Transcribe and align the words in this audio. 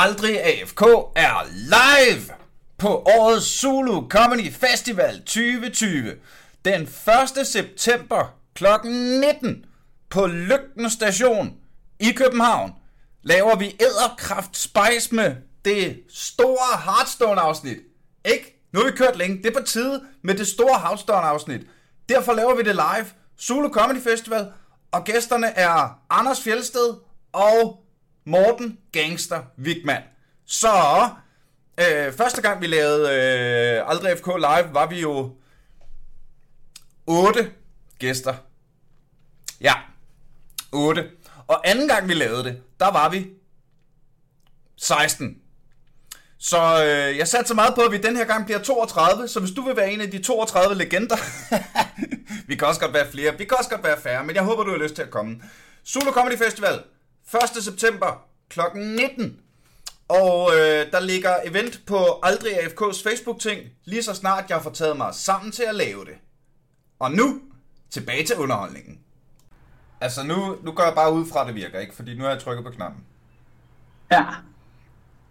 Aldrig 0.00 0.44
AFK 0.44 0.82
er 1.16 1.46
live 1.52 2.34
på 2.78 2.88
årets 2.88 3.46
Zulu 3.46 4.08
Comedy 4.08 4.52
Festival 4.52 5.18
2020. 5.18 6.14
Den 6.64 6.82
1. 6.82 7.46
september 7.46 8.34
kl. 8.54 8.64
19 8.84 9.64
på 10.10 10.26
Lygten 10.26 10.90
Station 10.90 11.54
i 12.00 12.12
København 12.12 12.72
laver 13.22 13.56
vi 13.56 13.76
Æderkraft 13.80 14.56
Spice 14.56 15.14
med 15.14 15.36
det 15.64 16.00
store 16.08 16.80
Hearthstone 16.84 17.40
afsnit. 17.40 17.78
Ikke? 18.24 18.68
Nu 18.72 18.80
har 18.80 18.86
vi 18.86 18.96
kørt 18.96 19.16
længe. 19.16 19.36
Det 19.36 19.46
er 19.46 19.60
på 19.60 19.66
tide 19.66 20.02
med 20.22 20.34
det 20.34 20.46
store 20.46 20.80
Hearthstone 20.80 21.26
afsnit. 21.26 21.60
Derfor 22.08 22.32
laver 22.32 22.54
vi 22.54 22.62
det 22.62 22.74
live. 22.74 23.06
Zulu 23.40 23.68
Comedy 23.68 24.02
Festival. 24.02 24.52
Og 24.92 25.04
gæsterne 25.04 25.46
er 25.46 26.00
Anders 26.10 26.40
Fjelsted 26.40 26.94
og 27.32 27.87
Morten 28.28 28.78
Gangster 28.92 29.42
Wigman. 29.58 30.02
Så 30.46 30.68
øh, 31.80 32.12
første 32.12 32.42
gang 32.42 32.60
vi 32.60 32.66
lavede 32.66 33.08
øh, 33.08 33.90
Aldrig 33.90 34.18
FK 34.18 34.26
Live, 34.26 34.74
var 34.74 34.86
vi 34.86 35.00
jo 35.00 35.36
otte 37.06 37.50
gæster. 37.98 38.34
Ja, 39.60 39.74
otte. 40.72 41.10
Og 41.46 41.68
anden 41.68 41.88
gang 41.88 42.08
vi 42.08 42.14
lavede 42.14 42.44
det, 42.44 42.62
der 42.80 42.92
var 42.92 43.08
vi 43.08 43.26
16. 44.76 45.38
Så 46.38 46.84
øh, 46.84 47.18
jeg 47.18 47.28
satte 47.28 47.48
så 47.48 47.54
meget 47.54 47.74
på, 47.74 47.80
at 47.80 47.92
vi 47.92 47.98
den 47.98 48.16
her 48.16 48.24
gang 48.24 48.44
bliver 48.44 48.58
32, 48.58 49.28
så 49.28 49.40
hvis 49.40 49.52
du 49.52 49.62
vil 49.62 49.76
være 49.76 49.92
en 49.92 50.00
af 50.00 50.10
de 50.10 50.22
32 50.22 50.74
legender, 50.74 51.16
vi 52.48 52.56
kan 52.56 52.68
også 52.68 52.80
godt 52.80 52.94
være 52.94 53.10
flere, 53.10 53.38
vi 53.38 53.44
kan 53.44 53.58
også 53.58 53.70
godt 53.70 53.84
være 53.84 54.00
færre, 54.00 54.24
men 54.24 54.36
jeg 54.36 54.44
håber, 54.44 54.64
du 54.64 54.70
har 54.70 54.78
lyst 54.78 54.94
til 54.94 55.02
at 55.02 55.10
komme. 55.10 55.42
Solo 55.84 56.10
Comedy 56.10 56.38
Festival, 56.38 56.82
1. 57.56 57.64
september 57.64 58.26
kl. 58.48 58.60
19. 58.74 59.40
Og 60.08 60.50
øh, 60.50 60.92
der 60.92 61.00
ligger 61.00 61.36
event 61.44 61.80
på 61.86 62.20
Aldrig 62.22 62.52
AFK's 62.52 63.02
Facebook-ting, 63.08 63.60
lige 63.84 64.02
så 64.02 64.14
snart 64.14 64.50
jeg 64.50 64.62
får 64.62 64.70
taget 64.70 64.96
mig 64.96 65.14
sammen 65.14 65.52
til 65.52 65.62
at 65.62 65.74
lave 65.74 66.04
det. 66.04 66.14
Og 66.98 67.12
nu, 67.12 67.40
tilbage 67.90 68.24
til 68.24 68.36
underholdningen. 68.36 68.98
Altså 70.00 70.22
nu, 70.22 70.56
nu 70.62 70.72
går 70.72 70.82
jeg 70.84 70.94
bare 70.94 71.12
ud 71.12 71.26
fra, 71.26 71.40
at 71.40 71.46
det 71.46 71.54
virker, 71.54 71.78
ikke? 71.80 71.94
Fordi 71.94 72.14
nu 72.14 72.22
har 72.24 72.30
jeg 72.30 72.40
trykket 72.40 72.64
på 72.64 72.70
knappen. 72.70 73.04
Ja. 74.10 74.24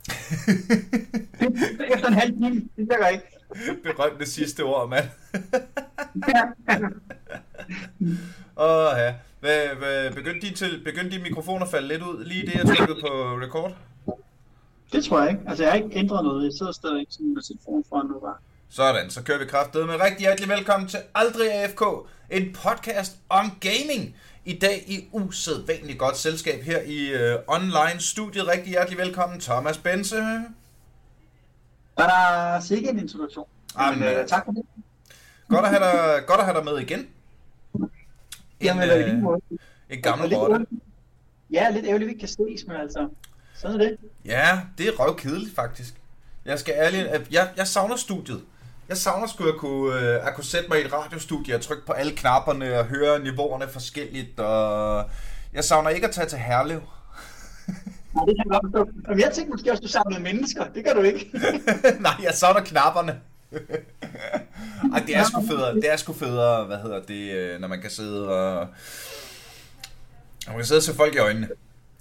Efter 1.94 2.08
en 2.08 2.14
halv 2.14 2.34
time, 2.34 2.56
det 2.56 2.90
virker 2.90 3.08
ikke. 3.08 3.37
Berømte 3.84 4.26
sidste 4.26 4.64
ord, 4.64 4.90
mand. 4.90 5.06
Åh 8.58 8.92
ja. 8.98 9.14
Hvad, 9.40 9.67
hvad, 9.67 10.12
begyndte, 10.12 10.48
din 10.48 10.56
til, 10.56 10.81
begyndte 10.84 11.12
din 11.12 11.23
mikrofon 11.23 11.62
at 11.62 11.68
falde 11.68 11.88
lidt 11.88 12.02
ud, 12.02 12.25
lige 12.25 12.45
det, 12.45 12.53
jeg 12.53 12.78
trykkede 12.78 13.02
på 13.02 13.08
record? 13.42 13.75
Det 14.92 15.03
tror 15.03 15.22
jeg 15.22 15.30
ikke. 15.30 15.42
Altså, 15.48 15.64
jeg 15.64 15.72
har 15.72 15.78
ikke 15.78 15.95
ændret 15.95 16.23
noget. 16.23 16.45
Jeg 16.45 16.53
sidder 16.58 16.72
stadig 16.72 17.06
sådan 17.09 17.34
med 17.34 17.42
telefonen 17.42 17.84
foran 17.90 18.06
nu 18.06 18.20
bare. 18.20 18.36
Sådan, 18.70 19.09
så 19.09 19.23
kører 19.23 19.40
vi 19.40 19.45
kraftedet 19.45 19.88
med 19.88 20.02
rigtig 20.02 20.20
hjertelig 20.20 20.50
velkommen 20.50 20.90
til 20.90 21.00
Aldrig 21.16 21.53
AFK, 21.53 21.81
en 22.31 22.56
podcast 22.64 23.18
om 23.30 23.52
gaming. 23.59 24.16
I 24.45 24.59
dag 24.59 24.84
i 24.88 25.08
usædvanligt 25.12 26.00
godt 26.00 26.18
selskab 26.18 26.62
her 26.62 26.81
i 26.81 27.14
uh, 27.14 27.40
online 27.48 28.00
studiet. 28.00 28.48
Rigtig 28.48 28.70
hjertelig 28.70 29.00
velkommen, 29.00 29.40
Thomas 29.40 29.78
Bense. 29.78 30.23
Var 31.98 32.08
der 32.08 32.59
sikkert 32.59 32.94
en 32.94 33.00
introduktion? 33.00 33.45
Jamen, 33.80 34.00
Men, 34.00 34.08
øh, 34.08 34.20
øh, 34.20 34.28
tak 34.28 34.45
for 34.45 34.52
det. 34.52 34.64
Godt 35.50 35.66
at 35.66 35.72
have 35.72 35.84
dig, 35.84 36.23
godt 36.28 36.40
at 36.40 36.45
have 36.45 36.58
dig 36.58 36.66
med 36.66 36.80
igen. 36.80 37.00
En, 37.73 37.90
Jamen, 38.62 38.90
øh, 38.90 39.00
øh, 39.00 39.06
lige 39.06 39.17
måde. 39.17 39.42
en 39.90 40.02
gammel 40.02 40.35
rotte. 40.35 40.53
ærgerligt- 40.53 40.69
Ja, 41.52 41.69
lidt 41.69 41.85
ærgerligt, 41.85 42.08
vi 42.08 42.12
ikke 42.12 42.19
kan 42.19 42.28
ses, 42.28 42.68
men 42.68 42.75
altså, 42.75 43.09
sådan 43.56 43.81
er 43.81 43.85
det. 43.85 43.97
Ja, 44.25 44.59
det 44.78 44.88
er 44.88 44.91
røvkedeligt 44.91 45.56
faktisk. 45.56 45.94
Jeg 46.46 46.59
skal 46.59 46.74
ærligt, 46.78 47.08
at 47.08 47.31
jeg, 47.31 47.50
jeg 47.58 47.68
savner 47.68 47.96
studiet. 47.96 48.41
Jeg 48.90 48.97
savner 48.97 49.28
sgu 49.28 49.44
at 49.47 49.56
kunne, 49.58 50.00
øh, 50.00 50.28
at 50.28 50.35
kunne 50.35 50.44
sætte 50.44 50.69
mig 50.69 50.81
i 50.81 50.85
et 50.85 50.94
radiostudie 50.94 51.56
og 51.56 51.62
trykke 51.62 51.85
på 51.85 51.91
alle 51.94 52.16
knapperne 52.16 52.79
og 52.79 52.85
høre 52.85 53.19
niveauerne 53.19 53.68
forskelligt. 53.68 54.40
Og 54.40 55.09
jeg 55.53 55.64
savner 55.64 55.90
ikke 55.90 56.08
at 56.08 56.14
tage 56.14 56.28
til 56.29 56.38
Herlev. 56.38 56.81
Nej, 58.17 58.25
det 58.25 58.35
kan 58.38 58.45
jeg 58.51 58.59
godt 58.61 58.66
forstå. 58.72 59.17
Jeg 59.17 59.31
tænkte 59.33 59.51
måske 59.51 59.72
også, 59.72 59.81
du 59.81 59.88
samlede 59.88 60.22
mennesker. 60.22 60.66
Det 60.75 60.85
gør 60.85 60.94
du 60.94 61.01
ikke. 61.01 61.31
Nej, 62.07 62.13
jeg 62.23 62.33
savner 62.33 62.61
knapperne. 62.61 63.19
Ej, 64.94 65.03
det 65.07 65.16
er 65.17 65.23
sgu 65.23 65.41
federe, 65.47 65.75
det 65.75 65.91
er 65.91 65.95
sgu 65.97 66.13
federe, 66.13 66.66
hvad 66.66 66.78
hedder 66.78 67.01
det, 67.01 67.31
øh, 67.33 67.59
når 67.61 67.67
man 67.67 67.81
kan 67.81 67.89
sidde 67.89 68.29
og... 68.29 68.67
Man 70.47 70.55
kan 70.55 70.66
sidde 70.66 70.79
og 70.79 70.83
se 70.83 70.94
folk 70.94 71.16
i 71.16 71.17
øjnene. 71.17 71.50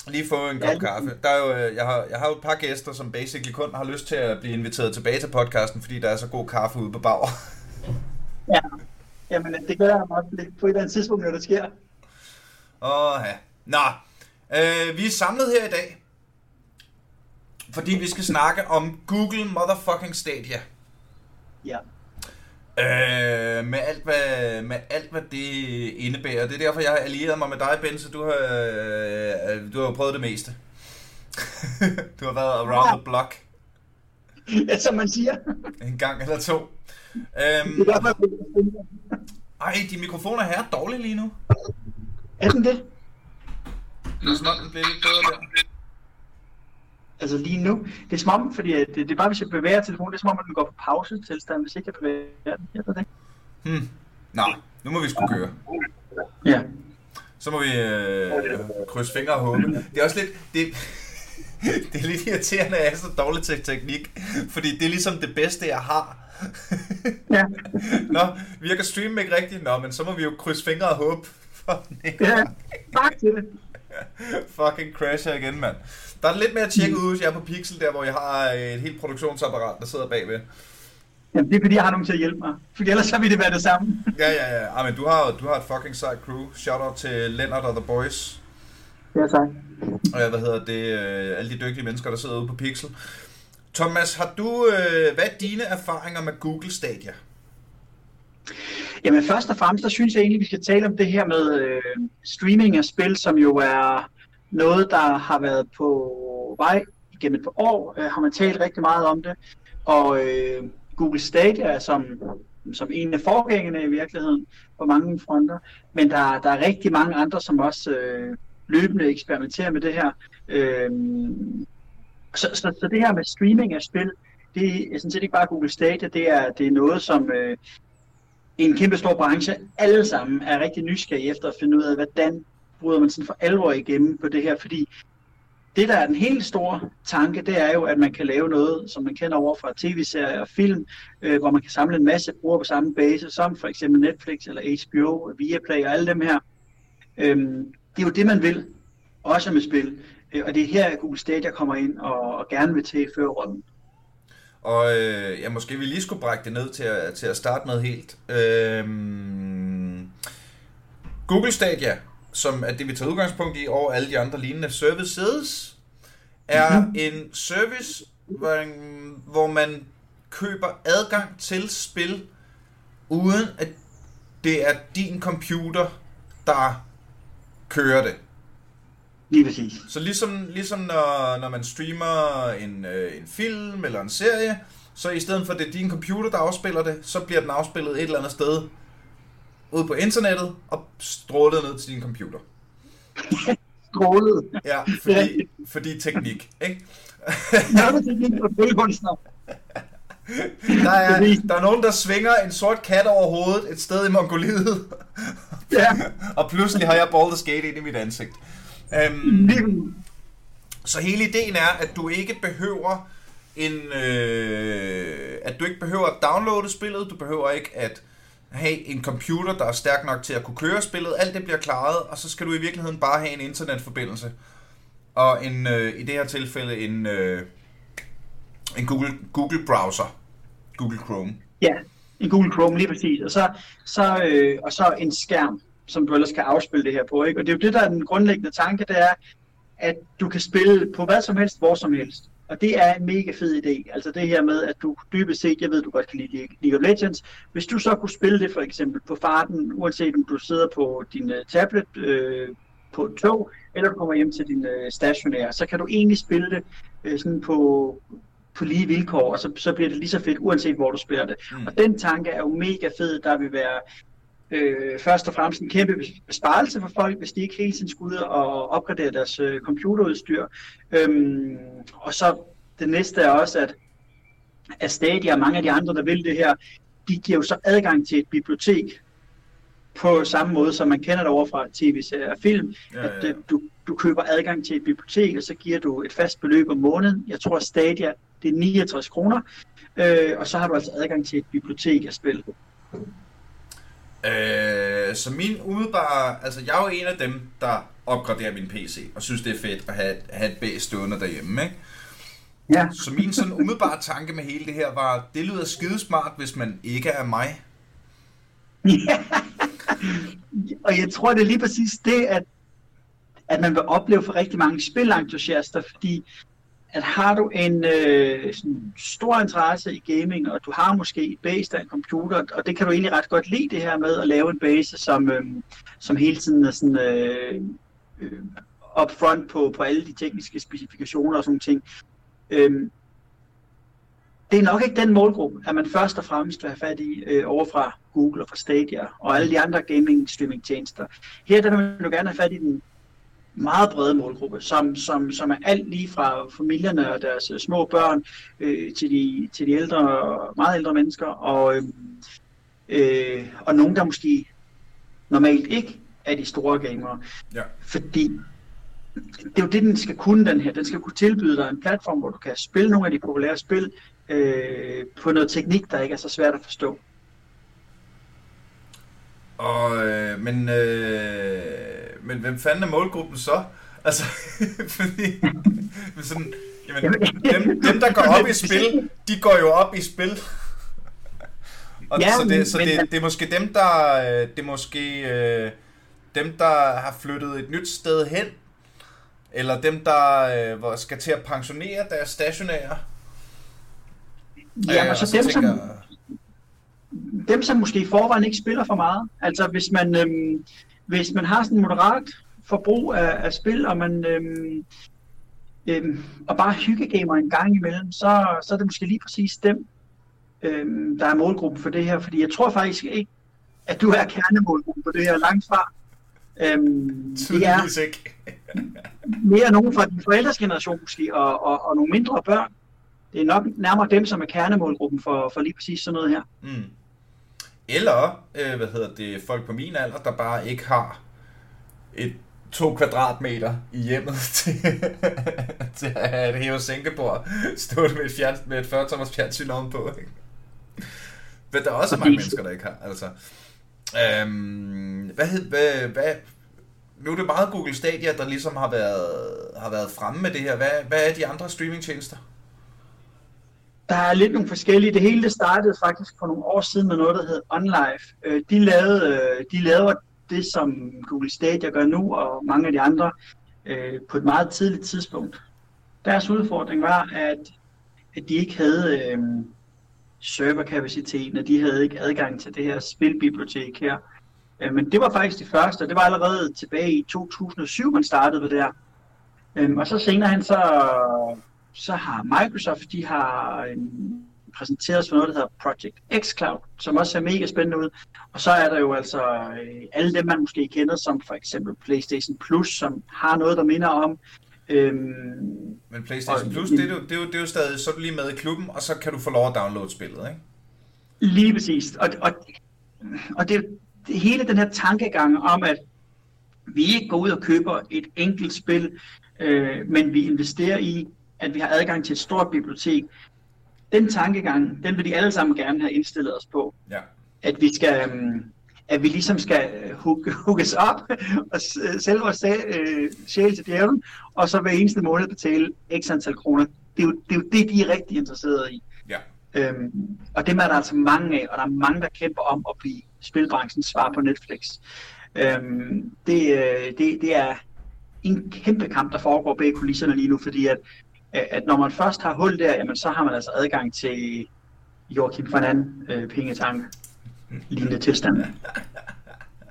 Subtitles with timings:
[0.09, 1.11] Lige få en Ja, kop det- kaffe.
[1.23, 3.75] Der er jo, øh, jeg, har, jeg har jo et par gæster, som basically kun
[3.75, 6.79] har lyst til at blive inviteret tilbage til podcasten, fordi der er så god kaffe
[6.79, 7.29] ude på Bauer.
[8.55, 8.61] ja.
[9.31, 10.25] Jamen, det gør jeg nok
[10.61, 11.65] på et eller andet tidspunkt, når det sker.
[12.83, 13.33] Åh, ja.
[13.67, 13.79] Nå,
[14.57, 16.03] øh, vi er samlet her i dag,
[17.77, 20.61] fordi vi skal snakke om Google Motherfucking Stadia.
[21.65, 21.79] Ja.
[22.79, 25.43] Øh, med alt, hvad, med alt, hvad det
[25.97, 26.47] indebærer.
[26.47, 29.81] Det er derfor, jeg har allieret mig med dig, Ben, så du har, øh, du
[29.81, 30.55] har prøvet det meste.
[32.21, 33.37] du har været around the block
[34.69, 35.37] ja, som man siger.
[35.83, 36.73] en gang eller to.
[37.15, 39.19] Det Øhm, er derfor, jeg
[39.61, 41.33] ej, de mikrofoner her er dårlige lige nu.
[42.39, 42.85] Er den det?
[44.23, 45.76] Det er som om, den bliver lidt bedre der.
[47.27, 47.87] Altså lige nu.
[48.11, 50.19] Det er som om, fordi at det, det er bare, hvis jeg bevæger telefonen, det
[50.19, 52.69] er som om, at den går på pause tilstand, hvis ikke jeg bevæger den.
[52.75, 53.07] Jeg ved det.
[53.63, 53.89] Hmm.
[54.33, 54.43] Nå,
[54.85, 55.51] nu må vi sgu køre.
[56.45, 56.63] Ja.
[57.39, 58.33] Så må vi øh,
[58.89, 59.63] krydse fingre og håbe.
[59.63, 60.31] Det er også lidt...
[60.55, 60.75] Det,
[61.93, 64.21] det er lidt irriterende, at jeg er så dårlig til teknik.
[64.51, 66.17] Fordi det er ligesom det bedste, jeg har.
[67.31, 67.45] Ja.
[68.17, 68.21] Nå,
[68.61, 69.63] virker streamen ikke rigtigt?
[69.63, 71.29] Nå, men så må vi jo krydse fingre og håbe.
[71.53, 72.45] For den Ja.
[72.93, 73.45] Tak til det.
[74.59, 75.77] fucking crasher igen, mand.
[76.23, 78.13] Der er lidt mere at tjekke ud, hvis jeg er på Pixel, der hvor jeg
[78.13, 80.41] har et helt produktionsapparat, der sidder bagved.
[81.35, 82.55] Jamen, det er fordi, jeg har nogen til at hjælpe mig.
[82.77, 84.05] Fordi ellers så vil det være det samme.
[84.19, 84.79] Ja, ja, ja.
[84.79, 86.47] Ah, men du har, du har et fucking sejt crew.
[86.55, 88.41] Shout out til Leonard og The Boys.
[89.17, 89.49] Ja, tak.
[90.15, 92.89] Og hvad hedder det, øh, alle de dygtige mennesker, der sidder ude på Pixel.
[93.75, 97.13] Thomas, har du, øh, hvad er dine erfaringer med Google Stadia?
[99.05, 101.61] Jamen, først og fremmest, så synes jeg egentlig, vi skal tale om det her med
[101.61, 101.83] øh,
[102.25, 104.11] streaming af spil, som jo er
[104.51, 106.83] noget, der har været på vej
[107.21, 107.95] gennem et par år.
[107.99, 109.35] Øh, har man talt rigtig meget om det.
[109.85, 110.63] Og øh,
[110.97, 112.05] Google Stadia er som,
[112.73, 114.47] som en af forgængerne i virkeligheden
[114.79, 115.59] på mange fronter.
[115.93, 120.11] Men der, der er rigtig mange andre, som også øh, løbende eksperimenterer med det her.
[120.49, 120.91] Øh,
[122.35, 124.11] så, så, så det her med streaming af spil,
[124.55, 127.57] det er sådan set ikke bare Google Stadia, det er, det er noget, som øh,
[128.59, 132.45] en kæmpe stor branche, alle sammen er rigtig nysgerrige efter at finde ud af, hvordan
[132.81, 134.89] bryder man sådan for alvor igennem på det her, fordi
[135.77, 138.91] det, der er den helt store tanke, det er jo, at man kan lave noget,
[138.91, 140.87] som man kender over fra tv-serier og film,
[141.23, 144.47] øh, hvor man kan samle en masse brugere på samme base, som for eksempel Netflix
[144.47, 146.39] eller HBO, Viaplay og alle dem her.
[147.19, 148.67] Øhm, det er jo det, man vil,
[149.23, 149.99] også med spil.
[150.35, 153.09] Øh, og det er her, at Google Stadia kommer ind og, og gerne vil til
[153.15, 153.63] førerrollen.
[154.67, 157.67] Og øh, ja, måske vi lige skulle brække det ned til at, til at starte
[157.67, 158.17] med helt.
[158.29, 160.11] Øhm,
[161.27, 161.99] Google Stadia,
[162.33, 165.77] som er det, vi tager udgangspunkt i, og alle de andre lignende services,
[166.49, 166.95] er mm-hmm.
[166.95, 168.65] en service, hvor,
[169.31, 169.87] hvor man
[170.31, 172.27] køber adgang til spil,
[173.09, 173.69] uden at
[174.45, 175.99] det er din computer,
[176.47, 176.87] der
[177.69, 178.15] kører det.
[179.31, 179.73] Lige præcis.
[179.89, 184.61] Så ligesom, ligesom når, når man streamer en, øh, en film eller en serie,
[184.95, 187.51] så i stedet for at det er din computer, der afspiller det, så bliver den
[187.51, 188.63] afspillet et eller andet sted
[189.71, 192.39] ude på internettet og strålet ned til din computer.
[193.95, 194.45] strålet?
[194.65, 196.85] Ja, fordi, fordi teknik, ikke?
[197.73, 198.51] Nå, teknik og
[200.85, 204.11] der er, der er nogen, der svinger en sort kat over hovedet et sted i
[204.11, 204.85] Mongoliet.
[205.73, 205.89] Ja.
[206.37, 208.31] og pludselig har jeg Baldur's Gate ind i mit ansigt.
[208.95, 209.95] Øhm,
[210.85, 213.09] så hele ideen er, at du ikke behøver
[213.57, 218.03] en, øh, at du ikke behøver at downloade spillet, du behøver ikke at
[218.51, 221.15] have en computer, der er stærk nok til at kunne køre spillet.
[221.19, 224.33] Alt det bliver klaret, og så skal du i virkeligheden bare have en internetforbindelse.
[225.15, 227.43] Og en, øh, i det her tilfælde en, øh,
[228.79, 230.17] en Google, Google browser.
[230.77, 231.35] Google Chrome.
[231.63, 231.73] Ja,
[232.21, 233.21] en Google Chrome lige præcis.
[233.21, 233.49] Og så,
[233.85, 237.25] så, øh, og så en skærm, som du ellers kan afspille det her på.
[237.25, 237.41] Ikke?
[237.41, 239.15] Og det er jo det, der er den grundlæggende tanke, det er,
[239.79, 242.31] at du kan spille på hvad som helst, hvor som helst.
[242.49, 243.95] Og det er en mega fed idé.
[243.95, 246.79] Altså det her med, at du dybest set, jeg ved, du godt kan lide League
[246.79, 247.23] of Legends,
[247.53, 251.05] hvis du så kunne spille det for eksempel på farten, uanset om du sidder på
[251.13, 252.49] din uh, tablet øh,
[252.93, 256.19] på et tog, eller du kommer hjem til din uh, stationære, så kan du egentlig
[256.19, 256.63] spille det
[257.05, 258.03] uh, sådan på,
[258.55, 261.27] på lige vilkår, og så, så bliver det lige så fedt, uanset hvor du spiller
[261.27, 261.37] det.
[261.53, 261.67] Mm.
[261.67, 263.81] Og den tanke er jo mega fed, der vil være
[264.51, 265.95] øh, først og fremmest en kæmpe
[266.27, 270.47] besparelse for folk, hvis de ikke hele tiden skulle ud og opgradere deres øh, computerudstyr.
[270.93, 271.57] Øhm,
[271.95, 272.37] og så
[272.79, 273.75] det næste er også, at,
[274.81, 276.55] at Stadia og mange af de andre, der vil det her,
[277.09, 279.01] de giver jo så adgang til et bibliotek
[279.95, 283.25] på samme måde, som man kender det over fra tv-serier og film, ja, ja, at
[283.25, 286.69] øh, du, du køber adgang til et bibliotek, og så giver du et fast beløb
[286.69, 287.25] om måneden.
[287.29, 288.13] Jeg tror, Stadia,
[288.43, 289.41] det er 69 kroner,
[289.97, 292.45] øh, og så har du altså adgang til et bibliotek af spil.
[294.25, 296.45] Øh, så min umiddelbare...
[296.45, 299.59] Altså, jeg er jo en af dem, der opgraderer min PC, og synes, det er
[299.59, 301.77] fedt at have, have et bag stående derhjemme, ikke?
[302.75, 302.89] Ja.
[302.93, 306.81] Så min sådan umiddelbare tanke med hele det her var, det lyder skidesmart, hvis man
[306.83, 307.63] ikke er mig.
[308.85, 309.25] Ja.
[310.85, 312.43] og jeg tror, det er lige præcis det, at,
[313.49, 316.25] at man vil opleve for rigtig mange spilentusiaster, fordi
[316.97, 321.39] at har du en øh, sådan stor interesse i gaming, og du har måske et
[321.43, 324.15] base af en computer, og det kan du egentlig ret godt lide det her med
[324.17, 325.45] at lave en base, som, øh,
[325.99, 327.63] som hele tiden er sådan øh,
[328.21, 328.43] øh,
[329.03, 331.83] upfront på, på alle de tekniske specifikationer og sådan ting.
[332.51, 332.91] Øh,
[334.51, 337.25] det er nok ikke den målgruppe, at man først og fremmest vil have fat i
[337.27, 341.07] øh, over fra Google og fra Stadia og alle de andre gaming streaming tjenester.
[341.45, 342.83] Her der vil man jo gerne have fat i den
[343.57, 347.85] meget brede målgruppe, som, som, som er alt lige fra familierne og deres øh, små
[347.85, 348.25] børn
[348.61, 351.83] øh, til, de, til de ældre, meget ældre mennesker, og, øh,
[352.89, 354.49] øh, og nogen, der måske
[355.29, 357.21] normalt ikke er de store gamere.
[357.55, 357.63] Ja.
[357.81, 358.31] Fordi
[359.15, 360.73] det er jo det, den skal kunne, den her.
[360.73, 363.57] Den skal kunne tilbyde dig en platform, hvor du kan spille nogle af de populære
[363.57, 363.93] spil
[364.29, 366.99] øh, på noget teknik, der ikke er så svært at forstå.
[369.59, 371.86] Og, øh, men, øh,
[372.27, 373.65] men hvem fanden er målgruppen så?
[374.05, 374.25] Altså,
[374.99, 375.41] fordi,
[376.23, 376.53] sådan,
[376.89, 380.39] jamen, dem, dem, der går op i spil, de går jo op i spil.
[382.11, 385.21] Og ja, så det, så det, det er måske dem, der, øh, det er måske
[385.21, 385.71] øh,
[386.35, 388.47] dem, der har flyttet et nyt sted hen,
[389.53, 390.43] eller dem, der
[390.93, 392.99] øh, skal til at pensionere deres stationære.
[394.89, 396.39] Ja, øh, og så, så dem, tænker, som,
[397.49, 399.29] dem, som måske i forvejen ikke spiller for meget.
[399.41, 400.65] Altså hvis man, øhm,
[401.07, 402.31] hvis man har sådan moderat
[402.65, 404.85] forbrug af, af spil, og man øhm,
[405.87, 409.87] øhm, og bare hyggegamer en gang imellem, så, så er det måske lige præcis dem,
[410.63, 412.19] øhm, der er målgruppen for det her.
[412.19, 413.31] Fordi jeg tror faktisk ikke,
[413.87, 415.93] at du er kernemålgruppen for det her langt fra.
[416.61, 418.35] Øhm, det er ikke.
[419.53, 422.73] mere nogen fra din forældres generation måske, og, og, og nogle mindre børn.
[423.33, 426.43] Det er nok nærmere dem, som er kernemålgruppen for, for lige præcis sådan noget her.
[426.63, 426.85] Mm.
[427.89, 431.21] Eller, øh, hvad hedder det, folk på min alder, der bare ikke har
[432.15, 432.35] et
[432.73, 434.75] to kvadratmeter i hjemmet til,
[435.97, 439.71] til at have et hæve sænkebord stået med et, fjern, med et 40 tommers fjernsyn
[439.71, 440.11] ovenpå.
[440.19, 440.31] Ikke?
[441.73, 442.97] Men der er også mange mennesker, der ikke har.
[443.05, 443.27] Altså,
[444.17, 446.35] øhm, hvad, hed, hvad, hvad,
[447.21, 450.61] nu er det meget Google Stadia, der ligesom har været, har været fremme med det
[450.61, 450.77] her.
[450.77, 452.37] Hvad, hvad er de andre streamingtjenester?
[454.09, 455.15] Der er lidt nogle forskellige.
[455.15, 458.19] Det hele det startede faktisk for nogle år siden med noget, der hed OnLive.
[458.45, 460.17] Øh, de lavede, øh, de lavede
[460.51, 463.31] det, som Google Stadia gør nu, og mange af de andre,
[463.87, 465.63] øh, på et meget tidligt tidspunkt.
[466.25, 467.59] Deres udfordring var, at,
[468.37, 469.39] at de ikke havde øh,
[470.41, 474.17] serverkapaciteten, og de havde ikke adgang til det her spilbibliotek her.
[474.81, 478.25] Øh, men det var faktisk det første, og det var allerede tilbage i 2007, man
[478.25, 478.91] startede med det der.
[479.77, 481.03] Øh, og så senere hen, så,
[481.97, 483.97] så har Microsoft, de har øh,
[484.79, 488.09] præsenteret os for noget, der hedder Project xCloud, som også ser mega spændende ud.
[488.53, 491.95] Og så er der jo altså øh, alle dem, man måske kender, som for eksempel
[492.05, 494.39] PlayStation Plus, som har noget, der minder om.
[494.89, 495.19] Øhm,
[496.11, 498.11] Men PlayStation og, Plus, det er, jo, det, er jo, det er jo stadig, så
[498.11, 500.49] er du lige med i klubben, og så kan du få lov at downloade spillet,
[500.49, 501.55] ikke?
[501.55, 502.17] Lige præcis.
[502.17, 502.53] Og, og,
[503.57, 503.87] og det,
[504.27, 505.97] det hele den her tankegang om, at
[506.87, 509.13] vi ikke går ud og køber et enkelt spil,
[509.61, 511.29] øh, men vi investerer i,
[511.61, 513.25] at vi har adgang til et stort bibliotek,
[514.13, 516.95] den tankegang, den vil de alle sammen gerne have indstillet os på.
[517.11, 517.21] Ja.
[517.63, 518.65] At vi skal, um,
[519.09, 520.13] at vi ligesom skal
[520.67, 521.21] hugges op
[521.73, 521.81] og
[522.21, 524.23] sælge vores øh, sjæl til djævlen,
[524.55, 525.91] og så hver eneste måned betale
[526.25, 526.87] x antal kroner.
[527.17, 529.03] Det er jo det, er jo det de er rigtig interesserede i.
[529.29, 529.39] Ja.
[529.75, 532.85] Øhm, og dem er der altså mange af, og der er mange, der kæmper om
[532.89, 534.99] at blive spilbranchens svar på Netflix.
[535.55, 537.75] Øhm, det, øh, det, det er
[538.43, 540.99] en kæmpe kamp, der foregår bag kulisserne lige nu, fordi at
[541.71, 544.67] at når man først har hul der, jamen, så har man altså adgang til
[545.31, 547.05] Joachim An øh, pengetank
[547.89, 548.65] lignende tilstand.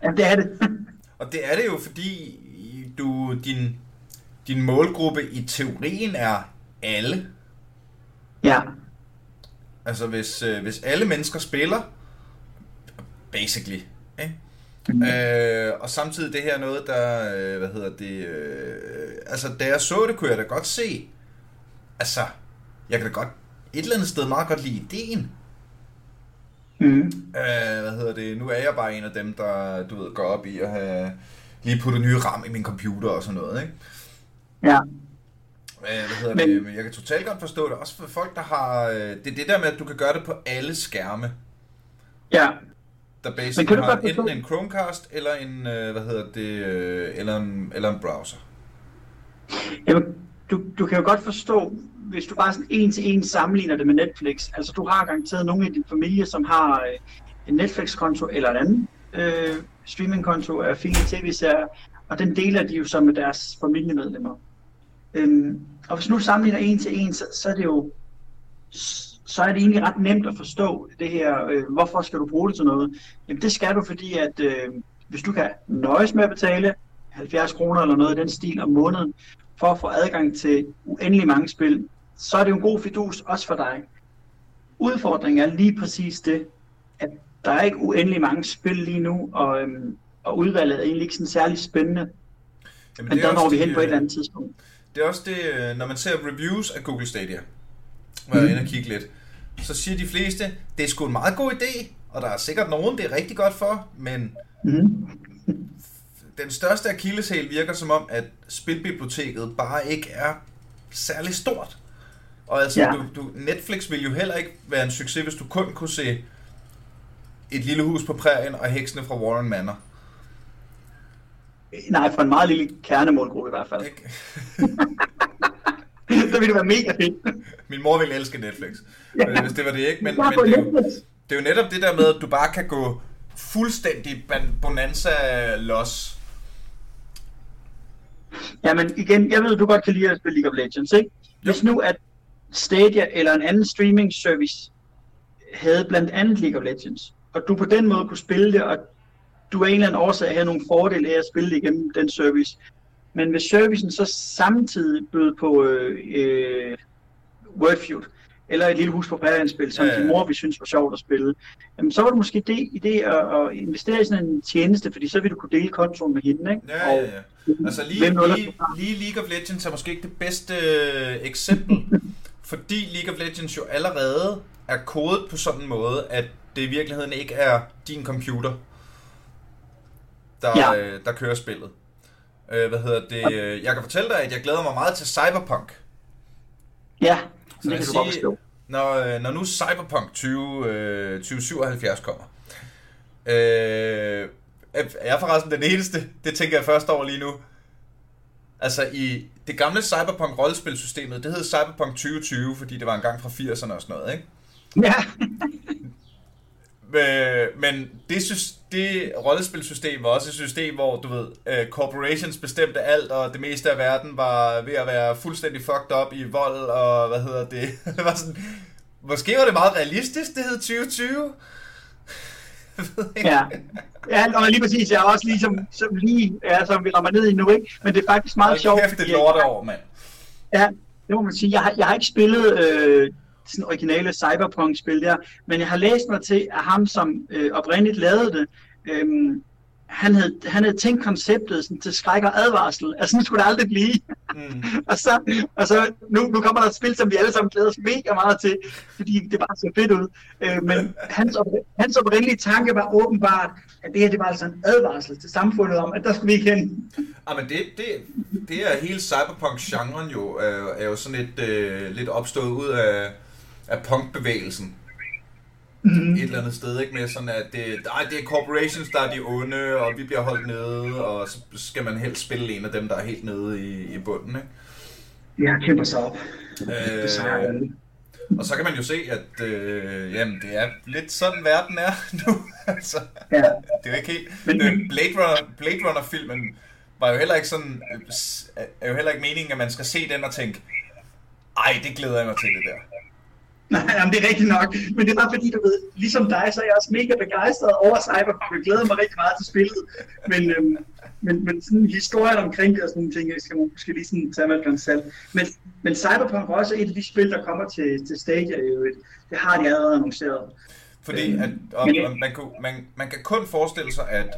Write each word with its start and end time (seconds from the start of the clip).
Ja, 0.04 0.12
det 0.12 0.32
er 0.32 0.36
det. 0.36 0.60
Og 1.20 1.32
det 1.32 1.52
er 1.52 1.56
det 1.56 1.66
jo, 1.66 1.80
fordi 1.88 2.40
du, 2.98 3.36
din, 3.44 3.80
din 4.48 4.62
målgruppe 4.62 5.32
i 5.32 5.44
teorien 5.44 6.16
er 6.16 6.50
alle. 6.84 7.28
Ja. 8.44 8.62
Altså 9.86 10.08
hvis, 10.08 10.44
øh, 10.44 10.62
hvis 10.64 10.84
alle 10.84 11.06
mennesker 11.06 11.40
spiller, 11.40 11.82
basically, 13.32 13.82
ikke? 14.20 14.36
Mm. 14.90 15.04
Øh, 15.04 15.74
og 15.80 15.90
samtidig 15.90 16.34
det 16.34 16.42
her 16.42 16.58
noget, 16.58 16.84
der, 16.88 17.36
øh, 17.36 17.58
hvad 17.58 17.70
hedder 17.70 17.90
det, 17.90 18.26
øh, 18.26 18.78
altså 19.28 19.48
da 19.60 19.66
jeg 19.66 19.82
så 19.82 20.06
det, 20.08 20.16
kunne 20.16 20.30
jeg 20.30 20.38
da 20.38 20.44
godt 20.44 20.68
se, 20.68 21.08
altså, 22.00 22.22
jeg 22.90 23.00
kan 23.00 23.08
da 23.08 23.14
godt 23.14 23.28
et 23.74 23.84
eller 23.84 23.96
andet 23.96 24.10
sted 24.10 24.28
meget 24.28 24.48
godt 24.48 24.64
lide 24.64 24.76
ideen. 24.76 25.32
Mm. 26.80 27.08
Øh, 27.36 27.82
hvad 27.82 27.92
hedder 27.92 28.14
det? 28.14 28.38
Nu 28.38 28.50
er 28.50 28.56
jeg 28.56 28.74
bare 28.76 28.98
en 28.98 29.04
af 29.04 29.12
dem, 29.12 29.34
der 29.34 29.84
du 29.88 30.04
ved, 30.04 30.14
går 30.14 30.24
op 30.24 30.46
i 30.46 30.60
at 30.60 30.70
have 30.70 31.12
lige 31.64 31.82
puttet 31.82 32.02
nye 32.02 32.18
RAM 32.18 32.44
i 32.48 32.50
min 32.50 32.64
computer 32.64 33.10
og 33.10 33.24
sådan 33.24 33.42
noget, 33.42 33.62
ikke? 33.62 33.74
Ja. 34.64 34.80
Øh, 35.82 36.08
hvad 36.08 36.18
hedder 36.22 36.36
Men... 36.36 36.50
det? 36.50 36.64
Men 36.64 36.76
jeg 36.76 36.84
kan 36.84 36.94
totalt 36.94 37.26
godt 37.26 37.40
forstå 37.40 37.70
det. 37.70 37.78
Også 37.78 37.96
for 37.96 38.08
folk, 38.08 38.36
der 38.36 38.42
har... 38.42 38.90
Øh, 38.90 38.96
det 38.96 39.28
er 39.28 39.36
det 39.36 39.48
der 39.48 39.60
med, 39.60 39.68
at 39.68 39.80
du 39.80 39.86
kan 39.86 39.98
gøre 39.98 40.14
det 40.14 40.24
på 40.26 40.34
alle 40.46 40.76
skærme. 40.76 41.32
Ja. 42.32 42.50
Der 43.24 43.36
basically 43.36 43.82
har 43.82 43.98
enten 43.98 44.30
en 44.30 44.44
Chromecast, 44.44 45.08
eller 45.12 45.34
en, 45.34 45.68
øh, 45.68 45.92
hvad 45.92 46.02
hedder 46.06 46.32
det, 46.34 47.20
eller 47.20 47.38
en, 47.38 47.72
eller 47.76 47.94
en 47.94 48.00
browser. 48.00 48.38
Jamen, 49.88 50.16
du, 50.56 50.64
du 50.80 50.86
kan 50.86 50.98
jo 50.98 51.04
godt 51.04 51.24
forstå, 51.24 51.74
hvis 51.96 52.26
du 52.26 52.36
bare 52.36 52.54
sådan 52.54 52.68
en 52.70 52.92
til 52.92 53.14
en 53.14 53.24
sammenligner 53.24 53.76
det 53.76 53.88
med 53.88 53.96
Netflix. 53.96 54.50
Altså 54.54 54.72
du 54.76 54.88
har 54.88 55.06
garanteret 55.06 55.46
nogle 55.46 55.66
af 55.66 55.74
din 55.74 55.84
familie, 55.90 56.26
som 56.26 56.44
har 56.44 56.80
øh, 56.80 57.00
en 57.48 57.56
Netflix-konto 57.56 58.28
eller 58.32 58.50
en 58.50 58.58
anden 58.58 58.88
øh, 59.14 59.56
streaming-konto 59.86 60.62
af 60.62 60.78
fine 60.78 60.96
tv-serier, 61.08 61.68
og 62.10 62.20
den 62.20 62.36
deler 62.36 62.64
de 62.64 62.76
jo 62.76 62.84
så 62.84 63.00
med 63.00 63.14
deres 63.14 63.58
familiemedlemmer. 63.62 64.36
Øhm, 65.14 65.60
og 65.90 65.98
hvis 65.98 66.10
nu 66.10 66.20
sammenligner 66.20 66.60
en 66.60 66.80
til 66.80 67.00
en, 67.00 67.14
så, 67.14 67.26
så 67.34 67.50
er 67.50 67.56
det 67.56 67.64
jo 67.64 67.92
så 69.26 69.44
er 69.44 69.48
det 69.48 69.58
egentlig 69.58 69.84
ret 69.84 70.00
nemt 70.00 70.28
at 70.28 70.34
forstå 70.38 70.90
det 71.00 71.10
her, 71.10 71.46
øh, 71.46 71.64
hvorfor 71.70 72.02
skal 72.02 72.20
du 72.20 72.26
bruge 72.26 72.50
det 72.50 72.56
til 72.56 72.66
noget? 72.66 72.94
Jamen 73.28 73.42
det 73.42 73.52
skal 73.52 73.76
du, 73.76 73.84
fordi 73.84 74.14
at 74.18 74.40
øh, 74.40 74.68
hvis 75.08 75.22
du 75.24 75.32
kan 75.32 75.50
nøjes 75.68 76.14
med 76.14 76.24
at 76.24 76.30
betale 76.30 76.74
70 77.10 77.54
kroner 77.54 77.82
eller 77.82 77.96
noget 77.96 78.18
i 78.18 78.20
den 78.20 78.30
stil 78.30 78.62
om 78.62 78.70
måneden, 78.70 79.14
for 79.58 79.68
at 79.68 79.80
få 79.80 79.88
adgang 79.88 80.38
til 80.38 80.66
uendelig 80.86 81.28
mange 81.28 81.50
spil, 81.50 81.88
så 82.18 82.38
er 82.38 82.44
det 82.44 82.50
jo 82.52 82.56
en 82.56 82.62
god 82.62 82.82
fidus 82.82 83.22
også 83.22 83.48
for 83.48 83.56
dig. 83.56 83.82
Udfordringen 84.80 85.50
er 85.50 85.56
lige 85.56 85.76
præcis 85.80 86.20
det, 86.20 86.46
at 87.00 87.10
der 87.46 87.52
er 87.52 87.62
ikke 87.62 87.78
uendelig 87.78 88.22
mange 88.22 88.44
spil 88.44 88.76
lige 88.76 89.00
nu, 89.00 89.30
og, 89.34 89.62
øhm, 89.62 89.98
og 90.24 90.38
udvalget 90.38 90.78
er 90.80 90.84
egentlig 90.84 91.02
ikke 91.02 91.14
sådan 91.14 91.28
særlig 91.28 91.58
spændende. 91.58 92.10
Jamen, 92.98 93.10
Men 93.10 93.18
der 93.18 93.34
når 93.34 93.50
vi 93.50 93.58
hen 93.58 93.74
på 93.74 93.80
et 93.80 93.84
eller 93.84 93.98
andet 93.98 94.12
tidspunkt. 94.12 94.56
Det 94.96 95.04
er 95.04 95.08
også 95.08 95.22
det, 95.26 95.38
øh, 95.54 95.78
når 95.78 95.88
man 95.88 95.98
ser 95.98 96.12
reviews 96.28 96.72
af 96.72 96.84
Google 96.84 97.06
Stadia, 97.06 97.40
hvor 98.28 98.38
jeg 98.38 98.46
er 98.46 98.50
inde 98.50 98.62
og 98.62 98.68
kigge 98.68 98.90
lidt, 98.90 99.08
så 99.62 99.74
siger 99.74 99.98
de 99.98 100.08
fleste, 100.08 100.44
det 100.78 100.84
er 100.84 100.88
sgu 100.88 101.06
en 101.06 101.12
meget 101.12 101.36
god 101.36 101.52
idé, 101.52 101.88
og 102.10 102.22
der 102.22 102.28
er 102.28 102.38
sikkert 102.38 102.70
nogen, 102.70 102.98
det 102.98 103.06
er 103.06 103.16
rigtig 103.16 103.38
godt 103.38 103.54
for, 103.54 103.88
men 103.98 104.36
mm 104.64 105.08
den 106.38 106.52
største 106.52 106.90
akilleshæl 106.90 107.50
virker 107.50 107.74
som 107.74 107.92
om, 107.92 108.08
at 108.10 108.24
spilbiblioteket 108.48 109.54
bare 109.58 109.88
ikke 109.88 110.10
er 110.12 110.34
særlig 110.92 111.36
stort. 111.36 111.78
Og 112.48 112.62
altså, 112.62 112.82
ja. 112.82 112.92
du, 112.92 113.04
du, 113.16 113.32
Netflix 113.36 113.92
vil 113.92 114.04
jo 114.04 114.14
heller 114.14 114.36
ikke 114.36 114.52
være 114.68 114.84
en 114.84 114.92
succes, 114.92 115.24
hvis 115.24 115.36
du 115.36 115.44
kun 115.44 115.74
kunne 115.74 115.90
se 115.90 116.24
et 117.52 117.66
lille 117.66 117.84
hus 117.84 118.04
på 118.04 118.14
prærien 118.14 118.56
og 118.56 118.66
heksene 118.66 119.04
fra 119.04 119.18
Warren 119.18 119.50
Manor. 119.50 119.80
Nej, 121.90 122.12
for 122.14 122.22
en 122.22 122.30
meget 122.30 122.50
lille 122.50 122.70
kernemålgruppe 122.84 123.50
i 123.50 123.52
hvert 123.52 123.68
fald. 123.70 123.86
Ikke? 123.86 124.10
det 126.32 126.34
ville 126.34 126.48
det 126.48 126.56
være 126.56 126.64
mega 126.64 126.92
fedt. 126.92 127.46
Min 127.68 127.84
mor 127.84 127.98
ville 127.98 128.16
elske 128.16 128.38
Netflix, 128.38 128.76
ja. 129.20 129.42
hvis 129.42 129.54
det 129.54 129.66
var 129.66 129.72
det 129.72 129.80
ikke. 129.80 130.04
Men, 130.04 130.16
men 130.16 130.26
det, 130.26 130.58
er 130.58 130.62
jo, 130.62 130.72
det 131.30 131.32
er 131.32 131.36
jo 131.36 131.42
netop 131.42 131.72
det 131.72 131.82
der 131.82 131.96
med, 131.96 132.06
at 132.06 132.22
du 132.22 132.28
bare 132.28 132.54
kan 132.54 132.68
gå 132.68 133.02
fuldstændig 133.36 134.26
bonanza 134.62 135.10
los 135.58 136.15
Jamen 138.64 138.94
igen, 138.98 139.32
jeg 139.32 139.44
ved, 139.44 139.56
du 139.56 139.66
godt 139.66 139.84
kan 139.84 139.94
lide 139.94 140.12
at 140.12 140.18
spille 140.18 140.42
League 140.42 140.52
of 140.52 140.58
Legends, 140.58 140.94
ikke? 140.94 141.10
Hvis 141.42 141.64
nu 141.64 141.80
at 141.80 141.96
Stadia 142.52 143.08
eller 143.12 143.34
en 143.34 143.42
anden 143.42 143.66
streaming 143.66 144.14
service 144.14 144.72
havde 145.54 145.86
blandt 145.90 146.10
andet 146.10 146.40
League 146.40 146.60
of 146.60 146.64
Legends, 146.64 147.14
og 147.34 147.42
du 147.48 147.56
på 147.56 147.66
den 147.66 147.88
måde 147.88 148.08
kunne 148.08 148.18
spille 148.18 148.52
det, 148.52 148.64
og 148.64 148.78
du 149.52 149.64
af 149.64 149.70
en 149.70 149.74
eller 149.74 149.88
anden 149.88 150.02
årsag 150.02 150.34
havde 150.34 150.46
nogle 150.46 150.62
fordele 150.68 151.10
af 151.10 151.18
at 151.20 151.26
spille 151.34 151.50
det 151.50 151.58
igennem 151.58 151.92
den 151.96 152.10
service. 152.10 152.58
Men 153.14 153.30
hvis 153.30 153.44
servicen 153.44 153.92
så 153.92 154.06
samtidig 154.36 155.08
bød 155.12 155.36
på 155.36 155.64
øh, 155.64 156.00
øh, 156.16 156.78
Wordfeud, 157.62 158.04
eller 158.50 158.68
et 158.68 158.78
lille 158.78 158.92
hus 158.92 159.08
på 159.08 159.20
spil, 159.48 159.72
som 159.72 159.86
ja, 159.86 159.94
ja. 159.94 160.00
din 160.00 160.08
mor 160.08 160.26
vi 160.26 160.34
synes 160.34 160.60
var 160.60 160.66
sjovt 160.66 160.94
at 160.94 161.00
spille, 161.00 161.36
jamen, 161.78 161.92
så 161.92 162.02
var 162.02 162.10
det 162.10 162.18
måske 162.18 162.44
det 162.48 162.70
idé 162.74 162.90
at, 162.90 163.42
at 163.42 163.54
investere 163.54 164.02
i 164.02 164.06
sådan 164.06 164.26
en 164.26 164.42
tjeneste, 164.42 164.92
fordi 164.92 165.08
så 165.08 165.20
vil 165.20 165.32
du 165.32 165.36
kunne 165.36 165.50
dele 165.60 165.70
kontoen 165.70 166.14
med 166.14 166.22
hende. 166.22 166.52
Ikke? 166.52 166.62
Ja, 166.68 166.90
ja, 166.90 167.02
ja. 167.02 167.22
Altså 167.66 167.84
lige, 167.90 168.10
lige, 168.10 168.54
lige 168.78 169.04
League 169.04 169.24
of 169.24 169.30
Legends 169.30 169.66
er 169.66 169.72
måske 169.72 169.92
ikke 169.92 170.02
det 170.02 170.18
bedste 170.18 170.54
øh, 170.54 171.18
eksempel, 171.22 171.86
fordi 172.52 172.90
League 172.94 173.14
of 173.14 173.20
Legends 173.20 173.58
jo 173.58 173.64
allerede 173.64 174.42
er 174.68 174.78
kodet 174.78 175.30
på 175.30 175.38
sådan 175.38 175.62
en 175.62 175.68
måde, 175.68 176.06
at 176.10 176.26
det 176.56 176.62
i 176.62 176.66
virkeligheden 176.66 177.14
ikke 177.14 177.34
er 177.34 177.62
din 177.88 178.06
computer, 178.06 178.54
der, 180.42 180.52
ja. 180.56 180.76
øh, 180.76 181.06
der 181.06 181.12
kører 181.12 181.36
spillet. 181.36 181.70
Øh, 182.52 182.70
hvad 182.70 182.80
hedder 182.80 183.02
det? 183.10 183.34
Øh, 183.34 183.64
jeg 183.64 183.74
kan 183.74 183.84
fortælle 183.84 184.10
dig, 184.10 184.22
at 184.22 184.32
jeg 184.32 184.42
glæder 184.42 184.64
mig 184.64 184.74
meget 184.74 184.96
til 184.96 185.08
Cyberpunk. 185.08 185.80
Ja, 187.02 187.20
så 187.66 187.70
det 187.70 187.78
kan 187.78 187.88
sige, 188.14 188.22
du 188.22 188.28
godt 188.28 188.40
Når, 188.68 188.94
øh, 188.94 189.22
når 189.22 189.32
nu 189.32 189.46
Cyberpunk 189.46 190.14
20, 190.14 190.66
øh, 190.68 191.20
2077 191.20 192.00
kommer, 192.00 192.24
øh, 193.26 194.30
er 194.74 194.84
jeg 195.04 195.20
forresten 195.20 195.52
den 195.52 195.64
eneste? 195.64 196.10
Det 196.24 196.36
tænker 196.36 196.58
jeg 196.58 196.66
først 196.66 196.90
over 196.90 197.04
lige 197.04 197.20
nu. 197.20 197.34
Altså 198.60 198.90
i 198.94 199.26
det 199.48 199.58
gamle 199.58 199.82
Cyberpunk 199.82 200.38
rollespilsystemet, 200.40 201.24
det 201.24 201.34
hed 201.34 201.44
Cyberpunk 201.44 201.92
2020, 201.92 202.56
fordi 202.56 202.78
det 202.78 202.88
var 202.88 202.96
en 202.96 203.02
gang 203.02 203.22
fra 203.22 203.30
80'erne 203.30 203.74
og 203.74 203.82
sådan 203.82 203.96
noget, 203.96 204.14
ikke? 204.14 204.26
Ja. 204.84 204.94
Øh, 206.96 207.48
men 207.60 207.90
det, 208.10 208.24
synes, 208.24 208.60
det 208.76 209.14
rollespilsystem 209.26 210.04
var 210.04 210.10
også 210.10 210.30
et 210.30 210.34
system, 210.34 210.76
hvor 210.76 211.02
du 211.02 211.08
ved, 211.08 211.28
uh, 211.28 211.70
corporations 211.70 212.38
bestemte 212.38 212.80
alt, 212.80 213.12
og 213.12 213.34
det 213.34 213.42
meste 213.42 213.72
af 213.72 213.78
verden 213.78 214.18
var 214.18 214.62
ved 214.62 214.74
at 214.74 214.88
være 214.88 215.16
fuldstændig 215.16 215.62
fucked 215.62 215.98
up 216.02 216.14
i 216.14 216.24
vold, 216.24 216.60
og 216.60 217.08
hvad 217.08 217.22
hedder 217.22 217.46
det? 217.46 217.70
det 217.98 218.06
var 218.06 218.16
sådan, 218.16 218.38
måske 219.02 219.36
var 219.38 219.46
det 219.46 219.54
meget 219.54 219.76
realistisk, 219.76 220.36
det 220.36 220.44
hed 220.50 220.58
2020. 220.58 221.34
ja. 223.16 223.42
ja, 224.10 224.26
og 224.36 224.50
lige 224.50 224.62
præcis, 224.62 224.92
jeg 224.92 224.98
er 224.98 225.04
også 225.04 225.28
lige 225.28 225.40
som, 225.40 225.60
som 225.72 225.96
lige, 225.96 226.40
ja, 226.44 226.66
som 226.66 226.86
vi 226.86 226.90
rammer 226.90 227.12
ned 227.12 227.28
i 227.28 227.34
nu, 227.34 227.50
ikke? 227.50 227.80
Men 227.84 227.94
det 227.94 228.02
er 228.08 228.14
faktisk 228.14 228.38
meget 228.38 228.62
sjovt. 228.62 228.82
Kæft, 228.82 228.98
det 228.98 229.08
lorte 229.08 229.44
over, 229.44 229.64
mand. 229.64 229.80
Ja, 230.54 230.68
det 231.08 231.16
må 231.16 231.22
man 231.22 231.34
sige. 231.34 231.52
Jeg 231.52 231.62
har, 231.62 231.74
jeg 231.78 231.86
har 231.86 231.94
ikke 231.94 232.06
spillet 232.06 232.60
øh, 232.60 233.12
sådan 233.46 233.66
originale 233.66 234.14
cyberpunk-spil 234.14 235.02
der, 235.02 235.16
men 235.46 235.60
jeg 235.60 235.70
har 235.70 235.78
læst 235.78 236.06
mig 236.10 236.22
til, 236.22 236.48
at 236.52 236.60
ham, 236.60 236.88
som 236.88 237.28
øh, 237.30 237.52
oprindeligt 237.54 237.98
lavede 237.98 238.32
det, 238.32 238.48
øh, 238.92 239.36
han 239.86 240.16
havde, 240.16 240.36
han 240.46 240.64
havde 240.64 240.78
tænkt 240.78 241.04
konceptet 241.04 241.64
sådan, 241.64 241.80
til 241.80 241.94
skræk 241.94 242.24
og 242.24 242.40
advarsel. 242.40 242.94
Altså, 242.98 243.12
sådan 243.12 243.26
skulle 243.26 243.44
det 243.44 243.50
aldrig 243.50 243.68
blive. 243.68 243.94
Mm. 244.36 244.64
og 244.90 244.98
så, 245.00 245.20
og 245.56 245.68
så 245.68 245.92
nu, 246.10 246.22
nu 246.28 246.42
kommer 246.42 246.62
der 246.62 246.68
et 246.68 246.76
spil, 246.76 246.96
som 246.96 247.12
vi 247.12 247.16
alle 247.16 247.32
sammen 247.32 247.50
glæder 247.50 247.70
os 247.70 247.78
mega 247.78 248.14
meget 248.14 248.40
til, 248.42 248.58
fordi 248.96 249.28
det 249.32 249.40
bare 249.40 249.58
ser 249.58 249.70
fedt 249.76 249.92
ud. 249.92 250.08
Øh, 250.42 250.64
men 250.64 250.96
hans, 251.10 251.38
hans 251.80 251.98
oprindelige 251.98 252.38
tanke 252.38 252.76
var 252.76 252.94
åbenbart, 252.94 253.50
at 253.84 253.90
det 253.94 254.02
her 254.02 254.10
det 254.10 254.20
var 254.20 254.26
altså 254.26 254.46
en 254.46 254.64
advarsel 254.66 255.20
til 255.20 255.30
samfundet 255.30 255.78
om, 255.78 255.94
at 255.94 256.04
der 256.04 256.14
skulle 256.14 256.28
vi 256.28 256.34
ikke 256.34 256.56
hen. 256.56 256.92
Ja, 257.30 257.36
men 257.36 257.50
det, 257.50 257.60
det, 257.78 257.86
det 258.48 258.72
er 258.72 258.78
hele 258.82 259.00
cyberpunk-genren 259.00 260.10
jo, 260.12 260.36
er, 260.36 260.74
er 260.78 260.86
jo 260.86 260.96
sådan 260.96 261.20
lidt, 261.20 261.50
øh, 261.50 261.92
lidt 261.92 262.10
opstået 262.10 262.50
ud 262.50 262.68
af, 262.68 263.12
af 263.68 263.84
punkbevægelsen 263.84 264.76
mm. 265.86 266.14
et 266.14 266.24
eller 266.24 266.40
andet 266.40 266.54
sted, 266.54 266.80
ikke? 266.80 266.94
Med 266.94 267.08
sådan, 267.08 267.30
at 267.30 267.46
det, 267.52 267.88
ej, 267.96 268.06
det 268.10 268.20
er 268.20 268.24
corporations, 268.24 268.90
der 268.90 269.00
er 269.02 269.14
de 269.14 269.20
onde, 269.20 269.76
og 269.78 269.94
vi 269.98 270.04
bliver 270.04 270.22
holdt 270.22 270.48
nede, 270.48 271.06
og 271.06 271.30
så 271.30 271.40
skal 271.56 271.84
man 271.84 271.98
helst 271.98 272.22
spille 272.22 272.54
en 272.54 272.66
af 272.66 272.72
dem, 272.72 272.88
der 272.88 272.96
er 272.96 273.06
helt 273.06 273.24
nede 273.24 273.62
i, 273.62 273.96
i 273.96 273.98
bunden, 273.98 274.36
ikke? 274.36 274.48
Ja, 275.50 275.60
kæmper 275.66 275.84
sig 275.84 276.00
op. 276.00 276.18
Øh, 276.62 277.70
og 278.40 278.46
så 278.46 278.56
kan 278.56 278.64
man 278.64 278.74
jo 278.74 278.84
se, 278.84 278.96
at 279.12 279.46
øh, 279.46 280.14
jamen, 280.14 280.42
det 280.42 280.58
er 280.58 280.70
lidt 280.86 281.12
sådan, 281.12 281.44
verden 281.44 281.78
er 281.78 281.92
nu. 282.28 282.42
altså, 282.68 282.98
ja. 283.32 283.38
Det 283.38 283.86
er 283.86 283.90
jo 283.90 283.96
ikke 283.96 284.12
helt... 284.12 284.46
Men, 284.46 284.58
men... 284.58 284.88
Blade, 284.88 285.14
Runner, 285.16 285.52
Blade 285.58 285.80
Runner-filmen 285.86 286.58
var 287.00 287.12
jo 287.12 287.18
heller 287.18 287.36
ikke 287.36 287.48
sådan... 287.48 287.82
er 288.82 288.90
jo 288.90 288.96
heller 288.96 289.12
ikke 289.12 289.22
meningen, 289.22 289.52
at 289.52 289.58
man 289.58 289.72
skal 289.72 289.86
se 289.86 290.10
den 290.10 290.24
og 290.24 290.34
tænke, 290.34 290.62
ej, 291.58 291.80
det 291.84 291.96
glæder 291.98 292.18
jeg 292.18 292.26
mig 292.28 292.36
til 292.38 292.50
det 292.50 292.64
der. 292.66 292.95
Nej, 293.70 293.94
jamen, 293.98 294.14
det 294.14 294.24
er 294.24 294.28
rigtigt 294.30 294.50
nok. 294.50 294.76
Men 294.96 295.02
det 295.06 295.12
er 295.12 295.20
bare 295.24 295.34
fordi, 295.36 295.48
du 295.52 295.62
ved, 295.68 295.78
ligesom 295.96 296.24
dig, 296.30 296.46
så 296.54 296.62
er 296.62 296.66
jeg 296.66 296.76
også 296.80 296.90
mega 296.92 297.14
begejstret 297.26 297.74
over 297.86 297.98
Cyberpunk. 298.08 298.52
Jeg 298.58 298.64
glæder 298.68 298.86
mig 298.86 298.98
rigtig 299.04 299.18
meget 299.24 299.36
til 299.40 299.46
spillet. 299.52 299.82
Men, 300.32 300.42
øhm, 300.52 300.78
men, 301.22 301.46
men 301.46 301.62
sådan 301.62 301.86
historien 302.00 302.38
omkring 302.38 302.76
det 302.76 302.84
og 302.84 302.90
sådan 302.90 303.02
nogle 303.02 303.16
ting, 303.18 303.42
skal 303.42 303.58
man 303.58 303.70
måske 303.74 303.94
lige 303.94 304.06
sådan 304.06 304.34
tage 304.36 304.48
med 304.48 304.74
et 304.74 304.82
selv. 304.82 305.04
Men, 305.34 305.46
men 305.82 305.96
Cyberpunk 305.96 306.50
er 306.50 306.54
også 306.54 306.76
et 306.76 306.90
af 306.90 306.96
de 306.96 307.04
spil, 307.12 307.30
der 307.32 307.44
kommer 307.44 307.66
til, 307.76 308.08
til 308.08 308.16
Stadia. 308.20 308.58
Det 309.30 309.38
har 309.38 309.62
de 309.62 309.66
allerede 309.66 309.96
annonceret. 309.96 310.44
Fordi 311.02 311.34
øhm, 311.34 311.42
at, 311.44 311.50
og, 311.74 311.88
men, 311.88 312.20
man, 312.20 312.32
kan, 312.36 312.44
man, 312.62 312.74
man 312.96 313.10
kan 313.10 313.20
kun 313.24 313.48
forestille 313.48 313.94
sig, 313.94 314.10
at 314.10 314.30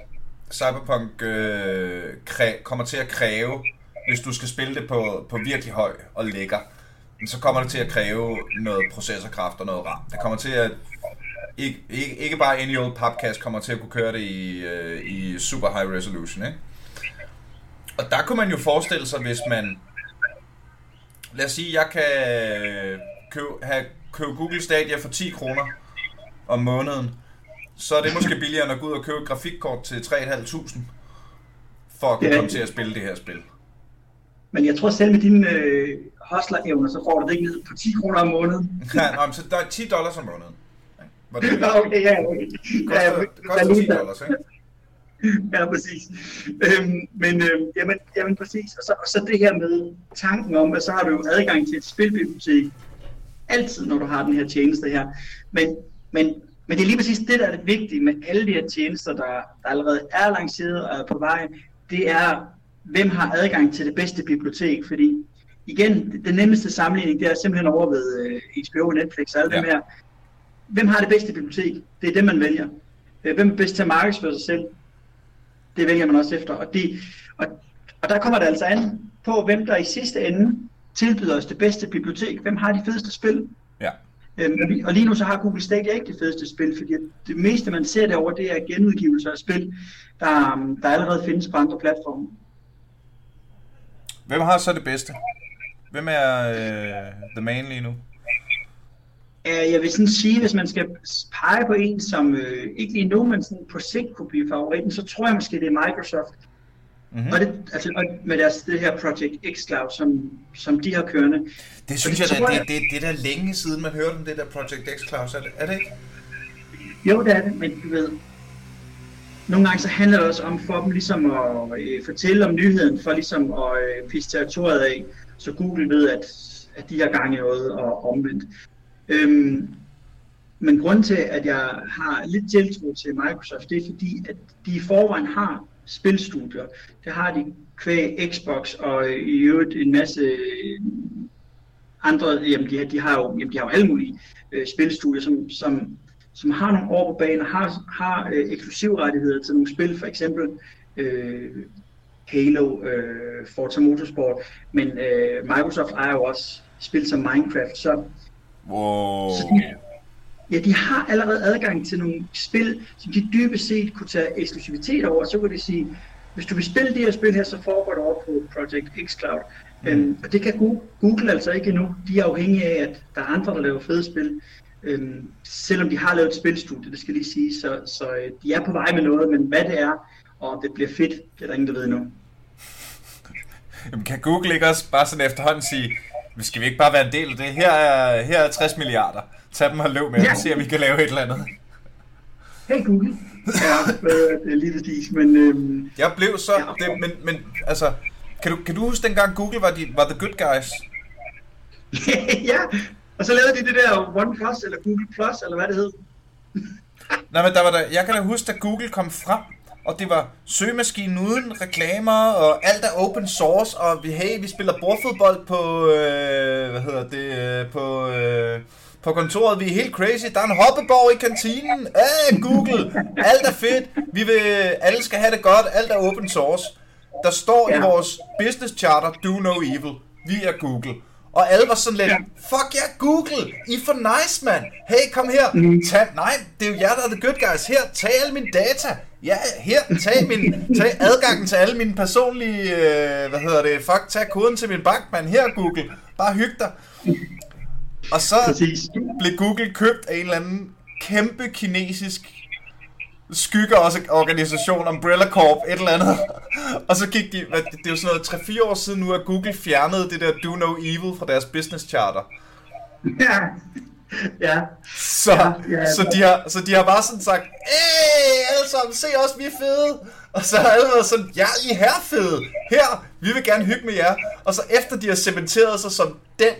Cyberpunk 0.52 1.22
øh, 1.22 2.04
kræ, 2.26 2.52
kommer 2.64 2.86
til 2.86 2.98
at 2.98 3.08
kræve, 3.08 3.64
hvis 4.10 4.20
du 4.20 4.34
skal 4.34 4.48
spille 4.48 4.76
det 4.76 4.88
på, 4.88 5.26
på 5.30 5.38
virkelig 5.46 5.74
høj 5.74 5.92
og 6.14 6.26
lækker, 6.26 6.58
så 7.26 7.40
kommer 7.40 7.62
det 7.62 7.72
til 7.72 7.78
at 7.78 7.90
kræve 7.90 8.38
noget 8.60 8.86
processorkraft 8.94 9.60
og 9.60 9.66
noget 9.66 9.86
RAM. 9.86 10.00
Det 10.12 10.20
kommer 10.22 10.38
til 10.38 10.52
at 10.52 10.72
ikke, 11.58 11.84
ikke, 11.90 12.18
ikke 12.18 12.38
bare 12.38 12.60
any 12.60 12.78
old 12.78 12.96
podcast 12.96 13.42
kommer 13.42 13.60
til 13.60 13.72
at 13.72 13.80
kunne 13.80 13.90
køre 13.90 14.12
det 14.12 14.20
i, 14.20 14.66
øh, 14.66 15.06
i 15.06 15.40
super 15.40 15.72
high 15.72 15.92
resolution, 15.92 16.46
ikke? 16.46 16.58
Og 17.98 18.04
der 18.12 18.22
kunne 18.26 18.38
man 18.38 18.50
jo 18.50 18.58
forestille 18.58 19.08
sig, 19.08 19.22
hvis 19.22 19.40
man... 19.50 19.80
Lad 21.34 21.46
os 21.46 21.52
sige, 21.52 21.74
jeg 21.74 21.90
kan 21.92 22.04
købe, 23.32 23.48
have, 23.62 23.86
købe 24.12 24.32
Google 24.32 24.62
Stadia 24.62 24.98
for 24.98 25.10
10 25.10 25.30
kroner 25.30 25.68
om 26.48 26.60
måneden. 26.60 27.16
Så 27.78 27.96
er 27.96 28.02
det 28.02 28.14
måske 28.14 28.36
billigere 28.40 28.64
end 28.64 28.74
at 28.74 28.80
gå 28.80 28.88
ud 28.88 28.92
og 28.92 29.04
købe 29.04 29.18
et 29.18 29.28
grafikkort 29.28 29.84
til 29.84 29.96
3.500 29.96 30.80
for 32.00 32.08
at 32.08 32.20
kunne 32.20 32.36
komme 32.36 32.50
til 32.50 32.60
at 32.60 32.68
spille 32.68 32.94
det 32.94 33.02
her 33.02 33.16
spil. 33.16 33.42
Men 34.52 34.66
jeg 34.66 34.78
tror 34.78 34.90
selv 34.90 35.12
med 35.12 35.22
dine 35.22 35.50
øh, 35.50 35.98
hustler-evner, 36.32 36.90
så 36.90 37.00
får 37.06 37.20
du 37.20 37.28
det 37.28 37.34
ikke 37.36 37.48
ned 37.50 37.62
på 37.70 37.74
10 37.76 37.92
kroner 38.00 38.20
om 38.20 38.28
måneden. 38.28 38.84
ja, 38.96 39.16
nå, 39.16 39.32
så 39.32 39.42
der 39.50 39.58
er 39.58 39.70
10 39.70 39.88
dollars 39.88 40.18
om 40.18 40.26
måneden. 40.26 40.54
Det, 41.42 41.64
okay, 41.86 42.02
ja, 42.02 42.16
okay. 42.28 42.48
Det 42.50 42.88
koster, 42.88 43.04
ja, 43.04 43.26
koster 43.50 43.74
10 43.76 43.86
dollars, 43.88 44.22
ikke? 44.22 44.38
ja, 45.54 45.66
præcis. 45.66 46.02
Øhm, 46.48 47.00
men 47.14 47.42
øhm, 47.42 47.66
jamen, 47.76 47.98
jamen 48.18 48.36
præcis. 48.36 48.74
Og 48.78 48.84
så, 48.86 48.94
og 49.02 49.08
så 49.08 49.26
det 49.28 49.40
her 49.40 49.54
med 49.54 49.94
tanken 50.16 50.56
om, 50.56 50.74
at 50.74 50.84
så 50.84 50.92
har 50.92 51.04
du 51.04 51.10
jo 51.10 51.24
adgang 51.32 51.68
til 51.68 51.78
et 51.78 51.84
spilbibliotek 51.84 52.72
altid, 53.50 53.86
når 53.86 53.98
du 53.98 54.06
har 54.06 54.24
den 54.24 54.34
her 54.34 54.48
tjeneste 54.48 54.90
her. 54.90 55.08
Men, 55.52 55.76
men, 56.12 56.26
men 56.68 56.78
det 56.78 56.84
er 56.84 56.88
lige 56.88 56.98
præcis 56.98 57.18
det, 57.20 57.40
der 57.40 57.48
er 57.48 57.56
det 57.56 57.66
vigtige 57.66 58.02
med 58.02 58.14
alle 58.28 58.46
de 58.46 58.54
her 58.54 58.68
tjenester, 58.68 59.14
der, 59.14 59.42
der 59.64 59.70
allerede 59.70 60.02
er 60.12 60.30
lanceret 60.30 60.90
og 60.90 61.00
er 61.00 61.06
på 61.06 61.18
vej. 61.18 61.48
Det 61.90 62.10
er, 62.10 62.46
hvem 62.84 63.10
har 63.10 63.32
adgang 63.32 63.74
til 63.74 63.86
det 63.86 63.96
bedste 63.96 64.24
bibliotek, 64.24 64.86
fordi 64.88 65.26
igen, 65.68 66.24
den 66.26 66.36
nemmeste 66.36 66.72
sammenligning, 66.72 67.20
det 67.20 67.32
er 67.32 67.36
simpelthen 67.42 67.68
over 67.68 67.90
ved 67.90 68.20
øh, 68.20 68.42
HBO, 68.70 68.92
Netflix 68.92 69.34
og 69.34 69.42
alt 69.42 69.54
ja. 69.54 69.62
det 69.62 69.66
her. 69.66 69.82
Hvem 70.68 70.88
har 70.88 71.00
det 71.00 71.10
bedste 71.10 71.34
bibliotek? 71.34 71.74
Det 72.02 72.10
er 72.10 72.14
det, 72.14 72.24
man 72.24 72.40
vælger. 72.40 72.68
Øh, 73.24 73.36
hvem 73.36 73.52
er 73.52 73.56
bedst 73.56 73.76
til 73.76 73.82
at 73.82 73.88
markedsføre 73.88 74.34
sig 74.34 74.46
selv? 74.46 74.66
Det 75.78 75.88
vælger 75.88 76.06
man 76.06 76.16
også 76.16 76.36
efter. 76.36 76.54
Og, 76.54 76.74
de, 76.74 77.00
og, 77.38 77.46
og 78.02 78.10
der 78.10 78.20
kommer 78.20 78.40
det 78.40 78.46
altså 78.46 78.66
an 78.66 79.00
på, 79.26 79.42
hvem 79.46 79.66
der 79.66 79.76
i 79.76 79.84
sidste 79.84 80.28
ende 80.28 80.58
tilbyder 80.96 81.38
os 81.38 81.46
det 81.46 81.58
bedste 81.58 81.88
bibliotek. 81.88 82.42
Hvem 82.42 82.58
har 82.58 82.72
de 82.72 82.82
fedeste 82.86 83.12
spil? 83.12 83.48
Ja. 83.82 83.90
Øhm, 84.38 84.86
og 84.86 84.94
lige 84.94 85.06
nu 85.06 85.16
så 85.16 85.24
har 85.24 85.38
Google 85.38 85.62
Stadia 85.62 85.94
ikke 85.94 86.06
det 86.06 86.16
fedeste 86.20 86.50
spil, 86.50 86.78
fordi 86.78 86.94
det 87.28 87.38
meste 87.38 87.72
man 87.72 87.86
ser 87.86 88.08
derovre, 88.08 88.36
det 88.38 88.52
er 88.52 88.76
genudgivelser 88.76 89.32
af 89.32 89.38
spil, 89.38 89.74
der, 90.20 90.76
der 90.82 90.90
allerede 90.90 91.24
findes 91.26 91.48
på 91.48 91.58
andre 91.58 91.80
platforme. 91.80 92.28
Hvem 94.26 94.42
har 94.42 94.58
så 94.58 94.74
det 94.74 94.84
bedste? 94.84 95.14
Hvem 95.98 96.08
er 96.12 96.50
øh, 96.50 97.12
the 97.36 97.42
man 97.42 97.66
lige 97.66 97.82
nu? 97.82 97.96
Jeg 99.46 99.82
vil 99.82 99.92
sådan 99.92 100.08
sige, 100.08 100.40
hvis 100.40 100.54
man 100.54 100.68
skal 100.68 100.86
pege 101.42 101.66
på 101.66 101.74
en, 101.74 102.00
som 102.00 102.36
øh, 102.36 102.68
ikke 102.78 102.94
lige 102.94 103.06
nu, 103.06 103.24
men 103.24 103.44
sådan 103.44 103.66
på 103.72 103.80
sigt 103.80 104.08
kunne 104.16 104.28
blive 104.28 104.50
favoritten, 104.50 104.92
så 104.92 105.04
tror 105.04 105.28
jeg 105.28 105.36
måske, 105.36 105.60
det 105.60 105.68
er 105.68 105.88
Microsoft. 105.88 106.40
Mm-hmm. 107.12 107.32
Og, 107.32 107.40
det, 107.40 107.54
altså, 107.74 107.92
og 107.96 108.04
med 108.26 108.38
deres, 108.38 108.58
det 108.58 108.80
her 108.80 108.98
Project 108.98 109.34
X-Cloud, 109.46 109.98
som, 109.98 110.32
som 110.56 110.80
de 110.80 110.96
har 110.96 111.04
kørende. 111.04 111.40
Det 111.90 112.00
synes 112.00 112.20
det, 112.20 112.40
jeg, 112.40 112.48
da, 112.48 112.54
det, 112.54 112.68
det, 112.68 112.82
det 112.92 113.04
er 113.04 113.12
da 113.12 113.18
længe 113.18 113.54
siden, 113.54 113.82
man 113.82 113.92
hørte 113.92 114.16
om 114.16 114.26
det 114.26 114.38
der 114.38 114.46
Project 114.46 114.90
X-Cloud, 114.90 115.38
er 115.38 115.42
det, 115.42 115.52
er 115.58 115.66
det 115.66 115.74
ikke? 115.74 115.92
Jo, 117.06 117.24
det 117.24 117.36
er 117.36 117.42
det, 117.42 117.56
men 117.56 117.82
du 117.82 117.90
ved, 117.90 118.10
nogle 119.48 119.68
gange 119.68 119.82
så 119.82 119.88
handler 119.88 120.18
det 120.18 120.28
også 120.28 120.44
om 120.44 120.60
for 120.60 120.82
dem 120.82 120.92
ligesom 120.92 121.32
at 121.32 121.80
øh, 121.80 122.06
fortælle 122.06 122.46
om 122.46 122.56
nyheden, 122.56 123.00
for 123.04 123.14
ligesom 123.14 123.54
at 123.54 123.72
øh, 124.04 124.10
pisse 124.10 124.30
territoriet 124.30 124.80
af, 124.80 125.04
så 125.38 125.54
Google 125.54 125.90
ved, 125.90 126.10
at, 126.10 126.26
at 126.76 126.90
de 126.90 127.02
har 127.02 127.10
gang 127.10 127.34
i 127.34 127.38
noget 127.38 127.72
og 127.72 128.10
omvendt. 128.10 128.44
Øhm, 129.08 129.70
men 130.60 130.80
grund 130.80 131.04
til, 131.04 131.16
at 131.16 131.46
jeg 131.46 131.70
har 131.90 132.26
lidt 132.28 132.52
tiltro 132.52 132.94
til 132.94 133.16
Microsoft, 133.16 133.70
det 133.70 133.78
er 133.78 133.86
fordi, 133.92 134.24
at 134.30 134.36
de 134.66 134.76
i 134.76 134.80
forvejen 134.80 135.26
har 135.26 135.64
spilstudier. 135.86 136.66
Det 137.04 137.12
har 137.12 137.34
de 137.34 137.54
kvæg 137.78 138.30
Xbox 138.34 138.74
og 138.74 139.10
i 139.12 139.40
øvrigt 139.40 139.76
en 139.76 139.92
masse 139.92 140.38
andre, 142.04 142.28
jamen 142.30 142.70
de, 142.70 142.86
de 142.86 143.00
har 143.00 143.20
jo, 143.20 143.38
jamen 143.40 143.54
de 143.54 143.58
har 143.58 143.66
jo 143.66 143.70
alle 143.70 143.88
mulige 143.88 144.20
øh, 144.52 144.68
spilstudier, 144.68 145.22
som, 145.22 145.50
som, 145.50 145.98
som 146.34 146.52
har 146.52 146.72
nogle 146.72 146.92
år 146.92 147.14
på 147.14 147.18
banen 147.18 147.42
og 147.42 147.48
har, 147.48 147.84
har 147.92 148.30
øh, 148.34 148.52
eksklusivrettigheder 148.52 149.44
til 149.44 149.54
nogle 149.54 149.74
spil, 149.74 150.00
for 150.00 150.06
eksempel 150.06 150.50
øh, 150.98 151.52
Halo, 152.28 152.84
øh, 152.84 153.48
Forza 153.56 153.80
Motorsport, 153.80 154.36
men 154.72 154.88
øh, 154.88 155.44
Microsoft 155.44 155.92
ejer 155.92 156.12
jo 156.12 156.24
også 156.24 156.62
spil 156.80 157.10
som 157.10 157.20
Minecraft, 157.20 157.78
så, 157.78 158.04
wow. 158.70 159.30
så 159.30 159.48
de, 159.52 159.76
ja, 160.52 160.60
de 160.60 160.76
har 160.76 161.06
allerede 161.10 161.44
adgang 161.44 161.88
til 161.88 162.00
nogle 162.00 162.28
spil, 162.34 162.82
som 162.98 163.14
de 163.14 163.28
dybest 163.34 163.68
set 163.68 163.94
kunne 163.94 164.08
tage 164.08 164.40
eksklusivitet 164.40 165.06
over, 165.06 165.26
så 165.26 165.40
kunne 165.40 165.54
de 165.54 165.62
sige, 165.62 165.88
hvis 166.38 166.46
du 166.46 166.56
vil 166.56 166.64
spille 166.64 166.94
det 166.94 166.98
her 166.98 167.12
spil 167.12 167.34
her, 167.34 167.44
så 167.44 167.62
foregår 167.62 167.94
det 167.94 168.04
over 168.04 168.14
på 168.14 168.32
Project 168.54 168.88
X 169.08 169.20
Cloud. 169.20 169.40
Mm. 169.84 169.88
Øhm, 169.88 170.18
og 170.24 170.32
det 170.32 170.42
kan 170.42 170.82
Google, 171.02 171.32
altså 171.32 171.52
ikke 171.52 171.70
endnu. 171.70 171.96
De 172.08 172.20
er 172.20 172.24
afhængige 172.24 172.64
af, 172.64 172.84
at 172.84 173.04
der 173.16 173.22
er 173.22 173.26
andre, 173.26 173.54
der 173.54 173.62
laver 173.62 173.80
fede 173.80 174.04
spil. 174.04 174.42
Øhm, 174.84 175.32
selvom 175.44 175.90
de 175.90 175.98
har 175.98 176.16
lavet 176.16 176.28
et 176.28 176.36
spilstudie, 176.36 176.92
det 176.92 177.00
skal 177.00 177.14
lige 177.14 177.26
sige, 177.26 177.62
så, 177.62 177.82
så 177.86 178.06
øh, 178.06 178.32
de 178.44 178.54
er 178.54 178.66
på 178.66 178.72
vej 178.72 178.92
med 178.94 179.02
noget, 179.02 179.30
men 179.30 179.42
hvad 179.42 179.64
det 179.64 179.82
er, 179.82 180.08
og 180.40 180.60
det 180.64 180.74
bliver 180.74 180.90
fedt, 180.98 181.12
det 181.12 181.44
er 181.44 181.48
der 181.48 181.54
ingen, 181.54 181.68
der 181.68 181.74
ved 181.74 181.84
endnu. 181.84 182.12
Jamen, 183.92 184.06
kan 184.06 184.20
Google 184.20 184.54
ikke 184.54 184.68
også 184.68 184.92
bare 184.92 185.06
sådan 185.06 185.26
efterhånden 185.26 185.62
sige, 185.62 185.98
skal 186.40 186.62
vi 186.62 186.66
ikke 186.66 186.78
bare 186.78 186.94
være 186.94 187.06
en 187.06 187.12
del 187.12 187.32
af 187.32 187.38
det? 187.38 187.46
Her 187.46 187.72
er, 187.72 188.22
her 188.22 188.40
er 188.40 188.52
60 188.52 188.78
milliarder. 188.78 189.22
Tag 189.52 189.70
dem 189.72 189.80
og 189.80 189.90
løb 189.90 190.12
med, 190.12 190.22
ja. 190.22 190.32
og 190.32 190.38
se 190.38 190.54
om 190.54 190.60
vi 190.60 190.66
kan 190.66 190.80
lave 190.80 191.04
et 191.04 191.08
eller 191.08 191.22
andet. 191.22 191.46
Hey 192.68 192.86
Google. 192.86 193.18
Ja, 193.48 193.92
det 194.46 194.52
er 194.52 194.56
lige 194.56 194.74
præcis, 194.74 195.12
men... 195.12 195.38
Øhm, 195.38 195.92
jeg 195.98 196.12
blev 196.18 196.38
så... 196.38 196.52
Ja. 196.54 196.86
Det, 196.86 197.00
men, 197.00 197.12
men 197.24 197.36
altså, 197.68 197.94
kan 198.44 198.52
du, 198.52 198.58
kan 198.66 198.76
du 198.76 198.82
huske 198.82 199.08
dengang 199.08 199.36
Google 199.36 199.62
var, 199.62 199.72
de, 199.72 199.94
var 199.96 200.10
the 200.10 200.20
good 200.20 200.34
guys? 200.38 200.70
ja, 202.52 202.60
og 203.18 203.26
så 203.26 203.34
lavede 203.34 203.62
de 203.62 203.66
det 203.66 203.76
der 203.76 204.18
One 204.18 204.36
Plus, 204.36 204.64
eller 204.64 204.78
Google 204.84 205.08
Plus, 205.16 205.42
eller 205.44 205.58
hvad 205.58 205.68
det 205.68 205.76
hed. 205.76 205.92
Nej, 207.32 207.44
men 207.44 207.54
der 207.54 207.64
var 207.64 207.72
der, 207.72 207.80
jeg 207.92 208.06
kan 208.06 208.16
da 208.16 208.22
huske, 208.22 208.52
at 208.52 208.60
Google 208.60 208.90
kom 208.90 209.12
frem, 209.12 209.42
og 209.88 210.00
det 210.00 210.10
var 210.10 210.28
søgemaskinen 210.46 211.18
uden 211.18 211.62
reklamer, 211.62 212.32
og 212.32 212.68
alt 212.68 212.86
er 212.86 212.92
open 212.98 213.28
source, 213.28 213.78
og 213.78 214.04
vi, 214.04 214.12
hey, 214.12 214.42
vi 214.42 214.48
spiller 214.48 214.74
bordfodbold 214.80 215.46
på, 215.46 215.88
øh, 215.88 216.72
hvad 216.72 216.82
hedder 216.82 217.04
det, 217.10 217.28
øh, 217.40 217.72
på, 217.72 218.08
øh, 218.08 218.60
på 219.02 219.14
kontoret, 219.14 219.60
vi 219.60 219.66
er 219.66 219.74
helt 219.74 219.96
crazy, 219.96 220.26
der 220.34 220.40
er 220.40 220.44
en 220.44 220.58
hoppeborg 220.62 221.14
i 221.14 221.18
kantinen, 221.18 221.88
øh, 221.88 222.42
Google, 222.42 223.06
alt 223.18 223.48
er 223.48 223.52
fedt, 223.52 223.90
vi 224.14 224.24
vil, 224.24 224.40
alle 224.82 225.04
skal 225.04 225.20
have 225.20 225.32
det 225.32 225.42
godt, 225.42 225.66
alt 225.74 225.92
er 225.92 225.98
open 225.98 226.30
source. 226.30 226.64
Der 227.24 227.32
står 227.32 227.70
ja. 227.72 227.78
i 227.78 227.82
vores 227.82 228.20
business 228.42 228.74
charter, 228.78 229.12
do 229.24 229.40
no 229.40 229.54
evil, 229.54 229.94
vi 230.28 230.44
er 230.44 230.52
Google. 230.60 230.94
Og 231.38 231.52
alle 231.54 231.68
var 231.68 231.76
sådan 231.76 231.98
lidt, 231.98 232.12
fuck 232.50 232.76
ja, 232.76 232.80
yeah, 232.80 232.98
Google, 232.98 233.54
I 233.68 233.74
er 233.74 233.80
for 233.86 233.94
nice, 233.94 234.46
man. 234.46 234.62
Hey, 234.90 235.12
kom 235.14 235.30
her. 235.30 235.52
Mm. 235.54 235.82
Tag, 235.90 236.08
nej, 236.16 236.34
det 236.60 236.68
er 236.68 236.72
jo 236.72 236.78
jer, 236.80 236.96
der 236.96 237.04
er 237.04 237.08
the 237.08 237.22
good 237.22 237.50
guys. 237.50 237.66
Her, 237.68 237.82
tag 237.94 238.10
alle 238.22 238.34
mine 238.34 238.48
data. 238.54 238.98
Ja, 239.24 239.38
her, 239.60 239.82
tag, 240.04 240.28
min, 240.28 240.76
tag 240.78 240.98
adgangen 241.00 241.48
til 241.48 241.56
alle 241.56 241.78
mine 241.78 241.96
personlige, 241.96 242.62
øh, 242.62 243.30
hvad 243.30 243.40
hedder 243.40 243.62
det, 243.62 243.82
fuck, 243.82 244.04
tag 244.10 244.30
koden 244.30 244.56
til 244.56 244.70
min 244.70 244.82
bank, 244.84 245.04
man. 245.12 245.28
Her, 245.28 245.44
Google. 245.56 245.84
Bare 246.18 246.34
hyg 246.34 246.52
dig. 246.60 246.72
Og 248.12 248.22
så 248.22 248.36
Præcis. 248.46 248.80
blev 249.20 249.38
Google 249.38 249.74
købt 249.74 250.06
af 250.08 250.16
en 250.16 250.22
eller 250.22 250.36
anden 250.36 250.72
kæmpe 251.02 251.50
kinesisk 251.54 252.22
skygger 253.32 253.78
også 253.78 254.00
organisation, 254.10 254.88
Umbrella 254.88 255.30
Corp, 255.30 255.58
et 255.68 255.74
eller 255.74 255.92
andet. 255.92 256.18
Og 256.88 256.96
så 256.96 257.08
gik 257.08 257.32
de, 257.32 257.46
hvad, 257.50 257.62
det 257.62 257.86
er 257.86 257.90
jo 257.90 257.96
sådan 257.96 258.16
noget 258.16 258.28
3-4 258.28 258.64
år 258.64 258.74
siden 258.74 259.00
nu, 259.00 259.14
at 259.14 259.26
Google 259.26 259.54
fjernede 259.54 260.10
det 260.10 260.22
der 260.22 260.32
Do 260.44 260.56
No 260.56 260.76
Evil 260.76 261.20
fra 261.20 261.26
deres 261.26 261.46
business 261.46 261.86
charter. 261.86 262.22
Ja. 263.20 263.40
Ja. 264.42 264.62
Så, 264.98 265.34
ja, 265.34 265.52
ja, 265.70 265.94
så, 265.94 266.10
de 266.14 266.22
har, 266.22 266.44
så 266.48 266.62
de 266.62 266.74
har 266.74 266.84
bare 266.84 267.04
sådan 267.04 267.22
sagt, 267.22 267.44
Hey, 267.44 268.56
alle 268.56 268.70
sammen, 268.70 268.94
se 268.94 269.08
os, 269.26 269.38
vi 269.38 269.46
er 269.46 269.52
fede. 269.60 270.00
Og 270.34 270.46
så 270.46 270.58
har 270.58 270.70
alle 270.70 270.88
været 270.94 271.06
sådan, 271.06 271.32
ja, 271.36 271.48
I 271.66 271.72
er 271.72 271.76
her 271.76 271.94
fede. 272.04 272.42
Her, 272.70 273.06
vi 273.20 273.34
vil 273.34 273.44
gerne 273.44 273.66
hygge 273.66 273.86
med 273.86 273.94
jer. 273.94 274.16
Og 274.46 274.54
så 274.54 274.62
efter 274.70 274.96
de 274.96 275.08
har 275.08 275.16
cementeret 275.16 275.80
sig 275.80 275.92
som 275.92 276.18
den 276.40 276.54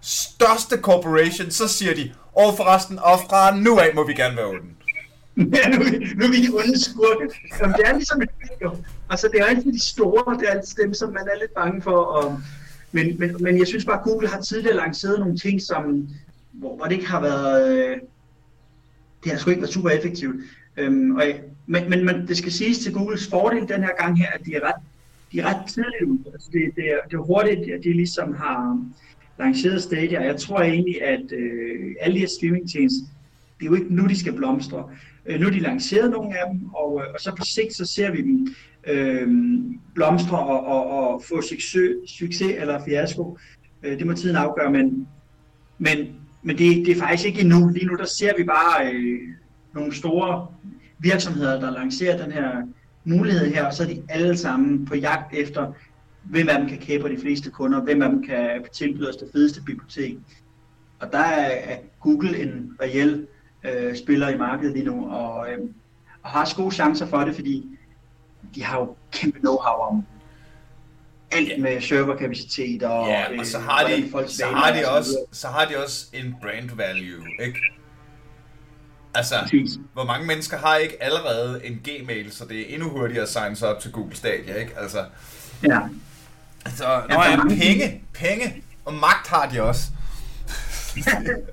største 0.00 0.76
corporation, 0.80 1.50
så 1.50 1.68
siger 1.68 1.94
de, 1.94 2.12
og 2.36 2.56
forresten, 2.56 2.98
og 2.98 3.20
fra 3.30 3.56
nu 3.56 3.78
af 3.78 3.90
må 3.94 4.06
vi 4.06 4.14
gerne 4.14 4.36
være 4.36 4.46
åbne. 4.46 4.73
Ja, 5.36 5.68
nu, 5.68 5.84
nu 6.16 6.24
er 6.24 6.30
vi 6.30 6.48
onde 6.48 6.80
skurke. 6.80 7.34
Jamen, 7.60 7.74
det 7.76 7.86
er 7.86 7.94
ligesom 7.94 8.22
et 8.22 8.28
video. 8.42 8.76
Altså, 9.10 9.28
det 9.32 9.40
er 9.40 9.44
altid 9.44 9.72
de 9.72 9.84
store, 9.84 10.38
det 10.38 10.48
er 10.48 10.52
altid 10.52 10.82
dem, 10.82 10.94
som 10.94 11.08
man 11.12 11.22
er 11.22 11.38
lidt 11.40 11.54
bange 11.54 11.82
for. 11.82 11.96
Og, 11.96 12.40
men, 12.92 13.18
men, 13.18 13.36
men 13.40 13.58
jeg 13.58 13.66
synes 13.66 13.84
bare, 13.84 13.98
at 13.98 14.04
Google 14.04 14.28
har 14.28 14.40
tidligere 14.40 14.76
lanceret 14.76 15.20
nogle 15.20 15.36
ting, 15.36 15.62
som, 15.62 16.08
hvor, 16.52 16.76
hvor 16.76 16.84
det 16.84 16.92
ikke 16.92 17.06
har 17.06 17.20
været... 17.20 17.78
Øh, 17.78 17.96
det 19.24 19.32
har 19.32 19.38
sgu 19.38 19.50
ikke 19.50 19.62
været 19.62 19.74
super 19.74 19.90
effektivt. 19.90 20.36
Øhm, 20.76 21.16
og, 21.16 21.22
men, 21.66 21.90
men, 21.90 22.04
man, 22.04 22.26
det 22.28 22.36
skal 22.36 22.52
siges 22.52 22.78
til 22.78 22.92
Googles 22.92 23.28
fordel 23.30 23.68
den 23.68 23.82
her 23.82 23.96
gang 24.02 24.18
her, 24.18 24.30
at 24.30 24.40
de 24.46 24.54
er 24.54 24.60
ret, 24.60 24.82
de 25.32 25.40
er 25.40 25.44
ret 25.44 25.66
tidligt 25.66 26.02
ude. 26.06 26.32
Altså 26.32 26.48
det, 26.52 26.60
det, 26.76 26.84
er, 26.92 26.98
det 27.10 27.14
er 27.14 27.22
hurtigt, 27.22 27.60
at 27.60 27.84
de 27.84 27.92
ligesom 27.92 28.34
har 28.34 28.84
lanceret 29.38 29.82
Stadia, 29.82 30.22
jeg 30.22 30.36
tror 30.36 30.60
egentlig, 30.60 31.02
at 31.02 31.32
øh, 31.32 31.94
alle 32.00 32.14
de 32.14 32.20
her 32.20 32.28
streamingtjenester, 32.38 33.06
det 33.58 33.66
er 33.66 33.70
jo 33.70 33.74
ikke 33.74 33.94
nu, 33.94 34.06
de 34.06 34.18
skal 34.18 34.32
blomstre. 34.32 34.90
Øh, 35.26 35.40
nu 35.40 35.46
er 35.46 35.50
de 35.50 35.60
lanceret 35.60 36.10
nogle 36.10 36.38
af 36.38 36.50
dem, 36.52 36.74
og, 36.74 37.02
øh, 37.02 37.12
og 37.14 37.20
så 37.20 37.34
på 37.38 37.44
sigt, 37.44 37.76
så 37.76 37.86
ser 37.86 38.10
vi 38.10 38.22
dem 38.22 38.54
øh, 38.86 39.28
blomstre 39.94 40.38
og, 40.38 40.66
og, 40.66 40.90
og 40.90 41.22
få 41.28 41.42
succes, 41.42 41.96
succes 42.06 42.52
eller 42.58 42.84
fiasko. 42.84 43.38
Øh, 43.82 43.98
det 43.98 44.06
må 44.06 44.12
tiden 44.12 44.36
afgøre, 44.36 44.70
men, 44.70 45.08
men, 45.78 45.98
men 46.42 46.58
det, 46.58 46.86
det 46.86 46.96
er 46.96 47.00
faktisk 47.00 47.26
ikke 47.26 47.40
endnu. 47.40 47.68
Lige 47.68 47.86
nu, 47.86 47.94
der 47.94 48.04
ser 48.04 48.32
vi 48.38 48.44
bare 48.44 48.92
øh, 48.92 49.20
nogle 49.74 49.94
store 49.94 50.46
virksomheder, 50.98 51.60
der 51.60 51.70
lancerer 51.70 52.24
den 52.24 52.32
her 52.32 52.68
mulighed 53.04 53.46
her, 53.46 53.66
og 53.66 53.74
så 53.74 53.82
er 53.82 53.86
de 53.86 54.02
alle 54.08 54.36
sammen 54.36 54.86
på 54.86 54.94
jagt 54.94 55.34
efter, 55.34 55.72
hvem 56.22 56.48
af 56.48 56.58
dem 56.58 56.68
kan 56.68 56.78
kæbe 56.78 57.08
de 57.08 57.20
fleste 57.20 57.50
kunder, 57.50 57.80
hvem 57.80 58.02
af 58.02 58.08
dem 58.08 58.22
kan 58.22 58.64
tilbyde 58.72 59.08
os 59.08 59.16
det 59.16 59.28
fedeste 59.32 59.62
bibliotek. 59.62 60.18
Og 61.00 61.12
der 61.12 61.18
er 61.18 61.78
Google 62.00 62.42
en 62.42 62.76
reel 62.82 63.26
øh, 63.64 63.96
spiller 63.96 64.28
i 64.28 64.38
markedet 64.38 64.72
lige 64.72 64.84
nu, 64.84 65.10
og, 65.10 65.52
øh, 65.52 65.58
og 66.22 66.30
har 66.30 66.52
gode 66.56 66.74
chancer 66.74 67.06
for 67.06 67.18
det, 67.18 67.34
fordi 67.34 67.66
de 68.54 68.64
har 68.64 68.78
jo 68.78 68.96
kæmpe 69.12 69.38
know-how 69.38 69.88
om 69.88 70.04
alt 71.32 71.62
med 71.62 71.80
serverkapacitet 71.80 72.82
og, 72.82 73.08
ja, 73.08 73.38
og 73.38 73.46
så 73.46 73.58
har 73.58 73.88
de, 73.88 74.28
så 74.28 74.46
har 74.46 74.72
de 74.72 74.88
også, 74.88 75.24
så 75.32 75.48
har 75.48 75.64
de 75.64 75.76
også 75.84 76.06
en 76.12 76.36
brand 76.42 76.70
value, 76.76 77.26
ikke? 77.46 77.60
Altså, 79.14 79.34
Præcis. 79.42 79.78
hvor 79.92 80.04
mange 80.04 80.26
mennesker 80.26 80.58
har 80.58 80.76
ikke 80.76 81.02
allerede 81.02 81.66
en 81.66 81.80
Gmail, 81.84 82.32
så 82.32 82.44
det 82.44 82.60
er 82.60 82.74
endnu 82.74 82.88
hurtigere 82.88 83.22
at 83.22 83.28
signe 83.28 83.56
sig 83.56 83.68
op 83.68 83.80
til 83.80 83.92
Google 83.92 84.16
Stadia, 84.16 84.54
ikke? 84.54 84.72
Altså, 84.76 85.04
ja. 85.62 85.80
Altså, 86.66 87.02
når 87.08 87.24
ja, 87.24 87.36
er 87.36 87.42
penge, 87.42 88.02
penge 88.14 88.62
og 88.84 88.94
magt 88.94 89.28
har 89.28 89.48
de 89.48 89.62
også. 89.62 89.82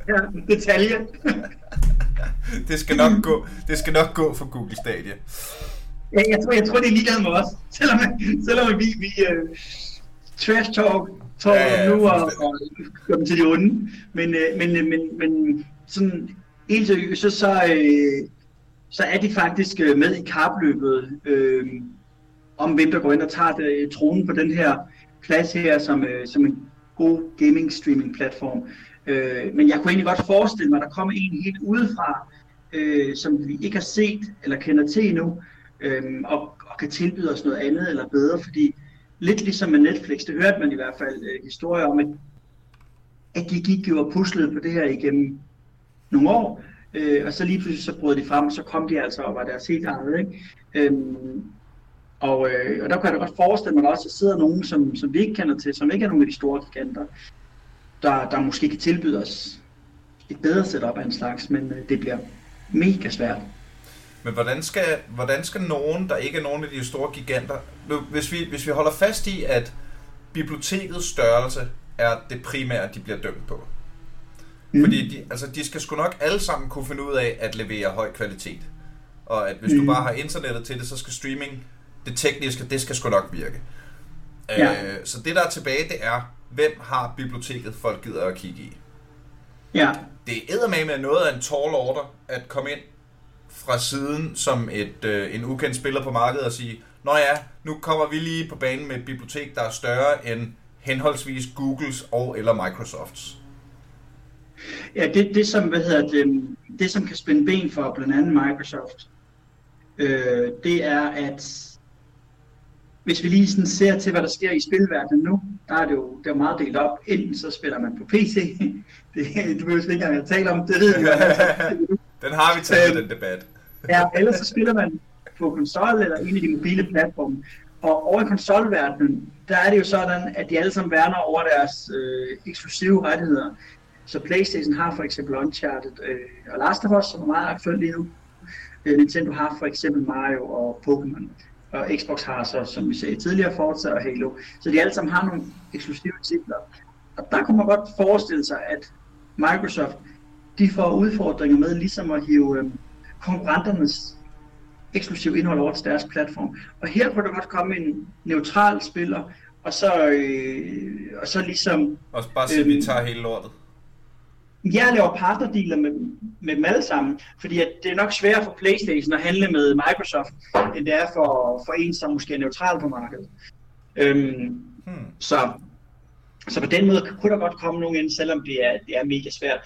ja, 0.08 0.17
detalje. 0.47 1.08
det 2.67 2.79
skal 2.79 2.97
nok 2.97 3.23
gå, 3.23 3.47
det 3.67 3.77
skal 3.77 3.93
nok 3.93 4.13
gå 4.13 4.34
for 4.34 4.45
Google 4.45 4.75
Stadia. 4.75 5.13
Ja, 6.13 6.21
jeg 6.29 6.39
tror, 6.43 6.53
jeg 6.53 6.67
tror 6.67 6.77
det 6.77 6.88
er 6.88 6.91
ligeglad 6.91 7.21
med 7.21 7.31
os. 7.31 7.45
Selvom, 7.69 7.99
selvom 8.45 8.79
vi, 8.79 8.86
vi 8.99 9.12
uh, 9.29 9.57
trash 10.38 10.71
talk, 10.73 11.10
talk 11.39 11.55
ja, 11.55 11.84
ja, 11.84 11.89
nu 11.89 12.07
og, 12.07 12.31
og 12.39 12.60
gør 13.07 13.15
dem 13.15 13.25
til 13.25 13.38
de 13.38 13.41
onde. 13.41 13.89
Men, 14.13 14.29
uh, 14.29 14.57
men, 14.57 14.69
uh, 14.69 14.88
men, 14.88 15.17
men 15.17 15.65
sådan 15.88 16.29
helt 16.69 16.88
seriøst, 16.88 17.21
så, 17.21 17.29
så, 17.29 17.51
uh, 17.53 18.29
så 18.89 19.03
er 19.03 19.17
de 19.17 19.34
faktisk 19.34 19.79
med 19.79 20.15
i 20.15 20.23
kapløbet 20.23 21.19
uh, 21.29 21.67
om 22.57 22.71
hvem 22.71 22.91
der 22.91 22.99
går 22.99 23.13
ind 23.13 23.21
og 23.21 23.29
tager 23.29 23.51
det, 23.51 23.89
tronen 23.91 24.27
på 24.27 24.34
den 24.34 24.51
her 24.51 24.77
plads 25.21 25.53
her 25.53 25.79
som, 25.79 26.01
uh, 26.01 26.07
som 26.25 26.45
en 26.45 26.57
god 26.95 27.38
gaming 27.38 27.73
streaming 27.73 28.15
platform. 28.15 28.63
Øh, 29.08 29.56
men 29.56 29.70
jeg 29.70 29.78
kunne 29.78 29.92
egentlig 29.92 30.06
godt 30.06 30.26
forestille 30.26 30.70
mig, 30.70 30.78
at 30.78 30.84
der 30.84 30.96
kommer 30.96 31.14
en 31.14 31.44
helt 31.44 31.58
udefra, 31.62 32.28
øh, 32.74 33.16
som 33.16 33.48
vi 33.48 33.58
ikke 33.62 33.76
har 33.76 33.84
set 33.84 34.22
eller 34.44 34.58
kender 34.58 34.88
til 34.88 35.10
endnu, 35.10 35.42
øh, 35.80 36.04
og, 36.26 36.42
og 36.42 36.78
kan 36.80 36.90
tilbyde 36.90 37.34
os 37.34 37.46
noget 37.46 37.58
andet 37.58 37.90
eller 37.90 38.08
bedre, 38.08 38.44
fordi 38.44 38.76
lidt 39.20 39.42
ligesom 39.42 39.70
med 39.70 39.80
Netflix, 39.80 40.20
det 40.20 40.36
hørte 40.36 40.60
man 40.60 40.72
i 40.72 40.76
hvert 40.76 40.94
fald 40.98 41.24
øh, 41.24 41.44
historier 41.44 41.86
om, 41.86 42.00
at, 42.00 42.08
at 43.36 43.50
de 43.50 43.62
gik 43.62 43.88
jo 43.88 44.06
og 44.06 44.14
puslede 44.14 44.54
på 44.54 44.60
det 44.64 44.72
her 44.72 44.86
igennem 44.86 45.40
nogle 46.10 46.30
år, 46.30 46.64
øh, 46.94 47.26
og 47.26 47.34
så 47.34 47.46
lige 47.46 47.60
pludselig 47.60 47.84
så 47.84 48.00
brød 48.00 48.16
de 48.16 48.26
frem, 48.26 48.46
og 48.46 48.52
så 48.52 48.64
kom 48.64 48.88
de 48.88 49.02
altså 49.02 49.22
og 49.22 49.36
var 49.36 49.44
deres 49.44 49.68
helt 49.68 49.86
eget. 49.86 50.20
Ikke? 50.20 50.44
Øhm, 50.74 51.44
og, 52.20 52.50
øh, 52.50 52.84
og 52.84 52.90
der 52.90 52.96
kan 52.96 53.06
jeg 53.06 53.14
da 53.14 53.26
godt 53.26 53.36
forestille 53.36 53.76
mig, 53.76 53.82
at 53.82 53.84
der 53.84 53.92
også 53.92 54.18
sidder 54.18 54.38
nogen, 54.38 54.64
som, 54.64 54.96
som 54.96 55.14
vi 55.14 55.20
ikke 55.20 55.34
kender 55.34 55.58
til, 55.58 55.74
som 55.74 55.92
ikke 55.92 56.04
er 56.04 56.10
nogen 56.10 56.24
af 56.24 56.28
de 56.28 56.36
store 56.36 56.62
giganter, 56.66 57.06
der, 58.02 58.30
der 58.30 58.40
måske 58.40 58.70
kan 58.70 58.80
tilbyde 58.80 59.22
os 59.22 59.58
et 60.30 60.42
bedre 60.42 60.66
setup 60.66 60.98
af 60.98 61.06
en 61.06 61.14
slags, 61.14 61.50
men 61.50 61.72
øh, 61.72 61.90
det 61.90 62.00
bliver 62.00 62.18
mega 62.70 63.10
svært. 63.10 63.38
Men 64.24 64.34
hvordan 64.34 64.64
skal, 64.64 64.98
hvordan 65.10 65.44
skal 65.44 65.62
nogen, 65.62 66.10
der 66.10 66.16
ikke 66.18 66.38
er 66.38 66.44
nogen 66.44 66.64
af 66.64 66.70
de 66.70 66.86
store 66.86 67.12
giganter, 67.14 67.58
hvis, 68.12 68.32
vi, 68.32 68.48
hvis 68.50 68.68
vi 68.68 68.72
holder 68.72 68.92
fast 68.92 69.28
i, 69.28 69.44
at 69.44 69.74
bibliotekets 70.34 71.06
størrelse 71.06 71.68
er 71.98 72.18
det 72.30 72.44
primære, 72.44 72.90
de 72.94 73.00
bliver 73.00 73.22
dømt 73.22 73.48
på. 73.48 73.68
Mm. 74.72 74.84
Fordi 74.84 75.08
de, 75.08 75.26
altså, 75.32 75.48
de 75.48 75.66
skal 75.66 75.82
sgu 75.82 75.96
nok 75.96 76.18
alle 76.20 76.40
sammen 76.40 76.70
kunne 76.70 76.86
finde 76.86 77.04
ud 77.04 77.14
af 77.14 77.38
at 77.40 77.56
levere 77.56 77.90
høj 77.90 78.12
kvalitet. 78.12 78.62
Og 79.26 79.50
at 79.50 79.56
hvis 79.62 79.74
mm. 79.74 79.80
du 79.80 79.86
bare 79.86 80.04
har 80.04 80.12
internettet 80.12 80.66
til 80.66 80.80
det, 80.80 80.88
så 80.88 80.98
skal 80.98 81.14
streaming, 81.14 81.66
det 82.06 82.18
tekniske, 82.18 82.66
det 82.66 82.82
skal 82.82 82.96
sgu 82.96 83.10
nok 83.10 83.30
virke. 83.32 83.62
Ja. 84.50 84.84
Øh, 84.84 84.98
så 85.04 85.22
det 85.22 85.36
der 85.36 85.42
er 85.44 85.50
tilbage, 85.50 85.90
det 85.90 85.98
er, 86.06 86.22
hvem 86.54 86.72
har 86.80 87.14
biblioteket, 87.18 87.76
folk 87.76 88.04
gider 88.04 88.26
at 88.26 88.36
kigge 88.36 88.62
i. 88.62 88.78
Ja. 89.74 89.92
Det 90.28 90.34
er 90.50 90.86
med 90.86 90.98
noget 90.98 91.26
af 91.26 91.36
en 91.36 91.42
tall 91.42 91.76
order 91.76 92.14
at 92.28 92.48
komme 92.48 92.72
ind 92.72 92.80
fra 93.50 93.80
siden 93.80 94.36
som 94.36 94.70
et, 94.72 95.06
øh, 95.06 95.36
en 95.36 95.46
ukendt 95.46 95.76
spiller 95.76 96.04
på 96.04 96.12
markedet 96.12 96.46
og 96.46 96.52
sige, 96.52 96.84
Nå 97.04 97.12
ja, 97.12 97.38
nu 97.64 97.78
kommer 97.82 98.10
vi 98.10 98.16
lige 98.16 98.50
på 98.50 98.56
banen 98.56 98.88
med 98.88 98.96
et 98.96 99.06
bibliotek, 99.06 99.56
der 99.56 99.62
er 99.62 99.70
større 99.70 100.32
end 100.32 100.48
henholdsvis 100.80 101.44
Googles 101.56 102.08
og 102.12 102.38
eller 102.38 102.54
Microsofts. 102.54 103.38
Ja, 104.96 105.08
det, 105.14 105.32
det 105.36 105.48
som, 105.48 105.70
hvad 105.70 105.84
hedder 105.84 106.08
det, 106.08 106.48
det 106.80 106.92
som 106.92 107.08
kan 107.08 107.16
spænde 107.16 107.46
ben 107.46 107.72
for 107.72 107.94
blandt 107.96 108.16
andet 108.16 108.34
Microsoft, 108.34 109.10
øh, 109.98 110.52
det 110.64 110.84
er, 110.84 111.10
at 111.10 111.70
hvis 113.04 113.24
vi 113.24 113.30
lige 113.30 113.48
sådan 113.48 113.66
ser 113.68 114.00
til, 114.00 114.12
hvad 114.12 114.22
der 114.22 114.28
sker 114.28 114.52
i 114.52 114.60
spilverdenen 114.60 115.24
nu, 115.24 115.42
der 115.70 115.76
er 115.76 115.86
det 115.86 115.96
jo, 115.96 116.22
det 116.24 116.30
er 116.30 116.36
meget 116.36 116.60
delt 116.60 116.76
op. 116.78 116.98
Enten 117.08 117.38
så 117.38 117.52
spiller 117.52 117.80
man 117.80 117.98
på 117.98 118.06
PC, 118.06 118.36
det, 119.14 119.26
du 119.60 119.66
behøver 119.66 119.82
ikke 119.82 119.94
engang 119.94 120.16
at 120.16 120.26
tale 120.26 120.52
om, 120.52 120.68
det 120.68 120.76
ved 120.80 121.00
jeg 121.00 121.78
Den 122.24 122.32
har 122.32 122.60
vi 122.60 122.64
taget, 122.64 122.96
den 122.96 123.10
debat. 123.10 123.46
ja, 123.90 124.04
ellers 124.16 124.36
så 124.36 124.46
spiller 124.46 124.74
man 124.74 125.00
på 125.40 125.50
konsol 125.50 126.02
eller 126.02 126.18
en 126.18 126.36
af 126.36 126.42
de 126.42 126.56
mobile 126.56 126.88
platforme. 126.92 127.44
Og 127.82 128.04
over 128.04 128.22
i 128.22 128.26
konsolverdenen, 128.26 129.34
der 129.48 129.58
er 129.58 129.70
det 129.70 129.78
jo 129.80 129.84
sådan, 129.84 130.36
at 130.36 130.50
de 130.50 130.60
alle 130.60 130.72
sammen 130.72 130.92
værner 130.92 131.16
over 131.16 131.42
deres 131.44 131.92
øh, 131.96 132.38
eksklusive 132.46 133.06
rettigheder. 133.06 133.56
Så 134.06 134.20
PlayStation 134.20 134.74
har 134.74 134.96
for 134.96 135.04
eksempel 135.04 135.36
Uncharted 135.36 135.92
øh, 136.04 136.20
og 136.54 136.60
Last 136.60 136.86
of 136.86 136.92
Us, 137.00 137.06
som 137.06 137.22
er 137.22 137.26
meget 137.26 137.48
aktuelt 137.48 137.80
lige 137.80 137.92
nu. 137.92 138.08
Øh, 138.86 138.98
Nintendo 138.98 139.32
har 139.32 139.56
for 139.60 139.66
eksempel 139.66 140.02
Mario 140.02 140.46
og 140.46 140.82
Pokémon. 140.88 141.28
Og 141.71 141.88
Xbox 141.99 142.23
har 142.23 142.43
så, 142.43 142.65
som 142.65 142.89
vi 142.89 142.95
sagde 142.95 143.15
tidligere, 143.15 143.55
Forza 143.55 143.89
og 143.89 144.01
Halo. 144.01 144.31
Så 144.60 144.71
de 144.71 144.81
alle 144.81 144.93
sammen 144.93 145.13
har 145.13 145.25
nogle 145.25 145.43
eksklusive 145.73 146.13
titler. 146.23 146.55
Og 147.17 147.27
der 147.31 147.43
kunne 147.43 147.57
man 147.57 147.65
godt 147.65 147.89
forestille 147.97 148.45
sig, 148.45 148.57
at 148.69 148.93
Microsoft 149.38 149.97
de 150.57 150.69
får 150.69 150.91
udfordringer 150.91 151.57
med 151.57 151.75
ligesom 151.75 152.12
at 152.12 152.25
hive 152.25 152.60
øh, 152.60 152.65
konkurrenternes 153.21 154.17
eksklusiv 154.93 155.36
indhold 155.36 155.60
over 155.60 155.73
til 155.73 155.86
deres 155.86 156.03
platform. 156.12 156.57
Og 156.81 156.88
her 156.88 157.13
kunne 157.13 157.23
der 157.23 157.34
godt 157.34 157.49
komme 157.49 157.77
en 157.77 158.07
neutral 158.25 158.81
spiller, 158.81 159.23
og 159.63 159.73
så, 159.73 160.07
øh, 160.07 160.91
og 161.21 161.27
så 161.27 161.41
ligesom... 161.41 161.97
Og 162.12 162.23
bare 162.36 162.47
sige, 162.47 162.60
øh, 162.60 162.67
vi 162.67 162.73
øhm, 162.73 162.81
tager 162.81 163.05
hele 163.05 163.21
lortet. 163.21 163.51
Jeg 164.63 164.91
laver 164.93 165.15
partnerdealer 165.15 165.76
med, 165.76 165.91
med 166.39 166.56
dem 166.56 166.65
alle 166.65 166.82
sammen, 166.82 167.19
fordi 167.41 167.62
at 167.62 167.71
det 167.84 167.91
er 167.91 167.95
nok 167.95 168.12
sværere 168.12 168.43
for 168.43 168.56
Playstation 168.58 169.13
at 169.13 169.21
handle 169.21 169.47
med 169.47 169.76
Microsoft, 169.76 170.34
end 170.76 170.86
det 170.86 170.93
er 170.93 171.06
for, 171.13 171.62
for 171.65 171.74
en, 171.74 171.93
som 171.93 172.12
måske 172.12 172.34
er 172.34 172.38
neutral 172.38 172.80
på 172.80 172.88
markedet. 172.88 173.30
Øhm, 173.95 174.63
hmm. 174.86 175.06
så, 175.19 175.52
så 176.47 176.60
på 176.62 176.65
den 176.65 176.88
måde 176.88 177.17
kunne 177.21 177.32
der 177.32 177.39
godt 177.39 177.58
komme 177.58 177.80
nogen 177.80 177.95
ind, 177.95 178.10
selvom 178.10 178.43
det 178.45 178.65
er, 178.65 178.78
det 178.88 178.97
er 178.97 179.04
mega 179.04 179.30
svært. 179.30 179.60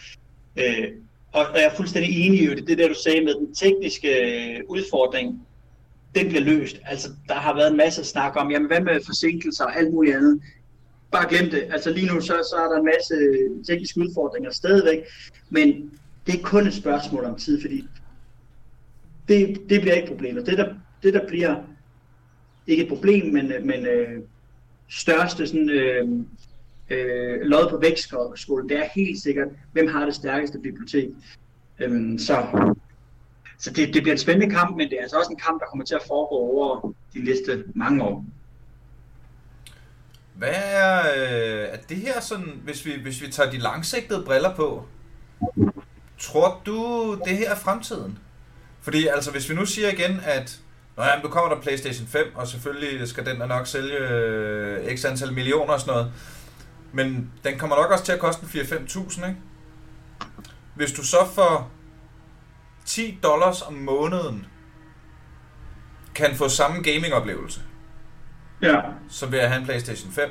Øh, 0.58 0.88
og, 1.31 1.45
og 1.45 1.55
jeg 1.55 1.65
er 1.65 1.75
fuldstændig 1.75 2.25
enig 2.25 2.41
i 2.41 2.55
det, 2.55 2.67
det 2.67 2.77
der 2.77 2.88
du 2.88 2.95
sagde 3.03 3.25
med 3.25 3.34
den 3.34 3.55
tekniske 3.55 4.10
øh, 4.10 4.62
udfordring, 4.69 5.45
den 6.15 6.27
bliver 6.27 6.43
løst. 6.43 6.79
Altså, 6.86 7.10
der 7.27 7.34
har 7.34 7.55
været 7.55 7.71
en 7.71 7.77
masse 7.77 8.03
snak 8.03 8.36
om, 8.36 8.51
jamen 8.51 8.67
hvad 8.67 8.81
med 8.81 9.05
forsinkelser 9.05 9.65
og 9.65 9.77
alt 9.77 9.93
muligt 9.93 10.15
andet. 10.15 10.41
Bare 11.15 11.30
glem 11.30 11.49
det. 11.49 11.67
Altså 11.71 11.89
lige 11.89 12.13
nu, 12.13 12.21
så, 12.21 12.34
så 12.51 12.56
er 12.56 12.69
der 12.69 12.80
en 12.80 12.86
masse 12.86 13.13
øh, 13.13 13.65
tekniske 13.65 13.99
udfordringer 13.99 14.51
stadigvæk, 14.51 14.99
men 15.49 15.91
det 16.28 16.36
er 16.36 16.43
kun 16.43 16.67
et 16.67 16.73
spørgsmål 16.73 17.25
om 17.25 17.36
tid, 17.36 17.62
fordi 17.62 17.88
det, 19.28 19.62
det 19.69 19.82
bliver 19.82 19.93
ikke 19.93 20.08
problemet. 20.08 20.45
Det 20.45 20.58
der, 20.58 20.73
det, 21.04 21.13
der 21.13 21.28
bliver 21.28 21.56
ikke 22.67 22.84
et 22.84 22.89
problem, 22.89 23.34
men, 23.34 23.51
øh, 23.51 23.65
men 23.65 23.86
øh, 23.86 24.21
største 24.89 25.47
sådan, 25.47 25.69
øh, 25.69 26.08
øh, 26.89 27.41
lod 27.41 27.69
på 27.69 27.78
vækstskolen, 27.78 28.69
det 28.69 28.78
er 28.78 28.89
helt 28.95 29.21
sikkert, 29.21 29.47
hvem 29.73 29.88
har 29.88 30.06
det 30.06 30.15
stærkeste 30.15 30.60
bibliotek. 30.60 31.10
Øhm, 31.80 32.17
så 32.17 32.36
så 33.58 33.71
det, 33.71 33.93
det 33.93 34.01
bliver 34.01 34.13
en 34.13 34.17
spændende 34.17 34.56
kamp, 34.56 34.78
men 34.78 34.89
det 34.89 34.97
er 34.97 35.01
altså 35.01 35.17
også 35.17 35.32
en 35.32 35.39
kamp, 35.39 35.60
der 35.60 35.65
kommer 35.65 35.86
til 35.86 35.95
at 35.95 36.01
foregå 36.08 36.36
over 36.36 36.93
de 37.13 37.23
næste 37.23 37.63
mange 37.75 38.04
år. 38.04 38.25
Hvad 40.38 40.54
er, 40.54 41.00
øh, 41.00 41.67
er 41.74 41.78
det 41.89 41.98
her 41.98 42.21
sådan, 42.21 42.62
hvis 42.63 42.86
vi, 42.86 42.93
hvis 43.02 43.21
vi 43.21 43.32
tager 43.32 43.52
de 43.52 43.58
langsigtede 43.58 44.24
briller 44.26 44.56
på, 44.56 44.86
tror 46.19 46.62
du, 46.65 47.19
det 47.26 47.38
her 47.38 47.52
er 47.52 47.56
fremtiden? 47.56 48.17
Fordi 48.82 49.08
altså, 49.08 49.32
hvis 49.32 49.50
vi 49.50 49.56
nu 49.56 49.65
siger 49.65 49.89
igen, 49.89 50.19
at 50.24 50.60
Nå 50.98 51.04
ja, 51.04 51.21
nu 51.21 51.30
kommer 51.30 51.56
der 51.56 51.62
PlayStation 51.62 52.08
5, 52.08 52.36
og 52.36 52.48
selvfølgelig 52.48 53.08
skal 53.08 53.26
den 53.26 53.38
nok 53.38 53.67
sælge 53.67 53.98
øh, 53.98 54.98
x 54.98 55.06
antal 55.06 55.34
millioner 55.34 55.74
og 55.74 55.80
sådan 55.80 55.93
noget. 55.93 56.12
Men 56.91 57.32
den 57.43 57.58
kommer 57.58 57.76
nok 57.76 57.91
også 57.91 58.06
til 58.06 58.12
at 58.12 58.19
koste 58.19 58.45
4-5.000, 58.45 59.28
ikke? 59.28 59.39
Hvis 60.76 60.91
du 60.91 61.04
så 61.04 61.17
for 61.34 61.71
10 62.86 63.19
dollars 63.24 63.62
om 63.62 63.74
måneden 63.74 64.45
kan 66.15 66.36
få 66.36 66.50
samme 66.50 66.82
gaming-oplevelse, 66.82 67.62
ja. 68.71 68.82
så 69.10 69.25
vil 69.25 69.39
jeg 69.39 69.49
have 69.49 69.60
en 69.60 69.65
PlayStation 69.65 70.12
5. 70.12 70.30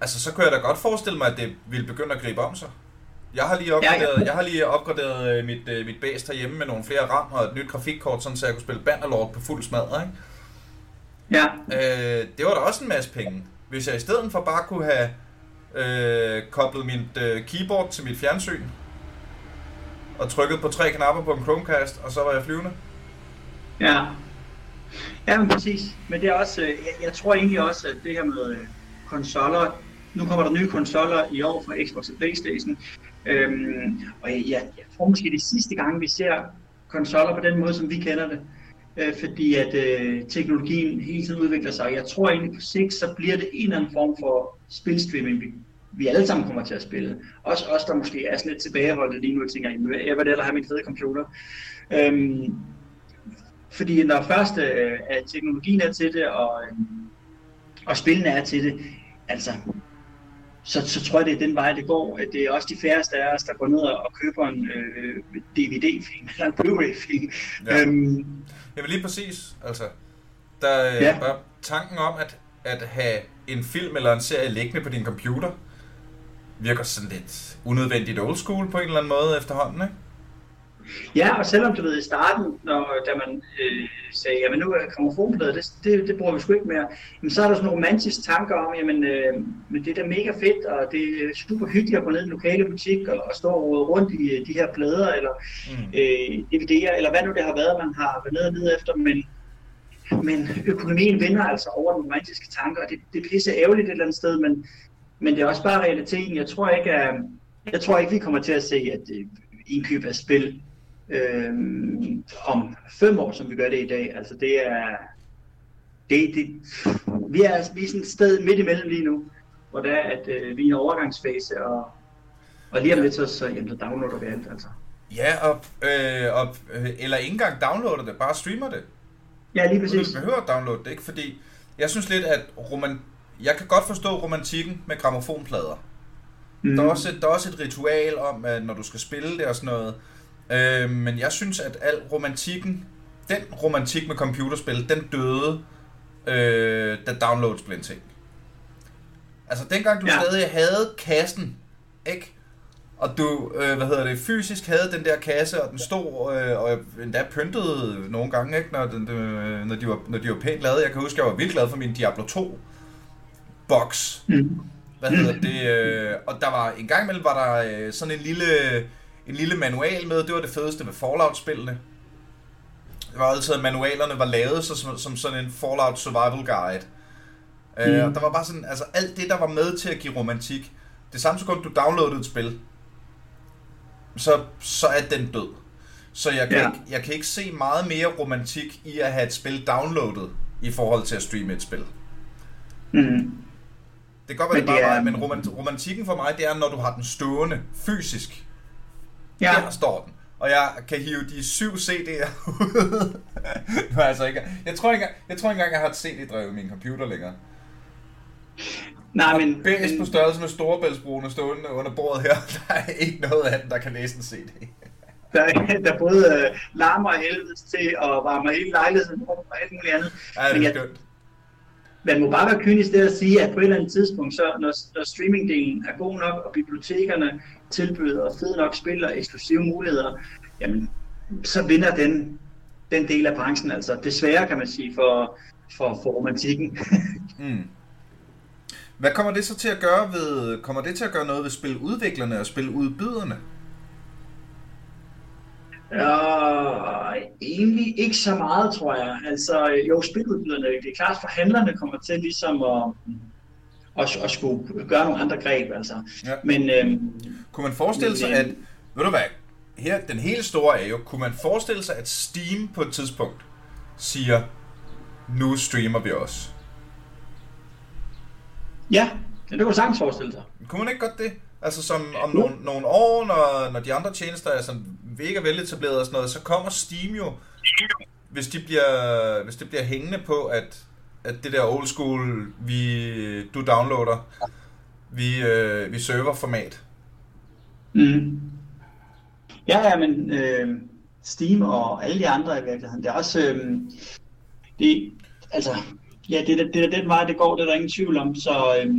Altså, 0.00 0.20
så 0.20 0.32
kunne 0.32 0.44
jeg 0.44 0.52
da 0.52 0.58
godt 0.58 0.78
forestille 0.78 1.18
mig, 1.18 1.26
at 1.26 1.36
det 1.36 1.56
ville 1.66 1.86
begynde 1.86 2.14
at 2.14 2.20
gribe 2.20 2.40
om 2.40 2.54
sig. 2.54 2.68
Jeg 3.34 3.44
har 3.44 3.58
lige 3.58 3.74
opgraderet, 3.74 4.14
ja, 4.16 4.20
ja. 4.20 4.24
Jeg 4.24 4.34
har 4.34 4.42
lige 4.42 4.66
opgraderet 4.66 5.38
øh, 5.38 5.44
mit, 5.44 5.68
uh, 5.68 5.86
mit 5.86 6.00
base 6.00 6.26
herhjemme 6.26 6.58
med 6.58 6.66
nogle 6.66 6.84
flere 6.84 7.00
RAM 7.00 7.32
og 7.32 7.44
et 7.44 7.54
nyt 7.54 7.68
grafikkort, 7.68 8.22
sådan, 8.22 8.36
så 8.36 8.46
jeg 8.46 8.54
kunne 8.54 8.62
spille 8.62 8.82
Bannerlord 8.82 9.32
på 9.32 9.40
fuld 9.40 9.62
smadre, 9.62 10.02
ikke? 10.02 10.14
Ja. 11.30 11.46
Øh, 11.72 12.26
det 12.38 12.44
var 12.46 12.54
da 12.54 12.60
også 12.60 12.84
en 12.84 12.88
masse 12.88 13.10
penge. 13.10 13.44
Hvis 13.68 13.88
jeg 13.88 13.96
i 13.96 14.00
stedet 14.00 14.32
for 14.32 14.40
bare 14.40 14.64
kunne 14.68 14.84
have 14.84 15.10
øh, 15.74 16.42
koblet 16.50 16.86
mit 16.86 17.22
øh, 17.22 17.46
keyboard 17.46 17.90
til 17.90 18.04
mit 18.04 18.18
fjernsyn, 18.18 18.62
og 20.18 20.28
trykket 20.28 20.60
på 20.60 20.68
tre 20.68 20.92
knapper 20.92 21.22
på 21.22 21.32
en 21.32 21.42
Chromecast, 21.42 22.00
og 22.04 22.12
så 22.12 22.22
var 22.22 22.32
jeg 22.32 22.44
flyvende. 22.44 22.70
Ja, 23.80 24.04
ja 25.28 25.38
men 25.38 25.48
præcis. 25.48 25.80
Men 26.08 26.20
det 26.20 26.28
er 26.28 26.32
også, 26.32 26.62
øh, 26.62 26.68
jeg, 26.68 26.94
jeg 27.02 27.12
tror 27.12 27.34
egentlig 27.34 27.62
også, 27.62 27.88
at 27.88 27.96
det 28.04 28.12
her 28.12 28.24
med 28.24 28.50
øh, 28.50 28.66
konsoller, 29.06 29.84
nu 30.14 30.24
kommer 30.24 30.44
der 30.44 30.52
nye 30.52 30.68
konsoller 30.68 31.24
i 31.32 31.42
år 31.42 31.62
fra 31.66 31.74
Xbox 31.86 32.08
og 32.08 32.14
Playstation, 32.18 32.76
øhm, 33.26 34.00
og 34.22 34.30
jeg, 34.30 34.44
jeg, 34.48 34.84
tror 34.96 35.08
måske 35.08 35.30
det 35.30 35.42
sidste 35.42 35.74
gang, 35.74 36.00
vi 36.00 36.08
ser 36.08 36.44
konsoller 36.88 37.34
på 37.34 37.40
den 37.40 37.58
måde, 37.58 37.74
som 37.74 37.90
vi 37.90 37.96
kender 37.96 38.28
det, 38.28 38.40
øh, 38.96 39.14
fordi 39.20 39.54
at 39.54 39.74
øh, 39.74 40.22
teknologien 40.28 41.00
hele 41.00 41.26
tiden 41.26 41.40
udvikler 41.40 41.70
sig. 41.70 41.92
Jeg 41.94 42.04
tror 42.06 42.28
egentlig 42.28 42.54
på 42.54 42.60
sigt, 42.60 42.94
så 42.94 43.14
bliver 43.16 43.36
det 43.36 43.48
en 43.52 43.62
eller 43.62 43.76
anden 43.76 43.92
form 43.92 44.16
for 44.20 44.58
spilstreaming, 44.70 45.40
vi, 45.40 45.46
vi 45.92 46.06
alle 46.06 46.26
sammen 46.26 46.46
kommer 46.46 46.64
til 46.64 46.74
at 46.74 46.82
spille. 46.82 47.20
Også 47.42 47.64
os, 47.64 47.84
der 47.84 47.94
måske 47.94 48.26
er 48.26 48.36
sådan 48.36 48.52
lidt 48.52 48.62
tilbageholdte 48.62 49.20
lige 49.20 49.34
nu 49.34 49.42
og 49.42 49.50
tænker, 49.50 49.70
jeg 50.06 50.16
vil 50.16 50.28
ellers 50.28 50.44
have 50.44 50.54
min 50.54 50.68
fede 50.68 50.82
computer. 50.84 51.24
Øhm, 51.92 52.54
fordi 53.70 54.04
når 54.04 54.22
først 54.22 54.58
øh, 54.58 54.98
at 55.10 55.22
teknologien 55.26 55.80
er 55.80 55.92
til 55.92 56.12
det, 56.12 56.28
og, 56.28 56.62
øh, 56.62 56.76
og 57.86 57.96
spillene 57.96 58.28
er 58.28 58.44
til 58.44 58.64
det, 58.64 58.80
altså, 59.28 59.50
så, 60.62 60.88
så 60.88 61.04
tror 61.04 61.18
jeg, 61.18 61.26
det 61.26 61.34
er 61.34 61.38
den 61.38 61.54
vej, 61.54 61.72
det 61.72 61.86
går. 61.86 62.20
Det 62.32 62.42
er 62.42 62.50
også 62.50 62.68
de 62.70 62.80
færreste 62.80 63.16
af 63.16 63.34
os, 63.34 63.42
der 63.42 63.54
går 63.54 63.66
ned 63.66 63.78
og 63.78 64.12
køber 64.22 64.48
en 64.48 64.70
øh, 64.74 65.16
DVD-film 65.56 66.28
eller 66.34 66.46
en 66.46 66.52
Blu-ray-film. 66.52 67.30
Ja. 67.66 67.80
Øhm, 67.80 68.26
Jamen 68.76 68.90
lige 68.90 69.02
præcis. 69.02 69.56
Altså, 69.64 69.84
der 70.60 70.96
øh, 70.96 71.02
ja. 71.02 71.18
bare 71.20 71.36
tanken 71.62 71.98
om 71.98 72.14
at, 72.20 72.38
at 72.64 72.82
have 72.82 73.18
en 73.46 73.64
film 73.64 73.96
eller 73.96 74.12
en 74.12 74.20
serie 74.20 74.48
liggende 74.48 74.80
på 74.80 74.88
din 74.88 75.04
computer, 75.04 75.50
virker 76.58 76.82
sådan 76.82 77.08
lidt 77.08 77.58
unødvendigt 77.64 78.20
old 78.20 78.36
school 78.36 78.70
på 78.70 78.78
en 78.78 78.84
eller 78.84 78.96
anden 78.96 79.08
måde 79.08 79.36
efterhånden, 79.38 79.82
ikke? 79.82 79.94
Ja, 81.16 81.38
og 81.38 81.46
selvom 81.46 81.76
du 81.76 81.82
ved 81.82 81.98
i 81.98 82.02
starten, 82.02 82.44
når, 82.62 82.94
da 83.06 83.12
man 83.26 83.42
øh, 83.62 83.88
sagde, 84.12 84.38
jamen 84.42 84.58
nu 84.58 84.66
er 84.70 84.94
gramofonplader, 84.94 85.52
det, 85.52 85.64
det, 85.84 86.08
det 86.08 86.18
bruger 86.18 86.34
vi 86.34 86.40
sgu 86.40 86.52
ikke 86.52 86.68
mere, 86.68 86.86
men 87.20 87.30
så 87.30 87.42
er 87.42 87.48
der 87.48 87.54
sådan 87.54 87.64
nogle 87.66 87.76
romantiske 87.76 88.22
tanker 88.22 88.54
om, 88.54 88.74
jamen 88.74 89.04
øh, 89.04 89.34
men 89.70 89.84
det 89.84 89.90
er 89.90 90.02
da 90.02 90.08
mega 90.08 90.30
fedt, 90.30 90.64
og 90.64 90.92
det 90.92 91.02
er 91.02 91.36
super 91.48 91.66
hyggeligt 91.66 91.98
at 91.98 92.04
gå 92.04 92.10
ned 92.10 92.20
i 92.20 92.22
den 92.22 92.30
lokale 92.30 92.64
butik 92.64 93.08
og, 93.08 93.16
og 93.16 93.34
stå 93.34 93.48
og 93.48 93.62
rode 93.62 93.84
rundt 93.84 94.12
i 94.20 94.36
øh, 94.36 94.46
de 94.46 94.52
her 94.52 94.72
plader, 94.74 95.12
eller 95.12 95.34
mm. 95.70 95.84
øh, 96.00 96.30
DVD'er, 96.52 96.96
eller 96.96 97.10
hvad 97.10 97.22
nu 97.24 97.32
det 97.32 97.42
har 97.42 97.54
været, 97.54 97.76
man 97.84 97.94
har 97.94 98.22
været 98.24 98.32
nede 98.32 98.46
og 98.46 98.52
nede 98.52 98.76
efter, 98.78 98.96
men, 98.96 99.24
men 100.22 100.48
økonomien 100.66 101.20
vinder 101.20 101.44
altså 101.44 101.68
over 101.68 101.92
den 101.92 102.02
romantiske 102.02 102.48
tanker, 102.48 102.82
og 102.82 102.90
det, 102.90 102.98
det 103.12 103.24
er 103.24 103.28
pisse 103.30 103.50
ærgerligt 103.50 103.86
et 103.86 103.92
eller 103.92 104.04
andet 104.04 104.16
sted, 104.16 104.40
men, 104.40 104.66
men 105.18 105.34
det 105.34 105.42
er 105.42 105.46
også 105.46 105.62
bare 105.62 105.82
realiteten. 105.82 106.36
Jeg 106.36 106.46
tror 106.46 106.68
ikke, 106.68 106.92
at, 106.92 107.14
jeg 107.72 107.80
tror 107.80 107.98
ikke 107.98 108.12
vi 108.12 108.18
kommer 108.18 108.42
til 108.42 108.52
at 108.52 108.62
se, 108.62 108.76
at 108.76 109.00
øh, 109.14 109.26
indkøb 109.66 110.04
af 110.04 110.14
spil 110.14 110.62
øh, 111.10 111.54
om 112.46 112.76
fem 112.90 113.18
år, 113.18 113.32
som 113.32 113.50
vi 113.50 113.56
gør 113.56 113.68
det 113.68 113.84
i 113.84 113.86
dag. 113.86 114.16
Altså 114.16 114.34
det 114.34 114.66
er, 114.66 114.96
det, 116.10 116.32
det, 116.34 116.46
vi 117.30 117.42
er, 117.42 117.74
vi 117.74 117.84
er 117.84 117.88
sådan 117.88 118.00
et 118.00 118.06
sted 118.08 118.40
midt 118.40 118.58
imellem 118.58 118.88
lige 118.88 119.04
nu, 119.04 119.24
hvor 119.70 119.80
det 119.80 119.90
er, 119.90 120.02
at 120.02 120.28
øh, 120.28 120.56
vi 120.56 120.62
er 120.62 120.66
i 120.66 120.68
en 120.68 120.72
overgangsfase, 120.72 121.64
og, 121.64 121.90
og 122.70 122.80
lige 122.82 122.94
om 122.94 123.02
lidt, 123.02 123.14
så, 123.14 123.26
så, 123.26 123.46
jamen, 123.46 123.68
så 123.68 123.74
downloader 123.74 124.18
vi 124.18 124.26
alt, 124.26 124.50
altså. 124.50 124.68
Ja, 125.16 125.48
og, 125.48 125.60
øh, 125.82 126.34
og, 126.34 126.56
øh, 126.72 126.90
eller 126.98 127.16
ikke 127.16 127.32
engang 127.32 127.60
downloader 127.60 128.04
det, 128.04 128.16
bare 128.16 128.34
streamer 128.34 128.70
det. 128.70 128.82
Ja, 129.54 129.72
lige 129.72 129.80
præcis. 129.80 130.08
Du 130.08 130.20
behøver 130.20 130.36
at 130.36 130.48
downloade 130.48 130.84
det, 130.84 130.90
ikke? 130.90 131.02
Fordi 131.02 131.40
jeg 131.78 131.90
synes 131.90 132.08
lidt, 132.10 132.24
at 132.24 132.40
roman, 132.70 133.00
jeg 133.42 133.54
kan 133.58 133.66
godt 133.66 133.84
forstå 133.86 134.08
romantikken 134.08 134.82
med 134.86 134.96
gramofonplader. 134.98 135.82
Mm. 136.62 136.76
Der, 136.76 136.84
er 136.84 136.88
også, 136.88 137.08
der 137.20 137.26
er 137.26 137.32
også 137.32 137.48
et 137.48 137.60
ritual 137.60 138.18
om, 138.18 138.44
at 138.44 138.64
når 138.64 138.74
du 138.74 138.82
skal 138.82 139.00
spille 139.00 139.38
det 139.38 139.46
og 139.46 139.54
sådan 139.54 139.66
noget, 139.66 139.94
Øh, 140.50 140.90
men 140.90 141.18
jeg 141.18 141.32
synes, 141.32 141.60
at 141.60 141.78
al 141.80 142.02
romantikken, 142.12 142.84
den 143.28 143.42
romantik 143.62 144.08
med 144.08 144.16
computerspil, 144.16 144.88
den 144.88 145.08
døde, 145.12 145.60
øh, 146.26 146.98
da 147.06 147.14
downloads 147.20 147.62
blev 147.62 147.76
en 147.76 147.82
ting. 147.82 148.02
Altså 149.48 149.64
dengang 149.70 150.00
du 150.00 150.06
ja. 150.06 150.20
stadig 150.20 150.50
havde 150.50 150.94
kassen, 150.98 151.56
ikke? 152.06 152.34
og 152.98 153.18
du, 153.18 153.52
øh, 153.54 153.76
hvad 153.76 153.86
hedder 153.86 154.04
det, 154.04 154.18
fysisk 154.18 154.66
havde 154.66 154.92
den 154.92 155.04
der 155.04 155.16
kasse, 155.16 155.62
og 155.62 155.70
den 155.70 155.78
stod, 155.78 156.36
øh, 156.36 156.62
og 156.62 156.78
endda 157.02 157.24
pyntede 157.30 158.04
nogle 158.10 158.30
gange, 158.30 158.58
ikke, 158.58 158.72
når, 158.72 158.86
den, 158.86 159.08
øh, 159.08 159.66
når, 159.66 159.76
de 159.76 159.88
var, 159.88 159.98
når 160.08 160.18
de 160.18 160.28
var 160.28 160.38
pænt 160.40 160.62
lavet. 160.62 160.82
Jeg 160.82 160.92
kan 160.92 161.00
huske, 161.00 161.20
jeg 161.20 161.30
var 161.30 161.36
vildt 161.36 161.52
glad 161.52 161.68
for 161.68 161.76
min 161.76 161.92
Diablo 161.92 162.26
2 162.26 162.58
box. 163.68 164.18
Mm. 164.26 164.60
Hvad 165.00 165.10
hedder 165.10 165.40
det? 165.40 165.68
Øh, 165.68 166.14
og 166.26 166.40
der 166.40 166.50
var 166.50 166.72
en 166.78 166.86
gang 166.86 167.02
imellem 167.02 167.24
var 167.24 167.44
der 167.44 167.86
øh, 167.86 167.92
sådan 167.92 168.14
en 168.14 168.20
lille, 168.20 168.44
en 169.28 169.34
lille 169.34 169.56
manual 169.56 170.06
med. 170.06 170.24
Det 170.24 170.34
var 170.34 170.40
det 170.40 170.50
fedeste 170.50 170.86
ved 170.86 170.92
Fallout-spillene. 170.92 171.78
Det 173.10 173.18
var 173.18 173.24
altid, 173.24 173.54
at 173.54 173.62
manualerne 173.62 174.18
var 174.18 174.24
lavet 174.24 174.64
så, 174.64 174.76
som, 174.76 174.98
som 174.98 175.16
sådan 175.16 175.44
en 175.44 175.50
Fallout 175.50 175.98
Survival 175.98 176.46
Guide. 176.46 176.84
Øh, 177.78 177.86
mm. 177.86 178.08
Øh, 178.08 178.14
der 178.14 178.20
var 178.20 178.32
bare 178.32 178.44
sådan, 178.44 178.64
altså 178.64 178.84
alt 178.94 179.16
det, 179.16 179.28
der 179.28 179.38
var 179.38 179.46
med 179.46 179.78
til 179.78 179.88
at 179.88 179.98
give 179.98 180.16
romantik. 180.16 180.72
Det 181.12 181.20
samme 181.20 181.40
sekund, 181.40 181.62
du 181.62 181.70
downloadede 181.76 182.20
et 182.20 182.26
spil, 182.26 182.58
så, 184.16 184.40
så 184.60 184.86
er 184.86 185.02
den 185.10 185.32
død. 185.32 185.48
Så 186.12 186.30
jeg 186.30 186.48
kan, 186.48 186.58
ja. 186.58 186.66
ikke, 186.66 186.80
jeg 186.90 187.02
kan 187.02 187.14
ikke 187.14 187.26
se 187.26 187.52
meget 187.52 187.88
mere 187.88 188.06
romantik 188.06 188.80
i 188.84 188.98
at 188.98 189.12
have 189.12 189.26
et 189.26 189.32
spil 189.32 189.66
downloadet 189.66 190.30
i 190.62 190.70
forhold 190.70 191.02
til 191.02 191.16
at 191.16 191.22
streame 191.22 191.52
et 191.52 191.62
spil. 191.62 191.84
Mm. 192.92 193.32
Det 194.28 194.36
kan 194.36 194.36
godt 194.36 194.54
være, 194.54 194.62
men 194.62 194.68
det, 194.68 194.76
det 194.76 194.84
bare 194.84 194.96
er... 194.96 195.02
men 195.02 195.16
romantikken 195.58 196.04
for 196.04 196.16
mig, 196.16 196.34
det 196.36 196.46
er, 196.46 196.54
når 196.54 196.68
du 196.68 196.76
har 196.76 196.94
den 196.94 197.04
stående 197.04 197.60
fysisk. 197.74 198.47
Ja. 199.40 199.54
Der 199.64 199.70
står 199.70 200.04
den. 200.04 200.14
Og 200.38 200.50
jeg 200.50 200.68
kan 200.88 200.98
hive 200.98 201.20
de 201.28 201.44
syv 201.44 201.72
CD'er 201.74 202.28
ud. 202.48 203.20
nu 203.96 204.00
altså 204.00 204.26
ikke, 204.26 204.42
jeg 204.66 204.74
tror 204.74 204.92
ikke, 204.92 205.06
jeg 205.28 205.38
tror 205.38 205.50
ikke 205.50 205.58
engang, 205.60 205.72
jeg 205.72 205.80
har 205.80 205.88
et 205.88 205.96
CD-drev 205.96 206.48
i 206.48 206.52
min 206.52 206.68
computer 206.68 207.06
længere. 207.06 207.32
Nej, 209.14 209.38
men... 209.38 209.62
Bedst 209.62 209.94
på 209.98 210.04
størrelse 210.04 210.40
med 210.40 210.48
storebæltsbrugene 210.48 211.30
stående 211.30 211.68
under 211.70 211.90
bordet 211.90 212.22
her. 212.22 212.34
Der 212.68 212.74
er 212.74 212.86
ikke 212.86 213.20
noget 213.20 213.42
af 213.42 213.60
den, 213.60 213.70
der 213.70 213.78
kan 213.78 213.92
læse 213.92 214.16
en 214.16 214.22
CD. 214.22 214.48
der, 215.32 215.46
der 215.84 215.98
både 215.98 216.50
uh, 216.50 216.78
larmer 216.78 217.12
helvedes 217.12 217.62
til 217.62 217.94
og 217.98 218.24
varmer 218.24 218.52
hele 218.52 218.70
lejligheden 218.70 219.22
og 219.28 219.46
alt 219.62 219.72
muligt 219.72 219.94
andet. 219.94 220.12
Ja, 220.36 220.42
det 220.42 220.48
er 220.50 220.54
men 220.54 220.62
jeg, 220.62 220.72
skønt. 220.74 221.00
Man 222.08 222.20
må 222.20 222.30
bare 222.30 222.50
være 222.50 222.64
kynisk 222.64 222.92
det 222.92 223.00
at 223.00 223.12
sige, 223.12 223.42
at 223.42 223.52
på 223.52 223.58
et 223.58 223.64
eller 223.64 223.76
andet 223.76 223.92
tidspunkt, 223.92 224.34
så 224.34 224.42
når, 224.60 224.72
når 224.94 225.04
streamingdelen 225.04 225.84
er 225.88 225.98
god 225.98 226.14
nok, 226.18 226.34
og 226.44 226.50
bibliotekerne 226.54 227.40
tilbyder 227.70 228.30
fede 228.40 228.56
nok 228.56 228.74
spil 228.74 229.04
og 229.04 229.18
eksklusive 229.18 229.60
muligheder, 229.60 230.18
jamen, 230.60 230.90
så 231.44 231.66
vinder 231.66 231.94
den, 231.94 232.38
den 232.90 233.08
del 233.08 233.26
af 233.26 233.36
branchen 233.36 233.70
altså. 233.70 233.98
Desværre 234.04 234.46
kan 234.46 234.58
man 234.58 234.66
sige 234.66 234.94
for, 234.94 235.38
for, 235.76 236.00
for 236.02 236.10
romantikken. 236.10 236.78
mm. 237.38 237.62
Hvad 238.98 239.10
kommer 239.14 239.32
det 239.32 239.44
så 239.44 239.56
til 239.56 239.68
at 239.68 239.80
gøre 239.80 240.12
ved, 240.12 240.62
kommer 240.62 240.82
det 240.82 240.96
til 240.96 241.04
at 241.04 241.12
gøre 241.12 241.26
noget 241.26 241.42
ved 241.42 241.50
spiludviklerne 241.50 242.40
og 242.40 242.46
spiludbyderne? 242.46 243.36
Ja, 245.92 247.12
egentlig 247.42 247.98
ikke 247.98 248.16
så 248.16 248.34
meget, 248.34 248.74
tror 248.74 248.94
jeg. 248.94 249.18
Altså, 249.26 249.66
jo, 249.88 250.02
spiludbyderne, 250.02 250.66
det 250.66 250.90
er 250.90 250.96
klart, 250.96 251.16
for 251.20 251.28
handlerne 251.28 251.76
kommer 251.76 251.98
til 251.98 252.20
ligesom 252.20 252.62
at, 252.62 252.92
at, 253.98 254.16
at 254.24 254.30
skulle 254.30 254.88
gøre 254.88 255.04
nogle 255.04 255.20
andre 255.20 255.36
greb, 255.36 255.72
altså. 255.74 255.94
Ja. 256.24 256.34
Men, 256.44 256.70
øhm, 256.70 257.12
kunne 257.52 257.64
man 257.64 257.76
forestille 257.76 258.16
sig, 258.16 258.30
at, 258.30 258.46
ved 258.94 259.04
du 259.04 259.10
hvad, 259.10 259.20
her, 259.78 260.00
den 260.00 260.18
helt 260.18 260.44
store 260.44 260.80
er 260.80 260.86
jo, 260.86 260.98
kunne 261.04 261.20
man 261.20 261.32
forestille 261.42 261.82
sig, 261.82 261.96
at 261.96 262.08
Steam 262.08 262.68
på 262.74 262.82
et 262.82 262.92
tidspunkt 262.92 263.44
siger, 263.96 264.42
nu 265.38 265.56
streamer 265.56 265.98
vi 265.98 266.10
også? 266.10 266.48
Ja, 268.90 269.10
det 269.50 269.60
kunne 269.60 269.74
sagtens 269.74 269.98
forestille 269.98 270.32
sig. 270.32 270.42
Kunne 270.68 270.84
man 270.84 270.88
ikke 270.88 271.06
godt 271.06 271.18
det? 271.18 271.32
Altså 271.62 271.82
som 271.82 272.00
om 272.22 272.30
nogle, 272.34 272.54
nogle 272.64 272.86
år, 272.86 273.24
når, 273.26 273.72
når 273.72 273.80
de 273.80 273.94
andre 273.94 274.12
tjenester 274.12 274.50
er 274.50 274.62
sådan 274.62 274.84
mega 275.18 275.40
veletableret 275.40 275.98
og 275.98 276.06
sådan 276.06 276.16
noget, 276.16 276.30
så 276.30 276.40
kommer 276.40 276.70
Steam 276.70 277.14
jo, 277.14 277.32
hvis, 278.30 278.48
de 278.48 278.60
bliver, 278.60 279.44
hvis 279.44 279.56
det 279.56 279.68
bliver 279.68 279.82
hængende 279.82 280.18
på, 280.26 280.44
at, 280.44 280.84
at 281.24 281.34
det 281.44 281.52
der 281.52 281.64
old 281.64 281.86
school, 281.86 282.52
vi, 282.66 283.44
du 283.46 283.60
downloader, 283.60 284.26
vi, 285.10 285.42
øh, 285.42 285.92
vi 285.92 285.98
server 285.98 286.34
format. 286.34 286.82
Mm. 287.92 288.40
Ja, 289.68 289.88
ja, 289.88 289.96
men 289.96 290.30
øh, 290.30 290.80
Steam 291.22 291.62
og 291.62 292.04
alle 292.04 292.18
de 292.18 292.28
andre 292.28 292.60
i 292.60 292.64
virkeligheden, 292.64 293.02
det 293.02 293.08
er 293.08 293.14
også, 293.14 293.40
øh, 293.40 293.80
det, 294.78 295.12
altså, 295.50 295.70
ja, 296.28 296.44
det, 296.46 296.58
det, 296.58 296.70
det 296.74 296.84
er 296.84 297.00
den 297.00 297.08
vej, 297.08 297.24
det 297.24 297.36
går, 297.36 297.56
det 297.56 297.62
er 297.62 297.66
der 297.66 297.74
ingen 297.74 297.90
tvivl 297.90 298.16
om, 298.16 298.34
så, 298.34 298.76
øh, 298.82 298.94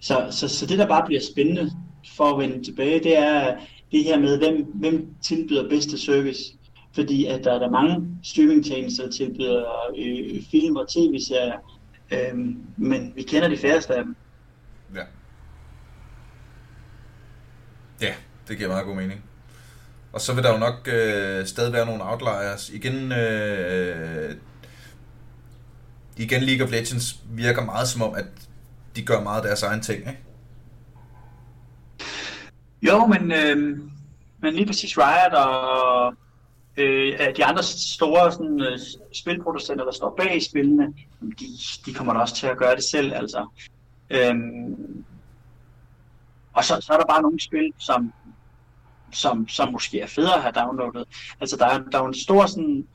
så, 0.00 0.28
så, 0.30 0.48
så 0.48 0.66
det, 0.66 0.78
der 0.78 0.86
bare 0.86 1.06
bliver 1.06 1.20
spændende 1.32 1.70
for 2.16 2.24
at 2.24 2.38
vende 2.38 2.64
tilbage, 2.64 3.02
det 3.02 3.18
er 3.18 3.56
det 3.92 4.04
her 4.04 4.18
med, 4.18 4.38
hvem, 4.38 4.64
hvem 4.74 5.14
tilbyder 5.22 5.68
bedste 5.68 5.98
service. 5.98 6.42
Fordi 6.94 7.26
at 7.26 7.44
der 7.44 7.52
er 7.52 7.58
der 7.58 7.70
mange 7.70 8.18
streamingtjenester, 8.22 9.04
der 9.04 9.10
tilbyder 9.10 9.64
øh, 9.98 10.42
film 10.50 10.76
og 10.76 10.88
tv-serier, 10.88 11.58
øh, 12.10 12.38
men 12.76 13.12
vi 13.16 13.22
kender 13.22 13.48
de 13.48 13.56
færreste 13.56 13.94
af 13.94 14.04
dem. 14.04 14.16
Ja. 14.94 15.02
Ja, 18.00 18.14
det 18.48 18.56
giver 18.56 18.68
meget 18.68 18.86
god 18.86 18.94
mening. 18.94 19.24
Og 20.12 20.20
så 20.20 20.34
vil 20.34 20.44
der 20.44 20.52
jo 20.52 20.58
nok 20.58 20.88
øh, 20.92 21.46
stadig 21.46 21.72
være 21.72 21.86
nogle 21.86 22.04
outliers. 22.04 22.70
Igen, 22.70 23.12
øh, 23.12 24.30
øh 24.30 24.36
igen 26.16 26.42
League 26.42 26.66
of 26.66 26.72
Legends 26.72 27.20
virker 27.30 27.64
meget 27.64 27.88
som 27.88 28.02
om, 28.02 28.14
at 28.14 28.24
de 28.96 29.02
gør 29.02 29.22
meget 29.22 29.40
af 29.40 29.46
deres 29.46 29.62
egen 29.62 29.80
ting, 29.80 29.98
ikke? 29.98 30.18
Jo, 32.82 33.06
men, 33.06 33.32
øh, 33.32 33.78
men 34.38 34.54
lige 34.54 34.66
præcis 34.66 34.98
Riot 34.98 35.32
og 35.32 36.14
øh, 36.76 37.36
de 37.36 37.44
andre 37.44 37.62
store 37.62 38.32
sådan, 38.32 38.60
øh, 38.60 38.78
spilproducenter, 39.12 39.84
der 39.84 39.92
står 39.92 40.14
bag 40.16 40.42
spillene, 40.42 40.94
de, 41.20 41.46
de 41.86 41.94
kommer 41.94 42.12
da 42.12 42.20
også 42.20 42.34
til 42.34 42.46
at 42.46 42.58
gøre 42.58 42.76
det 42.76 42.84
selv, 42.84 43.14
altså. 43.14 43.46
Øh, 44.10 44.34
og 46.52 46.64
så, 46.64 46.80
så 46.80 46.92
er 46.92 46.96
der 46.98 47.06
bare 47.06 47.22
nogle 47.22 47.40
spil, 47.40 47.72
som, 47.78 48.12
som, 49.12 49.48
som 49.48 49.72
måske 49.72 50.00
er 50.00 50.06
federe 50.06 50.34
at 50.34 50.42
have 50.42 50.52
downloadet. 50.52 51.04
Altså 51.40 51.56
der 51.56 51.66
er, 51.66 51.78
der 51.92 51.98
er 51.98 52.06
en 52.06 52.14
stor 52.14 52.46
sådan, 52.46 52.86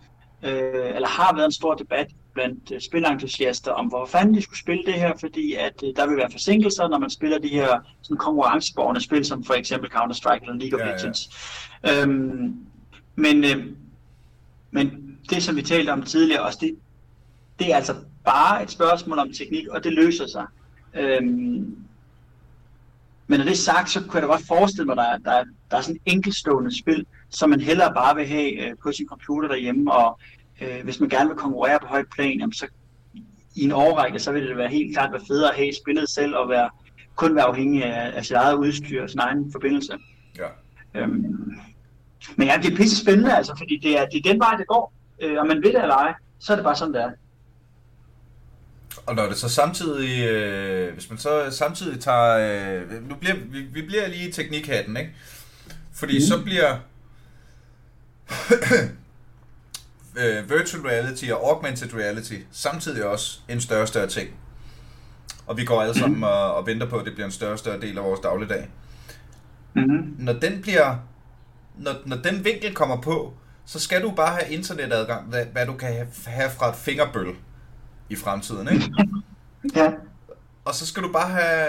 øh, 0.44 0.96
eller 0.96 1.08
har 1.08 1.36
været 1.36 1.46
en 1.46 1.52
stor 1.52 1.76
debat 1.76 2.08
blandt 2.36 2.72
uh, 2.72 2.78
spilentusiaster 2.80 3.72
om, 3.72 3.86
hvor 3.86 4.06
fanden 4.06 4.36
de 4.36 4.42
skulle 4.42 4.60
spille 4.60 4.84
det 4.86 4.94
her, 4.94 5.14
fordi 5.20 5.54
at 5.54 5.84
uh, 5.84 5.90
der 5.96 6.08
vil 6.08 6.18
være 6.18 6.32
forsinkelser, 6.32 6.88
når 6.88 7.00
man 7.00 7.10
spiller 7.10 7.38
de 7.38 7.48
her 7.48 7.80
sådan 8.02 8.18
konkurrenceborgende 8.18 9.02
spil, 9.02 9.26
som 9.26 9.44
for 9.44 9.54
eksempel 9.54 9.90
Counter-Strike 9.92 10.42
eller 10.42 10.56
League 10.56 10.80
of 10.80 10.88
ja, 10.88 10.92
Legends. 10.92 11.30
Ja. 11.84 12.02
Øhm, 12.02 12.56
men, 13.16 13.44
øh, 13.44 13.66
men 14.72 15.18
det, 15.30 15.44
som 15.44 15.56
vi 15.56 15.62
talte 15.62 15.90
om 15.90 16.04
tidligere 16.04 16.42
også, 16.42 16.60
det, 16.62 16.76
det 17.60 17.72
er 17.72 17.76
altså 17.76 17.96
bare 18.26 18.64
et 18.64 18.72
spørgsmål 18.72 19.20
om 19.20 19.32
teknik, 19.34 19.68
og 19.68 19.84
det 19.84 19.94
løser 19.94 20.28
sig. 20.28 20.46
Øhm, 20.94 21.78
men 23.28 23.40
når 23.40 23.44
det 23.44 23.52
er 23.52 23.58
sagt, 23.58 23.90
så 23.90 24.02
kunne 24.02 24.14
jeg 24.14 24.22
da 24.22 24.28
godt 24.28 24.48
forestille 24.48 24.86
mig, 24.86 25.14
at 25.14 25.22
der, 25.26 25.32
der, 25.32 25.44
der 25.72 25.78
er 25.78 25.82
sådan 25.82 26.00
en 26.06 26.14
enkeltstående 26.14 26.80
spil, 26.80 27.06
som 27.30 27.50
man 27.50 27.60
hellere 27.60 27.94
bare 27.94 28.16
vil 28.16 28.28
have 28.28 28.68
øh, 28.68 28.76
på 28.84 28.92
sin 28.92 29.08
computer 29.08 29.48
derhjemme, 29.48 29.94
og 29.94 30.20
øh, 30.62 30.84
hvis 30.84 31.00
man 31.00 31.10
gerne 31.10 31.30
vil 31.30 31.38
konkurrere 31.38 31.80
på 31.82 31.88
højt 31.88 32.06
plan, 32.16 32.40
jamen, 32.40 32.54
så 32.54 32.68
i 33.56 33.64
en 33.64 33.72
årrække, 33.72 34.20
så 34.20 34.32
vil 34.32 34.48
det 34.48 34.58
være 34.58 34.70
helt 34.70 34.94
klart 34.96 35.12
være 35.12 35.22
federe 35.28 35.50
at 35.50 35.56
have 35.56 35.74
spillet 35.82 36.10
selv 36.10 36.36
og 36.36 36.50
være, 36.50 36.70
kun 37.16 37.36
være 37.36 37.46
afhængig 37.46 37.86
af, 37.86 38.18
af 38.18 38.26
sit 38.26 38.36
eget 38.36 38.56
udstyr 38.56 39.04
og 39.04 39.10
sin 39.10 39.20
egen 39.20 39.52
forbindelse. 39.52 39.94
Ja. 40.38 40.48
Øhm, 40.96 41.60
men 42.36 42.48
ja, 42.48 42.60
det 42.64 42.74
er 42.74 42.78
pisse 42.78 43.02
spændende, 43.02 43.38
altså, 43.38 43.56
fordi 43.58 43.80
det 43.84 44.00
er, 44.00 44.06
det 44.06 44.18
er 44.18 44.32
den 44.32 44.40
vej, 44.40 44.56
det 44.58 44.68
går. 44.68 44.94
Øh, 45.22 45.40
og 45.40 45.48
man 45.48 45.58
ved 45.58 45.74
det 45.74 45.82
eller 45.82 45.96
ej, 45.96 46.14
så 46.40 46.54
er 46.54 46.56
det 46.56 46.64
bare 46.64 46.76
sådan, 46.76 46.94
det 46.94 47.02
er. 47.02 47.12
Og 49.06 49.16
når 49.16 49.28
det 49.28 49.38
så 49.38 49.50
samtidig, 49.50 50.30
øh, 50.30 50.94
hvis 50.94 51.10
man 51.10 51.20
så 51.20 51.48
samtidig 51.52 52.00
tager, 52.00 52.82
øh, 52.92 53.10
nu 53.10 53.16
bliver, 53.16 53.36
vi, 53.36 53.62
vi 53.62 53.82
bliver 53.82 54.08
lige 54.08 54.30
i 54.30 54.32
teknikhatten, 54.32 54.98
ikke? 54.98 55.12
Fordi 55.94 56.18
mm. 56.18 56.22
så 56.22 56.44
bliver 56.44 56.78
øh, 60.18 60.50
virtual 60.50 60.84
reality 60.84 61.26
og 61.32 61.50
augmented 61.50 61.94
reality 61.94 62.36
samtidig 62.52 63.06
også 63.06 63.40
en 63.50 63.62
større 63.62 63.82
og 63.82 63.88
større 63.88 64.08
ting. 64.08 64.30
Og 65.48 65.58
vi 65.58 65.66
går 65.66 65.82
alle 65.82 66.00
sammen 66.00 66.18
mm. 66.18 66.24
og, 66.24 66.56
og 66.56 66.68
venter 66.68 66.90
på, 66.90 66.98
at 66.98 67.06
det 67.06 67.14
bliver 67.14 67.26
en 67.26 67.32
større 67.32 67.52
og 67.52 67.60
større 67.60 67.82
del 67.82 67.98
af 67.98 68.04
vores 68.04 68.20
dagligdag. 68.20 68.70
Mm. 69.74 70.16
Når 70.20 70.34
den 70.34 70.62
bliver, 70.62 70.96
når, 71.78 71.94
når 72.06 72.16
den 72.16 72.46
vinkel 72.46 72.74
kommer 72.74 73.02
på, 73.02 73.34
så 73.66 73.80
skal 73.80 74.02
du 74.02 74.12
bare 74.12 74.36
have 74.36 74.54
internetadgang, 74.54 75.28
hvad, 75.30 75.46
hvad 75.46 75.66
du 75.66 75.74
kan 75.74 75.94
have, 75.94 76.08
have 76.26 76.50
fra 76.50 76.70
et 76.70 76.76
fingerbøl 76.76 77.36
i 78.10 78.16
fremtiden, 78.16 78.68
ikke? 78.74 78.92
ja. 79.76 79.92
Og 80.66 80.76
så 80.76 80.86
skal 80.88 81.04
du 81.04 81.12
bare 81.12 81.30
have, 81.30 81.68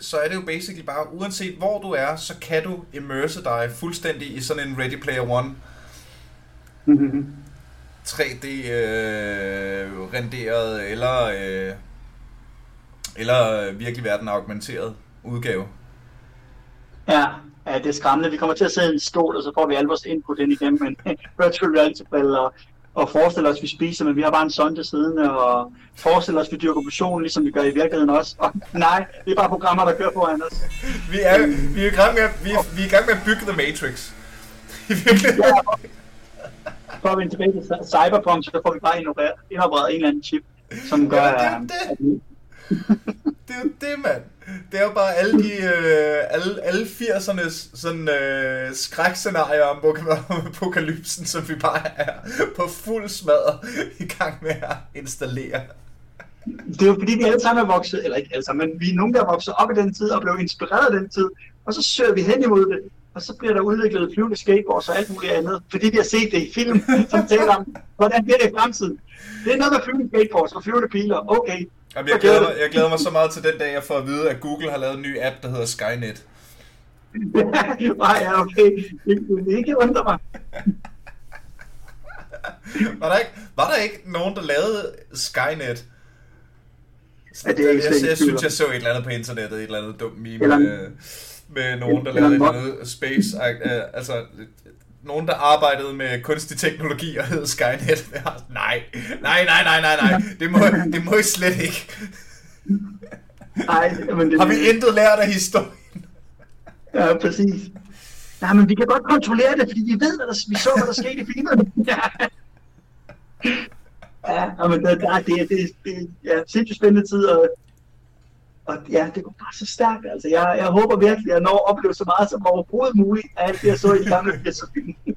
så 0.00 0.16
er 0.16 0.28
det 0.28 0.34
jo 0.34 0.40
basically 0.40 0.84
bare, 0.84 1.12
uanset 1.12 1.54
hvor 1.54 1.80
du 1.80 1.90
er, 1.90 2.16
så 2.16 2.34
kan 2.40 2.62
du 2.62 2.84
immerse 2.92 3.44
dig 3.44 3.70
fuldstændig 3.74 4.36
i 4.36 4.40
sådan 4.40 4.68
en 4.68 4.78
Ready 4.78 5.00
Player 5.00 5.30
One. 5.30 5.54
Mm-hmm. 6.86 7.34
3D-renderet 8.08 10.80
øh, 10.80 10.92
eller, 10.92 11.24
øh, 11.24 11.72
eller 13.16 13.72
virkelig 13.72 14.04
verden 14.04 14.28
augmenteret 14.28 14.94
udgave. 15.24 15.66
Ja, 17.08 17.26
ja, 17.66 17.78
det 17.78 17.86
er 17.86 17.92
skræmmende. 17.92 18.30
Vi 18.30 18.36
kommer 18.36 18.54
til 18.54 18.64
at 18.64 18.70
sidde 18.70 18.90
i 18.90 18.92
en 18.92 19.00
stol, 19.00 19.36
og 19.36 19.42
så 19.42 19.52
får 19.54 19.66
vi 19.66 19.74
alle 19.74 19.88
vores 19.88 20.04
input 20.04 20.38
ind 20.38 20.52
igennem 20.52 20.86
en 20.86 20.96
virtual 21.42 21.70
reality-brille, 21.70 22.38
og 22.94 23.10
forestiller 23.10 23.50
os, 23.50 23.56
at 23.56 23.62
vi 23.62 23.68
spiser, 23.68 24.04
men 24.04 24.16
vi 24.16 24.22
har 24.22 24.30
bare 24.30 24.42
en 24.42 24.50
sonde 24.50 24.84
siddende, 24.84 25.38
og 25.38 25.72
forestiller 25.96 26.40
os, 26.40 26.46
at 26.46 26.52
vi 26.52 26.56
dyrker 26.56 26.80
motion, 26.80 27.22
ligesom 27.22 27.44
vi 27.44 27.50
gør 27.50 27.62
i 27.62 27.70
virkeligheden 27.70 28.10
også. 28.10 28.34
Og 28.38 28.52
nej, 28.86 29.06
det 29.24 29.30
er 29.30 29.36
bare 29.36 29.48
programmer, 29.48 29.84
der 29.84 29.94
kører 29.94 30.12
foran 30.12 30.42
os. 30.50 30.58
Vi 31.10 31.18
er, 31.22 31.46
vi 31.74 31.82
er, 31.82 31.86
i, 31.92 31.94
gang 31.94 32.14
med, 32.14 32.28
vi, 32.44 32.50
er, 32.50 32.74
vi 32.76 32.82
er 32.82 32.86
i 32.86 32.88
gang 32.88 33.06
med 33.06 33.14
at 33.14 33.22
bygge 33.24 33.40
The 33.40 33.56
Matrix. 33.56 34.10
I 34.90 34.94
virkeligheden. 34.94 35.44
Ja, 35.44 35.88
for 37.02 37.08
at 37.08 37.18
vende 37.18 37.32
tilbage 37.32 37.52
til 37.52 37.62
Cyberpunk, 37.62 38.44
så 38.44 38.60
får 38.66 38.72
vi 38.72 38.80
bare 38.80 38.98
indopereret 39.00 39.90
en 39.90 39.94
eller 39.94 40.08
anden 40.08 40.22
chip, 40.22 40.42
som 40.88 41.10
gør, 41.10 41.22
ja, 41.22 41.58
det 41.62 41.80
er 41.90 41.94
det. 41.94 42.20
det 43.48 43.54
er 43.56 43.60
jo 43.64 43.70
det, 43.80 43.98
mand. 44.04 44.22
Det 44.72 44.80
er 44.80 44.84
jo 44.84 44.92
bare 44.92 45.14
alle 45.14 45.42
de, 45.42 45.52
øh, 45.52 46.18
alle, 46.30 46.62
alle 46.62 46.86
80'ernes 46.86 47.70
sådan, 47.74 48.08
øh, 48.08 48.74
skrækscenarier 48.74 49.62
om 49.62 49.76
apokalypsen, 50.46 51.26
som 51.26 51.48
vi 51.48 51.54
bare 51.54 52.00
er 52.00 52.12
på 52.56 52.68
fuld 52.68 53.08
smadret 53.08 53.58
i 53.98 54.04
gang 54.04 54.34
med 54.42 54.50
at 54.50 54.76
installere. 54.94 55.60
Det 56.46 56.82
er 56.82 56.86
jo 56.86 56.96
fordi, 56.98 57.14
vi 57.14 57.22
alle 57.22 57.40
sammen 57.40 57.64
er 57.64 57.68
vokset, 57.68 58.04
eller 58.04 58.16
ikke 58.16 58.30
alle 58.32 58.44
sammen, 58.44 58.68
men 58.68 58.80
vi 58.80 58.90
er 58.90 58.94
nogen, 58.94 59.14
der 59.14 59.20
er 59.20 59.26
vokset 59.26 59.54
op 59.58 59.70
i 59.70 59.74
den 59.74 59.94
tid 59.94 60.10
og 60.10 60.20
blev 60.20 60.36
inspireret 60.40 60.94
af 60.94 61.00
den 61.00 61.08
tid, 61.08 61.28
og 61.64 61.74
så 61.74 61.82
søger 61.82 62.14
vi 62.14 62.22
hen 62.22 62.42
imod 62.42 62.66
det, 62.66 62.78
og 63.18 63.22
så 63.22 63.34
bliver 63.38 63.54
der 63.54 63.60
udviklet 63.60 64.10
flyvende 64.14 64.36
skateboards 64.36 64.88
og 64.88 64.98
alt 64.98 65.10
muligt 65.10 65.32
andet, 65.32 65.62
fordi 65.70 65.86
vi 65.90 65.96
har 65.96 66.04
set 66.04 66.28
det 66.32 66.42
i 66.42 66.50
film, 66.54 66.82
som 67.10 67.26
taler 67.26 67.54
om, 67.54 67.76
hvordan 67.96 68.24
bliver 68.24 68.38
det 68.38 68.48
i 68.50 68.52
fremtiden. 68.58 69.00
Det 69.44 69.52
er 69.52 69.56
noget 69.56 69.72
med 69.72 69.80
flyvende 69.84 70.08
skateboards 70.08 70.52
og 70.52 70.62
flyvende 70.64 70.88
biler, 70.88 71.18
okay, 71.36 71.68
Jamen, 71.96 72.08
jeg, 72.08 72.20
glæder 72.20 72.40
mig, 72.40 72.54
jeg 72.60 72.70
glæder 72.70 72.88
mig 72.88 72.98
så 72.98 73.10
meget 73.10 73.30
til 73.30 73.42
den 73.42 73.58
dag, 73.58 73.72
jeg 73.72 73.82
får 73.82 73.98
at 73.98 74.06
vide, 74.06 74.30
at 74.30 74.40
Google 74.40 74.70
har 74.70 74.78
lavet 74.78 74.96
en 74.96 75.02
ny 75.02 75.18
app, 75.20 75.36
der 75.42 75.48
hedder 75.48 75.66
Skynet. 75.66 76.24
Nej, 78.04 78.18
ja, 78.20 78.40
okay. 78.40 78.70
Det, 79.04 79.26
det 79.46 79.58
ikke 79.58 79.76
undre 79.78 80.04
mig. 80.04 80.18
var, 83.00 83.08
der 83.08 83.18
ikke, 83.18 83.32
var 83.56 83.70
der 83.70 83.76
ikke 83.76 84.02
nogen, 84.06 84.36
der 84.36 84.42
lavede 84.42 84.92
Skynet? 85.12 85.84
Ja, 87.46 87.52
det 87.52 87.60
er 87.60 87.72
jeg, 87.72 87.82
jeg, 87.84 88.08
jeg 88.08 88.16
synes, 88.16 88.42
jeg 88.42 88.52
så 88.52 88.66
et 88.66 88.76
eller 88.76 88.90
andet 88.90 89.04
på 89.04 89.10
internettet, 89.10 89.58
et 89.58 89.64
eller 89.64 89.78
andet 89.78 90.00
dumt 90.00 90.18
meme 90.18 90.44
eller, 90.44 90.88
med, 91.48 91.78
nogen, 91.78 92.06
der 92.06 92.12
lavede 92.12 92.30
et 92.30 92.34
eller 92.34 92.52
andet 92.52 92.88
space, 92.88 93.42
altså 93.94 94.24
nogen, 95.02 95.26
der 95.26 95.34
arbejdede 95.34 95.94
med 95.94 96.22
kunstig 96.22 96.58
teknologi 96.58 97.16
og 97.16 97.24
hed 97.24 97.46
Skynet. 97.46 98.10
nej, 98.50 98.82
nej, 99.22 99.44
nej, 99.44 99.64
nej, 99.64 99.80
nej, 99.80 100.10
nej. 100.10 100.22
Det 100.40 100.50
må, 100.50 100.58
det 100.92 101.04
må 101.04 101.14
I 101.14 101.22
slet 101.22 101.56
ikke. 101.60 101.88
Nej, 103.66 104.00
men 104.14 104.30
det... 104.30 104.40
Har 104.40 104.48
vi 104.48 104.54
intet 104.68 104.94
lært 104.94 105.18
af 105.18 105.32
historien? 105.32 105.70
Ja, 106.94 107.18
præcis. 107.18 107.70
Nej, 108.40 108.52
men 108.52 108.68
vi 108.68 108.74
kan 108.74 108.86
godt 108.86 109.02
kontrollere 109.02 109.56
det, 109.56 109.68
fordi 109.68 109.82
vi 109.86 109.92
ved, 109.92 110.20
at 110.20 110.36
vi 110.48 110.54
så, 110.54 110.70
hvad 110.76 110.86
der 110.86 110.92
skete 110.92 111.20
i 111.20 111.26
filmen. 111.34 111.72
Ja, 111.86 111.98
ja 114.28 114.68
men 114.68 114.84
det, 114.84 115.00
det, 115.00 115.26
det, 115.26 115.48
det, 115.48 115.70
det 115.84 116.10
ja, 116.24 116.42
sindssygt 116.46 116.76
spændende 116.76 117.08
tid, 117.08 117.24
og 117.24 117.48
og 118.68 118.76
ja, 118.90 119.10
det 119.14 119.24
går 119.24 119.34
bare 119.38 119.52
så 119.52 119.66
stærkt. 119.66 120.06
Altså, 120.12 120.28
jeg, 120.28 120.54
jeg 120.58 120.66
håber 120.66 120.96
virkelig, 120.96 121.32
at 121.32 121.34
jeg 121.34 121.40
når 121.40 121.56
at 121.56 121.70
opleve 121.70 121.94
så 121.94 122.04
meget 122.04 122.30
som 122.30 122.46
overhovedet 122.46 122.96
muligt 122.96 123.26
af 123.36 123.48
alt 123.48 123.62
det, 123.62 123.68
jeg 123.68 123.78
så 123.78 123.92
i 123.92 124.04
de 124.04 124.08
gamle 124.08 124.32
80'er 124.44 125.12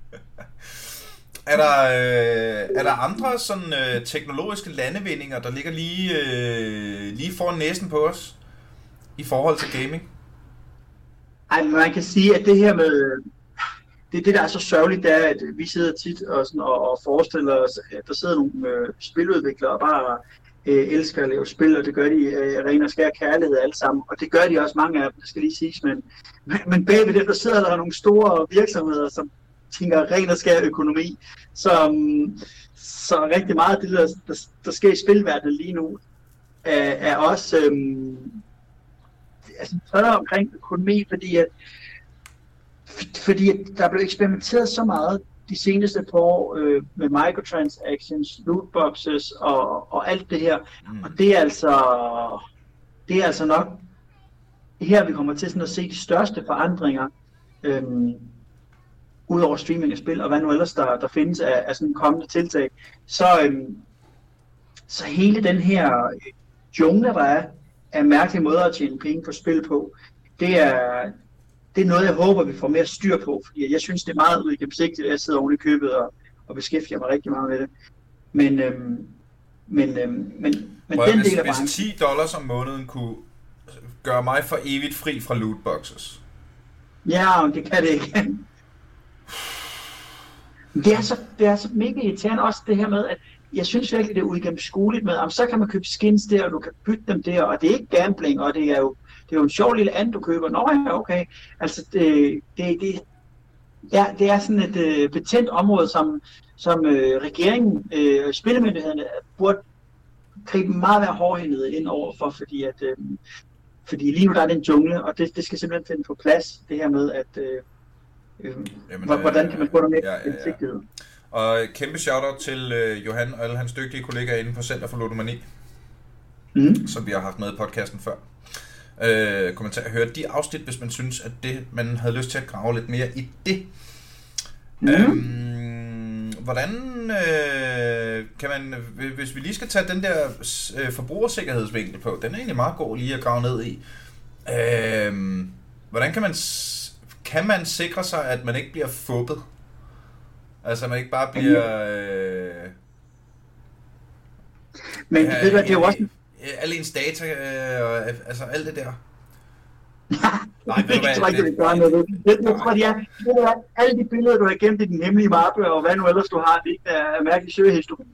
Er 1.46 1.58
der, 1.58 1.76
øh, 1.84 2.70
er 2.76 2.84
der 2.84 2.92
andre 2.92 3.40
sådan 3.40 3.74
øh, 3.74 4.06
teknologiske 4.06 4.70
landevindinger, 4.70 5.40
der 5.40 5.52
ligger 5.52 5.72
lige, 5.72 6.12
øh, 6.22 7.14
lige 7.18 7.38
foran 7.38 7.60
næsen 7.60 7.90
på 7.90 8.06
os 8.06 8.36
i 9.18 9.24
forhold 9.24 9.58
til 9.58 9.82
gaming? 9.82 10.10
Ej, 11.52 11.64
man 11.64 11.94
kan 11.94 12.04
sige, 12.04 12.36
at 12.40 12.46
det 12.46 12.58
her 12.58 12.74
med... 12.74 13.24
Det, 14.12 14.26
det 14.26 14.34
der 14.34 14.42
er 14.42 14.48
så 14.48 14.60
sørgeligt, 14.60 15.04
det 15.04 15.12
er, 15.12 15.30
at 15.30 15.38
vi 15.58 15.68
sidder 15.68 15.94
tit 16.04 16.22
og, 16.24 16.46
sådan, 16.46 16.62
og, 16.62 16.92
og 16.92 17.00
forestiller 17.04 17.56
os, 17.56 17.80
at 17.92 18.08
der 18.08 18.14
sidder 18.14 18.36
nogle 18.36 18.70
øh, 18.70 18.90
spiludviklere 19.00 19.72
og 19.72 19.80
bare 19.80 20.18
øh, 20.66 20.88
elsker 20.88 21.24
at 21.24 21.30
lave 21.30 21.46
spil, 21.46 21.78
og 21.78 21.86
det 21.86 21.96
gør 21.96 22.10
de 22.10 22.16
øh, 22.16 22.66
ren 22.66 22.82
og 22.82 22.90
skær 22.90 23.10
kærlighed 23.20 23.58
alle 23.58 23.76
sammen. 23.76 24.04
Og 24.08 24.20
det 24.20 24.32
gør 24.32 24.48
de 24.50 24.60
også 24.60 24.74
mange 24.76 25.04
af 25.04 25.12
dem, 25.12 25.22
det 25.22 25.30
skal 25.30 25.42
lige 25.42 25.56
siges. 25.56 25.84
Men, 25.84 26.04
men, 26.46 26.58
men 26.68 26.86
bagved 26.86 27.14
det, 27.14 27.28
der 27.28 27.34
sidder 27.34 27.64
der 27.64 27.76
nogle 27.76 27.94
store 27.94 28.48
virksomheder, 28.50 29.10
som 29.10 29.32
tænker 29.80 30.12
ren 30.12 30.30
og 30.30 30.38
skær 30.38 30.62
økonomi. 30.64 31.18
Så, 31.54 31.92
mm, 31.92 32.40
så 32.76 33.30
rigtig 33.36 33.56
meget 33.56 33.76
af 33.76 33.82
det, 33.82 33.92
der, 33.92 34.08
der, 34.28 34.46
der 34.66 34.72
sker 34.72 34.92
i 34.92 34.96
spilverdenen 34.96 35.58
lige 35.58 35.74
nu, 35.74 35.98
er, 36.64 36.92
er 36.92 37.18
også 37.18 37.58
øhm, 37.58 38.18
altså, 39.60 39.76
omkring 40.20 40.52
økonomi, 40.56 41.06
fordi 41.10 41.36
at, 41.36 41.48
fordi 43.18 43.50
at 43.50 43.58
der 43.78 43.90
blev 43.90 44.02
eksperimenteret 44.02 44.70
så 44.70 44.84
meget 44.84 45.22
de 45.52 45.60
seneste 45.60 46.04
par 46.12 46.20
år 46.20 46.56
øh, 46.56 46.84
med 46.96 47.10
microtransactions, 47.10 48.42
lootboxes 48.46 49.32
og, 49.32 49.94
og 49.94 50.10
alt 50.10 50.30
det 50.30 50.40
her. 50.40 50.58
Mm. 50.92 51.04
Og 51.04 51.10
det 51.18 51.38
er 51.38 51.40
altså 51.40 51.70
det 53.08 53.18
er 53.18 53.26
altså 53.26 53.46
nok 53.46 53.68
her, 54.82 55.06
vi 55.06 55.14
kommer 55.14 55.34
til 55.34 55.50
sådan 55.50 55.62
at 55.62 55.70
se 55.70 55.90
de 55.90 55.98
største 55.98 56.44
forandringer 56.46 57.08
øhm, 57.64 58.14
ud 59.28 59.42
over 59.42 59.56
streaming 59.56 59.92
af 59.92 59.98
spil, 59.98 60.22
og 60.22 60.28
hvad 60.28 60.42
nu 60.42 60.52
ellers 60.52 60.74
der, 60.74 61.00
der 61.00 61.08
findes 61.08 61.40
af, 61.40 61.64
af 61.68 61.76
sådan 61.76 61.94
kommende 61.94 62.28
tiltag. 62.28 62.70
Så, 63.06 63.26
øhm, 63.46 63.78
så 64.88 65.06
hele 65.06 65.44
den 65.44 65.58
her 65.58 65.92
jungle, 66.80 67.08
der 67.08 67.24
er, 67.24 67.48
af 67.92 68.06
mærkelige 68.06 68.44
måder 68.44 68.64
at 68.64 68.76
tjene 68.76 68.98
penge 68.98 69.24
på 69.24 69.32
spil 69.32 69.64
på, 69.68 69.94
det 70.40 70.60
er, 70.60 71.12
det 71.76 71.82
er 71.82 71.86
noget, 71.86 72.06
jeg 72.06 72.14
håber, 72.14 72.44
vi 72.44 72.58
får 72.58 72.68
mere 72.68 72.86
styr 72.86 73.18
på, 73.26 73.42
fordi 73.46 73.72
jeg 73.74 73.82
synes, 73.82 74.04
det 74.04 74.12
er 74.12 74.16
meget 74.16 74.44
uigennemsigtigt, 74.44 75.06
at 75.06 75.12
jeg 75.12 75.20
sidder 75.20 75.40
oven 75.40 75.54
i 75.54 75.58
købet 75.58 75.94
og, 75.96 76.14
og 76.48 76.56
beskæftiger 76.56 77.00
mig 77.00 77.10
rigtig 77.10 77.32
meget 77.32 77.50
med 77.50 77.60
det. 77.60 77.70
Men, 78.34 78.60
øhm, 78.60 79.08
men, 79.68 79.98
øhm, 79.98 80.34
men, 80.40 80.72
men 80.88 81.00
den 81.00 81.20
hvis, 81.20 81.30
del 81.30 81.40
af 81.40 81.60
Hvis 81.60 81.72
10 81.72 81.96
dollars 82.00 82.34
om 82.34 82.44
måneden 82.44 82.88
kunne 82.88 83.16
gøre 84.04 84.24
mig 84.24 84.44
for 84.44 84.60
evigt 84.66 84.96
fri 84.96 85.20
fra 85.20 85.36
lootboxes. 85.36 86.22
Ja, 87.06 87.50
det 87.54 87.72
kan 87.72 87.84
det 87.84 87.90
ikke. 87.90 88.28
Det 90.74 90.94
er, 90.94 91.02
så, 91.02 91.18
det 91.40 91.48
er 91.48 91.56
så 91.56 91.70
mega 91.74 92.00
irriterende 92.02 92.44
også 92.44 92.62
det 92.68 92.78
her 92.78 92.90
med, 92.90 93.08
at 93.08 93.18
jeg 93.54 93.66
synes 93.66 93.94
virkelig, 93.94 94.16
det 94.16 94.22
er 94.22 94.26
uigennemskueligt 94.26 95.06
med, 95.06 95.14
at 95.18 95.34
så 95.34 95.46
kan 95.46 95.60
man 95.60 95.68
købe 95.68 95.86
skins 95.86 96.24
der, 96.24 96.44
og 96.44 96.52
du 96.52 96.60
kan 96.60 96.72
bytte 96.86 97.04
dem 97.08 97.24
der, 97.24 97.44
og 97.44 97.62
det 97.62 97.70
er 97.70 97.74
ikke 97.74 97.98
gambling, 97.98 98.42
og 98.42 98.54
det 98.54 98.64
er 98.64 98.80
jo 98.80 98.96
det 99.32 99.38
er 99.38 99.40
jo 99.40 99.44
en 99.44 99.50
sjov 99.50 99.74
lille 99.74 99.96
and, 99.96 100.14
du 100.14 100.20
køber. 100.20 100.50
Nå 100.50 100.70
ja, 100.72 101.00
okay. 101.00 101.26
Altså, 101.60 101.86
det, 101.94 102.40
det, 102.58 102.78
det, 102.82 103.00
ja, 103.94 104.06
det 104.20 104.30
er 104.30 104.40
sådan 104.40 104.62
et 104.62 104.76
øh, 104.76 105.10
betændt 105.10 105.50
område, 105.50 105.88
som, 105.88 106.22
som 106.56 106.86
øh, 106.86 107.22
regeringen, 107.22 107.86
øh, 107.94 108.34
spillemyndighederne, 108.34 109.04
burde 109.38 109.58
gribe 110.46 110.68
meget 110.68 111.02
mere 111.02 111.14
hårdhændet 111.14 111.68
ind 111.68 111.88
over 111.88 112.14
for, 112.18 112.30
fordi 112.30 112.64
at 112.64 112.82
øh, 112.82 112.98
fordi 113.86 114.12
lige 114.12 114.26
nu 114.26 114.34
der 114.34 114.42
er 114.42 114.48
den 114.48 114.62
jungle, 114.62 115.04
og 115.04 115.18
det, 115.18 115.36
det 115.36 115.46
skal 115.46 115.60
simpelthen 115.60 115.86
finde 115.88 116.04
på 116.04 116.16
plads, 116.22 116.62
det 116.70 116.78
her 116.78 116.90
med, 116.90 117.12
at 117.12 117.38
øh, 117.38 117.62
øh, 118.40 118.56
Jamen, 118.92 119.20
hvordan 119.22 119.50
kan 119.50 119.60
man 119.60 119.68
få 119.72 119.78
noget 119.78 119.92
mere 119.92 120.14
ja, 120.14 120.30
ja, 120.30 120.54
ja. 120.62 120.68
Og 121.32 121.68
kæmpe 121.74 122.00
shout-out 122.00 122.40
til 122.40 122.72
øh, 122.72 123.06
Johan 123.06 123.34
og 123.34 123.44
alle 123.44 123.58
hans 123.58 123.74
dygtige 123.74 124.04
kollegaer 124.04 124.38
inde 124.38 124.54
på 124.54 124.62
Center 124.62 124.88
for 124.88 124.98
Ludomani, 124.98 125.44
mm. 126.54 126.88
som 126.88 127.06
vi 127.06 127.12
har 127.12 127.20
haft 127.20 127.40
med 127.40 127.54
i 127.54 127.56
podcasten 127.58 128.00
før 128.00 128.16
øh, 129.02 129.54
kommentar 129.54 129.90
høre 129.90 130.10
de 130.10 130.30
afsnit, 130.30 130.62
hvis 130.62 130.80
man 130.80 130.90
synes, 130.90 131.20
at 131.20 131.32
det, 131.44 131.66
man 131.72 131.98
havde 131.98 132.16
lyst 132.16 132.30
til 132.30 132.38
at 132.38 132.48
grave 132.48 132.76
lidt 132.76 132.90
mere 132.90 133.08
i 133.16 133.30
det. 133.46 133.66
Mm. 134.80 134.90
Øhm, 134.90 136.34
hvordan 136.40 136.70
øh, 137.12 138.26
kan 138.40 138.50
man, 138.50 138.76
hvis 139.16 139.36
vi 139.36 139.40
lige 139.40 139.56
skal 139.56 139.68
tage 139.68 139.88
den 139.88 140.04
der 140.04 140.28
øh, 140.78 140.92
forbrugersikkerhedsvinkel 140.92 142.00
på, 142.00 142.20
den 142.22 142.32
er 142.32 142.36
egentlig 142.36 142.56
meget 142.56 142.76
god 142.78 142.98
lige 142.98 143.14
at 143.14 143.22
grave 143.24 143.42
ned 143.42 143.64
i. 143.64 143.80
Øh, 144.50 145.14
hvordan 145.90 146.14
kan 146.14 146.22
man, 146.22 146.34
kan 147.26 147.48
man 147.48 147.66
sikre 147.66 148.04
sig, 148.04 148.30
at 148.30 148.46
man 148.46 148.56
ikke 148.56 148.72
bliver 148.72 148.88
fubbet? 148.88 149.38
Altså, 150.64 150.88
man 150.88 150.98
ikke 150.98 151.12
bare 151.12 151.32
bliver... 151.32 151.86
Øh, 151.88 152.70
Men 155.10 155.26
ja, 155.26 155.44
ved 155.44 155.52
du, 155.52 155.58
det 155.58 155.70
er 155.70 155.74
jo 155.74 155.82
også 155.82 156.08
alle 156.62 156.76
ens 156.76 156.92
data, 156.92 157.26
øh, 157.26 157.90
og, 157.90 157.98
altså 158.28 158.44
alt 158.44 158.66
det 158.66 158.76
der. 158.76 158.94
Nej, 160.66 160.82
hvad? 160.86 160.96
Jeg 161.04 161.16
tror 161.18 161.28
ikke, 161.28 161.46
det 161.46 161.58
gør 161.58 161.74
noget. 161.74 162.06
Jeg, 162.26 162.38
jeg 162.44 162.56
tror, 162.60 162.74
det 162.74 162.86
er, 162.86 162.94
det 162.94 163.36
er 163.48 163.54
alle 163.76 164.04
de 164.04 164.10
billeder, 164.10 164.38
du 164.38 164.48
har 164.48 164.56
gemt 164.56 164.82
i 164.82 164.86
den 164.86 165.04
hemmelige 165.04 165.30
mappe, 165.30 165.72
og 165.72 165.82
hvad 165.82 165.96
nu 165.96 166.08
ellers 166.08 166.26
du 166.26 166.38
har, 166.38 166.62
det 166.66 166.76
er 166.86 167.24
mærkelig 167.24 167.54
søgehistorik. 167.54 168.08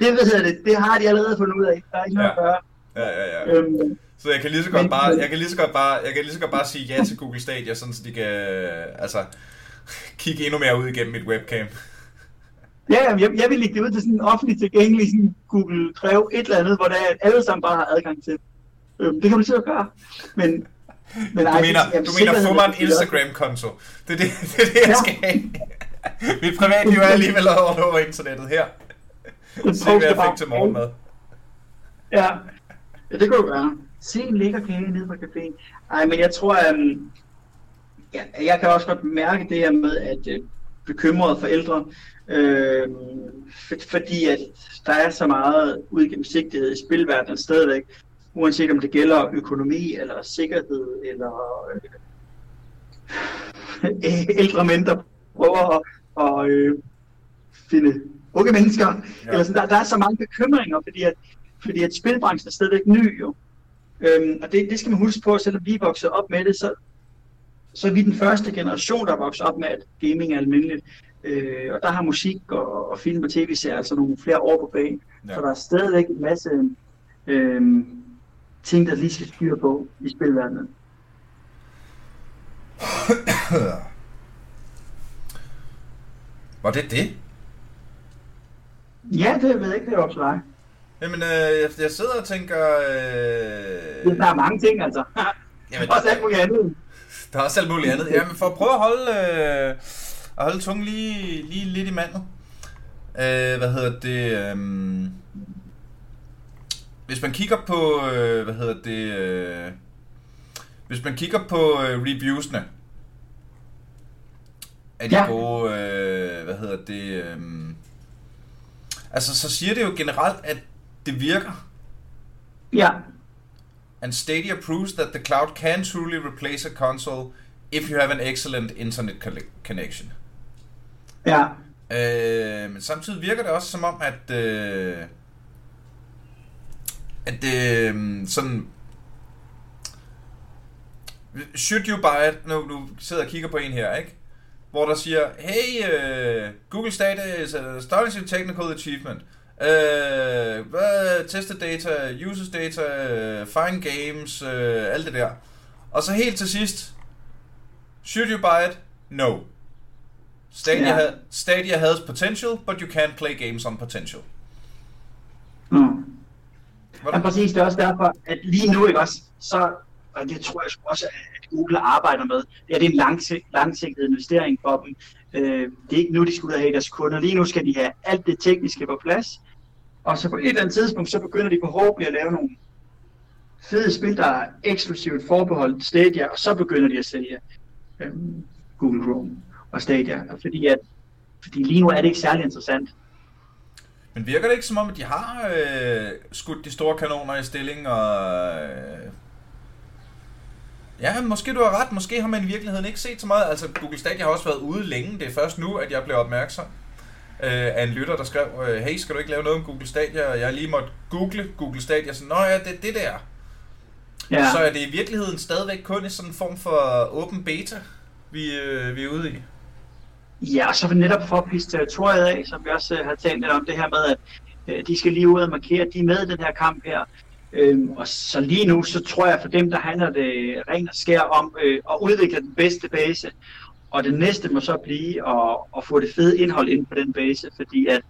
Det 0.00 0.12
ved 0.12 0.34
jeg 0.34 0.44
det, 0.44 0.58
det 0.64 0.76
har 0.76 0.98
de 0.98 1.08
allerede 1.08 1.36
fundet 1.36 1.56
ud 1.56 1.64
af. 1.64 1.82
Der 1.92 1.98
er 1.98 2.04
ikke 2.04 2.16
noget 2.16 2.28
ja. 2.28 2.32
at 2.32 2.38
gøre. 2.38 2.58
Ja, 2.96 3.08
ja, 3.20 3.24
ja. 3.34 3.58
Øhm, 3.58 3.98
så 4.18 4.30
jeg 4.30 4.40
kan 4.40 4.50
lige 4.50 4.62
så 4.62 4.70
godt 4.70 4.90
bare, 4.90 5.16
jeg 5.18 5.28
kan 5.28 5.38
lige 5.38 5.50
så 5.50 5.56
godt 5.56 5.72
bare, 5.72 5.92
jeg 6.04 6.12
kan 6.14 6.22
lige 6.24 6.34
så 6.34 6.40
godt 6.40 6.50
bare 6.50 6.66
sige 6.66 6.84
ja 6.84 7.04
til 7.04 7.16
Google 7.16 7.40
Stadia, 7.40 7.74
sådan 7.74 7.94
så 7.94 8.02
de 8.04 8.12
kan, 8.12 8.24
altså, 8.98 9.24
kigge 10.18 10.44
endnu 10.44 10.58
mere 10.58 10.78
ud 10.78 10.86
igennem 10.88 11.12
mit 11.12 11.26
webcam. 11.26 11.66
Ja, 12.90 13.14
jeg, 13.14 13.30
jeg 13.34 13.46
vil 13.50 13.58
lægge 13.58 13.74
det 13.74 13.80
ud 13.80 13.90
til 13.90 14.00
sådan 14.00 14.14
en 14.14 14.20
offentlig 14.20 14.58
tilgængelig 14.58 15.06
sådan 15.06 15.34
Google 15.48 15.92
Drev, 15.92 16.30
et 16.32 16.40
eller 16.40 16.58
andet, 16.58 16.76
hvor 16.76 16.86
der 16.86 16.96
alle 17.20 17.44
sammen 17.44 17.62
bare 17.62 17.76
har 17.76 17.88
adgang 17.96 18.24
til. 18.24 18.38
Øhm, 18.98 19.20
det 19.20 19.30
kan 19.30 19.38
man 19.38 19.44
sikkert 19.44 19.64
gøre. 19.64 19.86
Men, 20.34 20.50
Men, 21.34 21.46
du 21.46 21.52
mener, 21.60 21.80
jamen, 21.92 22.06
du 22.06 22.12
mener 22.18 22.48
få 22.48 22.54
mig 22.54 22.64
en 22.64 22.74
Instagram-konto. 22.78 23.68
Det 24.08 24.14
er 24.14 24.18
det, 24.18 24.30
det, 24.56 24.62
er 24.62 24.72
det 24.72 24.74
jeg 24.74 24.88
ja. 24.88 24.94
skal 24.94 25.14
have. 25.22 25.42
Mit 26.42 26.58
privatliv 26.58 26.98
er 26.98 27.06
alligevel 27.06 27.48
over, 27.48 27.82
over 27.82 27.98
internettet 27.98 28.48
her. 28.48 28.64
Se, 29.72 29.84
hvad 29.84 30.08
jeg 30.08 30.16
fik 30.28 30.36
til 30.36 30.48
morgenmad. 30.48 30.88
Ja, 32.12 32.28
ja 33.12 33.18
det 33.18 33.30
kunne 33.30 33.50
være. 33.50 33.76
Se 34.00 34.22
en 34.22 34.36
lækker 34.36 34.66
kage 34.66 34.90
nede 34.90 35.06
på 35.06 35.12
caféen. 35.12 35.52
Ej, 35.90 36.06
men 36.06 36.18
jeg 36.18 36.34
tror, 36.34 36.56
um, 36.72 37.10
ja, 38.14 38.22
jeg 38.44 38.60
kan 38.60 38.68
også 38.68 38.86
godt 38.86 39.04
mærke 39.04 39.46
det 39.48 39.56
her 39.56 39.70
med, 39.70 39.96
at 39.96 40.38
uh, 40.38 40.46
bekymrede 40.86 41.40
forældre, 41.40 41.84
øh, 42.28 42.88
for, 43.68 43.74
fordi 43.88 44.24
at 44.24 44.38
der 44.86 44.92
er 44.92 45.10
så 45.10 45.26
meget 45.26 45.82
udgennemsigtighed 45.90 46.72
i 46.72 46.86
spilverdenen 46.86 47.36
stadigvæk, 47.36 47.84
uanset 48.34 48.70
om 48.70 48.80
det 48.80 48.90
gælder 48.90 49.30
økonomi, 49.32 49.94
eller 49.94 50.22
sikkerhed, 50.22 50.86
eller 51.04 51.32
øh, 51.74 51.80
ældre 54.38 54.64
mænd, 54.64 54.86
der 54.86 55.02
prøver 55.36 55.76
at, 55.76 55.82
at 56.44 56.50
øh, 56.50 56.78
finde 57.70 58.00
unge 58.32 58.52
mennesker. 58.52 58.86
Ja. 58.86 59.30
Eller 59.30 59.44
sådan, 59.44 59.62
der, 59.62 59.68
der 59.68 59.76
er 59.76 59.84
så 59.84 59.96
mange 59.96 60.16
bekymringer, 60.16 60.80
fordi 60.84 61.02
at, 61.02 61.14
fordi 61.62 61.82
at 61.82 61.94
spilbranchen 61.94 62.48
er 62.48 62.52
stadigvæk 62.52 62.86
ny 62.86 63.20
jo. 63.20 63.34
Øhm, 64.00 64.38
og 64.42 64.52
det, 64.52 64.70
det 64.70 64.78
skal 64.78 64.90
man 64.90 64.98
huske 64.98 65.20
på, 65.20 65.38
selvom 65.38 65.62
vi 65.64 65.74
er 65.74 65.78
vokset 65.80 66.10
op 66.10 66.30
med 66.30 66.44
det, 66.44 66.56
så, 66.56 66.74
så 67.74 67.88
er 67.88 67.92
vi 67.92 68.02
den 68.02 68.14
første 68.14 68.52
generation, 68.52 69.06
der 69.06 69.12
er 69.12 69.16
vokset 69.16 69.46
op 69.46 69.58
med, 69.58 69.68
at 69.68 69.82
gaming 70.00 70.32
er 70.32 70.38
almindeligt. 70.38 70.84
Øh, 71.24 71.74
og 71.74 71.80
der 71.82 71.90
har 71.90 72.02
musik 72.02 72.42
og, 72.48 72.90
og 72.90 72.98
film 72.98 73.24
og 73.24 73.30
tv-serier 73.30 73.76
altså 73.76 73.94
nogle 73.94 74.16
flere 74.16 74.40
år 74.40 74.60
på 74.60 74.70
banen. 74.72 75.00
Ja. 75.28 75.34
Så 75.34 75.40
der 75.40 75.50
er 75.50 75.54
stadigvæk 75.54 76.06
en 76.08 76.22
masse 76.22 76.50
øh, 77.26 77.62
ting, 78.62 78.86
der 78.86 78.94
lige 78.94 79.10
skal 79.10 79.26
styre 79.26 79.56
på 79.56 79.86
i 80.00 80.10
spilverdenen. 80.10 80.68
Var 86.62 86.70
det 86.70 86.90
det? 86.90 87.16
Ja, 89.04 89.38
det 89.42 89.60
ved 89.60 89.66
jeg 89.66 89.74
ikke, 89.74 89.86
det 89.86 89.94
er 89.94 89.98
op 89.98 90.10
til 90.10 90.20
dig. 90.20 90.40
Jamen, 91.02 91.22
øh, 91.22 91.82
jeg, 91.82 91.90
sidder 91.90 92.20
og 92.20 92.24
tænker... 92.24 92.66
Øh... 92.78 94.16
Der 94.16 94.26
er 94.26 94.34
mange 94.34 94.58
ting, 94.58 94.82
altså. 94.82 95.04
Jamen, 95.72 95.90
også 95.90 96.08
alt 96.08 96.22
muligt 96.22 96.40
andet. 96.40 96.74
Der 97.32 97.38
er 97.38 97.42
også 97.42 97.60
alt 97.60 97.70
muligt 97.70 97.92
andet. 97.92 98.08
Jamen, 98.10 98.36
for 98.36 98.46
at 98.46 98.54
prøve 98.54 98.72
at 98.72 98.78
holde, 98.78 99.06
øh, 99.10 99.74
at 100.38 100.44
holde 100.44 100.60
tungen 100.60 100.84
lige, 100.84 101.42
lige 101.42 101.64
lidt 101.64 101.88
i 101.88 101.92
mandet. 101.92 102.22
Øh, 103.14 103.58
hvad 103.58 103.72
hedder 103.72 104.00
det? 104.00 104.38
Øh, 104.38 105.10
hvis 107.06 107.22
man 107.22 107.32
kigger 107.32 107.56
på, 107.66 108.06
øh, 108.06 108.44
hvad 108.44 108.54
hedder 108.54 108.82
det? 108.82 109.18
Øh, 109.18 109.72
hvis 110.86 111.04
man 111.04 111.16
kigger 111.16 111.48
på 111.48 111.82
øh, 111.82 112.02
reviewsne, 112.02 112.64
er 114.98 115.08
de 115.08 115.16
ja. 115.16 115.26
gode, 115.26 115.72
øh, 115.72 116.44
hvad 116.44 116.58
hedder 116.58 116.84
det? 116.84 117.24
Øh, 117.24 117.38
altså, 119.10 119.34
så 119.34 119.50
siger 119.50 119.74
det 119.74 119.82
jo 119.82 119.94
generelt, 119.96 120.44
at 120.44 120.56
det 121.06 121.20
virker. 121.20 121.66
Ja. 122.72 122.90
And 124.02 124.12
Stadia 124.12 124.54
proves 124.66 124.92
that 124.92 125.08
the 125.14 125.24
cloud 125.24 125.48
can 125.54 125.84
truly 125.84 126.16
replace 126.16 126.68
a 126.68 126.74
console 126.74 127.32
if 127.72 127.90
you 127.90 128.00
have 128.00 128.12
an 128.12 128.20
excellent 128.20 128.70
internet 128.70 129.16
connection. 129.64 130.12
Ja. 131.26 131.46
Øh, 131.90 132.70
men 132.70 132.82
samtidig 132.82 133.22
virker 133.22 133.42
det 133.42 133.52
også 133.52 133.68
som 133.68 133.84
om, 133.84 134.02
at 134.02 134.36
øh, 134.36 134.96
at 137.26 137.44
øh, 137.44 138.26
sådan 138.26 138.66
should 141.54 141.88
you 141.88 141.96
buy 141.96 142.28
it, 142.32 142.46
nu, 142.46 142.66
nu 142.66 142.88
sidder 142.98 143.22
jeg 143.22 143.28
og 143.28 143.32
kigger 143.32 143.48
på 143.48 143.56
en 143.56 143.72
her, 143.72 143.94
ikke? 143.94 144.14
Hvor 144.70 144.86
der 144.86 144.94
siger, 144.94 145.20
hey, 145.38 145.82
uh, 145.82 146.50
Google 146.70 146.92
Stadia 146.92 147.42
is 147.42 147.54
øh, 147.54 147.76
astonishing 147.76 148.28
technical 148.28 148.72
achievement. 148.72 149.22
Uh, 149.60 151.26
tested 151.28 151.58
data, 151.60 152.12
users 152.26 152.48
data, 152.48 152.82
find 153.44 153.82
games, 153.82 154.42
uh, 154.42 154.48
alt 154.94 155.06
det 155.06 155.14
der. 155.14 155.30
Og 155.90 156.02
så 156.02 156.12
helt 156.12 156.38
til 156.38 156.48
sidst, 156.48 156.94
should 158.04 158.30
you 158.30 158.38
buy 158.38 158.70
it? 158.70 158.78
No. 159.10 159.38
Stadia, 160.54 160.82
yeah. 160.82 160.96
ha- 160.96 161.14
Stadia 161.30 161.78
has 161.78 162.00
potential, 162.00 162.58
but 162.66 162.80
you 162.80 162.86
can't 162.88 163.16
play 163.16 163.34
games 163.34 163.64
on 163.64 163.76
potential. 163.76 164.22
Mm. 165.70 166.04
Ja, 167.12 167.18
præcis. 167.20 167.52
Det 167.52 167.60
er 167.60 167.64
også 167.64 167.78
derfor, 167.78 168.12
at 168.26 168.38
lige 168.42 168.72
nu, 168.72 168.86
ikke 168.86 169.00
også, 169.00 169.22
så, 169.38 169.72
og 170.12 170.28
det 170.28 170.40
tror 170.40 170.62
jeg 170.62 170.70
også, 170.84 171.06
at 171.06 171.50
Google 171.50 171.78
arbejder 171.78 172.24
med, 172.24 172.36
det 172.36 172.74
er, 172.74 172.78
det 172.78 172.86
er 172.86 172.90
en 172.90 172.96
langsigt, 172.96 173.44
langsigtet 173.52 174.04
investering 174.08 174.58
for 174.62 174.84
dem. 174.86 174.96
Øh, 175.34 175.70
det 175.90 175.96
er 175.96 176.00
ikke 176.00 176.12
nu, 176.12 176.24
de 176.24 176.36
skal 176.36 176.46
ud 176.46 176.52
og 176.52 176.60
have 176.60 176.72
deres 176.72 176.88
kunder. 176.88 177.20
Lige 177.20 177.34
nu 177.34 177.44
skal 177.44 177.66
de 177.66 177.74
have 177.74 177.92
alt 178.04 178.26
det 178.26 178.36
tekniske 178.40 178.86
på 178.86 178.98
plads, 179.02 179.40
og 180.04 180.18
så 180.18 180.28
på 180.28 180.36
et 180.36 180.48
eller 180.48 180.60
andet 180.60 180.74
tidspunkt, 180.74 181.10
så 181.10 181.18
begynder 181.18 181.48
de 181.48 181.58
forhåbentlig 181.64 182.06
at 182.08 182.14
lave 182.14 182.32
nogle 182.32 182.48
fede 183.62 183.92
spil, 183.92 184.16
der 184.16 184.26
er 184.26 184.48
eksklusivt 184.64 185.26
forbeholdt 185.26 185.84
Stadia, 185.84 186.26
og 186.26 186.38
så 186.38 186.54
begynder 186.54 186.88
de 186.88 186.98
at 186.98 187.04
sælge 187.04 187.38
øh, 188.00 188.12
Google 188.78 189.02
Chrome 189.02 189.30
og 189.72 189.82
Stadia. 189.82 190.22
Fordi, 190.42 190.66
at, 190.66 190.78
fordi 191.42 191.62
lige 191.62 191.80
nu 191.80 191.88
er 191.88 191.96
det 191.96 192.04
ikke 192.04 192.18
særlig 192.18 192.44
interessant. 192.44 192.90
Men 194.14 194.26
virker 194.26 194.48
det 194.48 194.54
ikke 194.54 194.66
som 194.66 194.78
om, 194.78 194.90
at 194.90 194.96
de 194.96 195.04
har 195.04 195.50
øh, 195.56 196.08
skudt 196.32 196.64
de 196.64 196.70
store 196.70 196.98
kanoner 196.98 197.36
i 197.36 197.42
stilling, 197.42 197.88
og... 197.88 198.54
Øh, 198.62 199.08
ja, 201.00 201.20
måske 201.20 201.54
du 201.54 201.58
har 201.58 201.80
ret. 201.80 201.92
Måske 201.92 202.20
har 202.20 202.28
man 202.28 202.42
i 202.42 202.46
virkeligheden 202.46 202.86
ikke 202.86 203.00
set 203.00 203.20
så 203.20 203.26
meget. 203.26 203.50
Altså, 203.50 203.68
Google 203.80 203.98
Stadia 203.98 204.22
har 204.22 204.30
også 204.30 204.44
været 204.44 204.56
ude 204.56 204.84
længe. 204.84 205.18
Det 205.18 205.28
er 205.28 205.32
først 205.32 205.58
nu, 205.58 205.74
at 205.74 205.90
jeg 205.90 206.04
blev 206.04 206.16
opmærksom 206.16 206.64
øh, 207.42 207.50
af 207.50 207.82
en 207.82 207.88
lytter, 207.88 208.16
der 208.16 208.24
skrev, 208.24 208.46
øh, 208.68 208.82
hey, 208.82 208.96
skal 208.96 209.14
du 209.14 209.18
ikke 209.18 209.30
lave 209.30 209.42
noget 209.42 209.58
om 209.58 209.64
Google 209.64 209.86
Stadia? 209.86 210.30
Og 210.30 210.40
jeg 210.40 210.52
lige 210.52 210.68
måtte 210.68 210.88
google 211.10 211.48
Google 211.56 211.82
Stadia. 211.82 212.12
Så, 212.12 212.24
nå 212.24 212.34
ja, 212.34 212.58
det 212.58 212.74
er 212.74 212.80
det 212.82 212.94
der. 212.94 213.12
Ja. 214.30 214.50
Så 214.52 214.58
er 214.58 214.72
det 214.72 214.80
i 214.80 214.90
virkeligheden 214.90 215.38
stadigvæk 215.38 215.82
kun 215.82 216.06
i 216.06 216.10
sådan 216.10 216.30
en 216.30 216.34
form 216.34 216.56
for 216.56 217.08
åben 217.12 217.44
beta, 217.44 217.76
vi, 218.30 218.56
øh, 218.56 218.96
vi 218.96 219.04
er 219.04 219.08
ude 219.08 219.30
i. 219.30 219.34
Ja, 220.42 220.68
og 220.68 220.74
så 220.74 220.94
netop 220.94 221.28
for 221.28 221.36
at 221.36 221.44
pisse 221.44 221.70
territoriet 221.70 222.24
af, 222.24 222.42
som 222.46 222.64
vi 222.64 222.70
også 222.70 222.98
øh, 222.98 223.04
har 223.04 223.14
talt 223.14 223.40
lidt 223.40 223.52
om 223.52 223.64
det 223.64 223.76
her 223.76 223.88
med, 223.88 224.04
at 224.04 224.18
øh, 224.68 224.86
de 224.86 224.98
skal 224.98 225.12
lige 225.12 225.28
ud 225.28 225.40
og 225.40 225.50
markere, 225.50 225.82
at 225.82 225.88
de 225.94 225.98
er 225.98 226.04
med 226.04 226.22
i 226.22 226.30
den 226.30 226.38
her 226.38 226.52
kamp 226.52 226.84
her. 226.84 227.04
Øhm, 227.52 227.90
og 227.90 228.08
så 228.08 228.40
lige 228.40 228.66
nu, 228.66 228.82
så 228.82 229.04
tror 229.04 229.26
jeg 229.26 229.38
for 229.42 229.48
dem, 229.48 229.70
der 229.70 229.78
handler 229.78 230.10
det 230.10 230.62
rent 230.68 230.88
og 230.88 230.94
skær 230.94 231.20
om 231.20 231.56
øh, 231.62 231.80
at 231.90 231.96
udvikle 232.00 232.40
den 232.40 232.54
bedste 232.54 232.88
base. 232.88 233.30
Og 233.90 234.04
det 234.04 234.14
næste 234.14 234.48
må 234.48 234.60
så 234.60 234.76
blive 234.84 235.28
at, 235.28 235.56
at 235.76 235.84
få 235.84 236.00
det 236.00 236.14
fede 236.14 236.38
indhold 236.38 236.68
ind 236.68 236.86
på 236.86 236.94
den 236.94 237.12
base, 237.12 237.50
fordi 237.56 237.86
at 237.86 238.02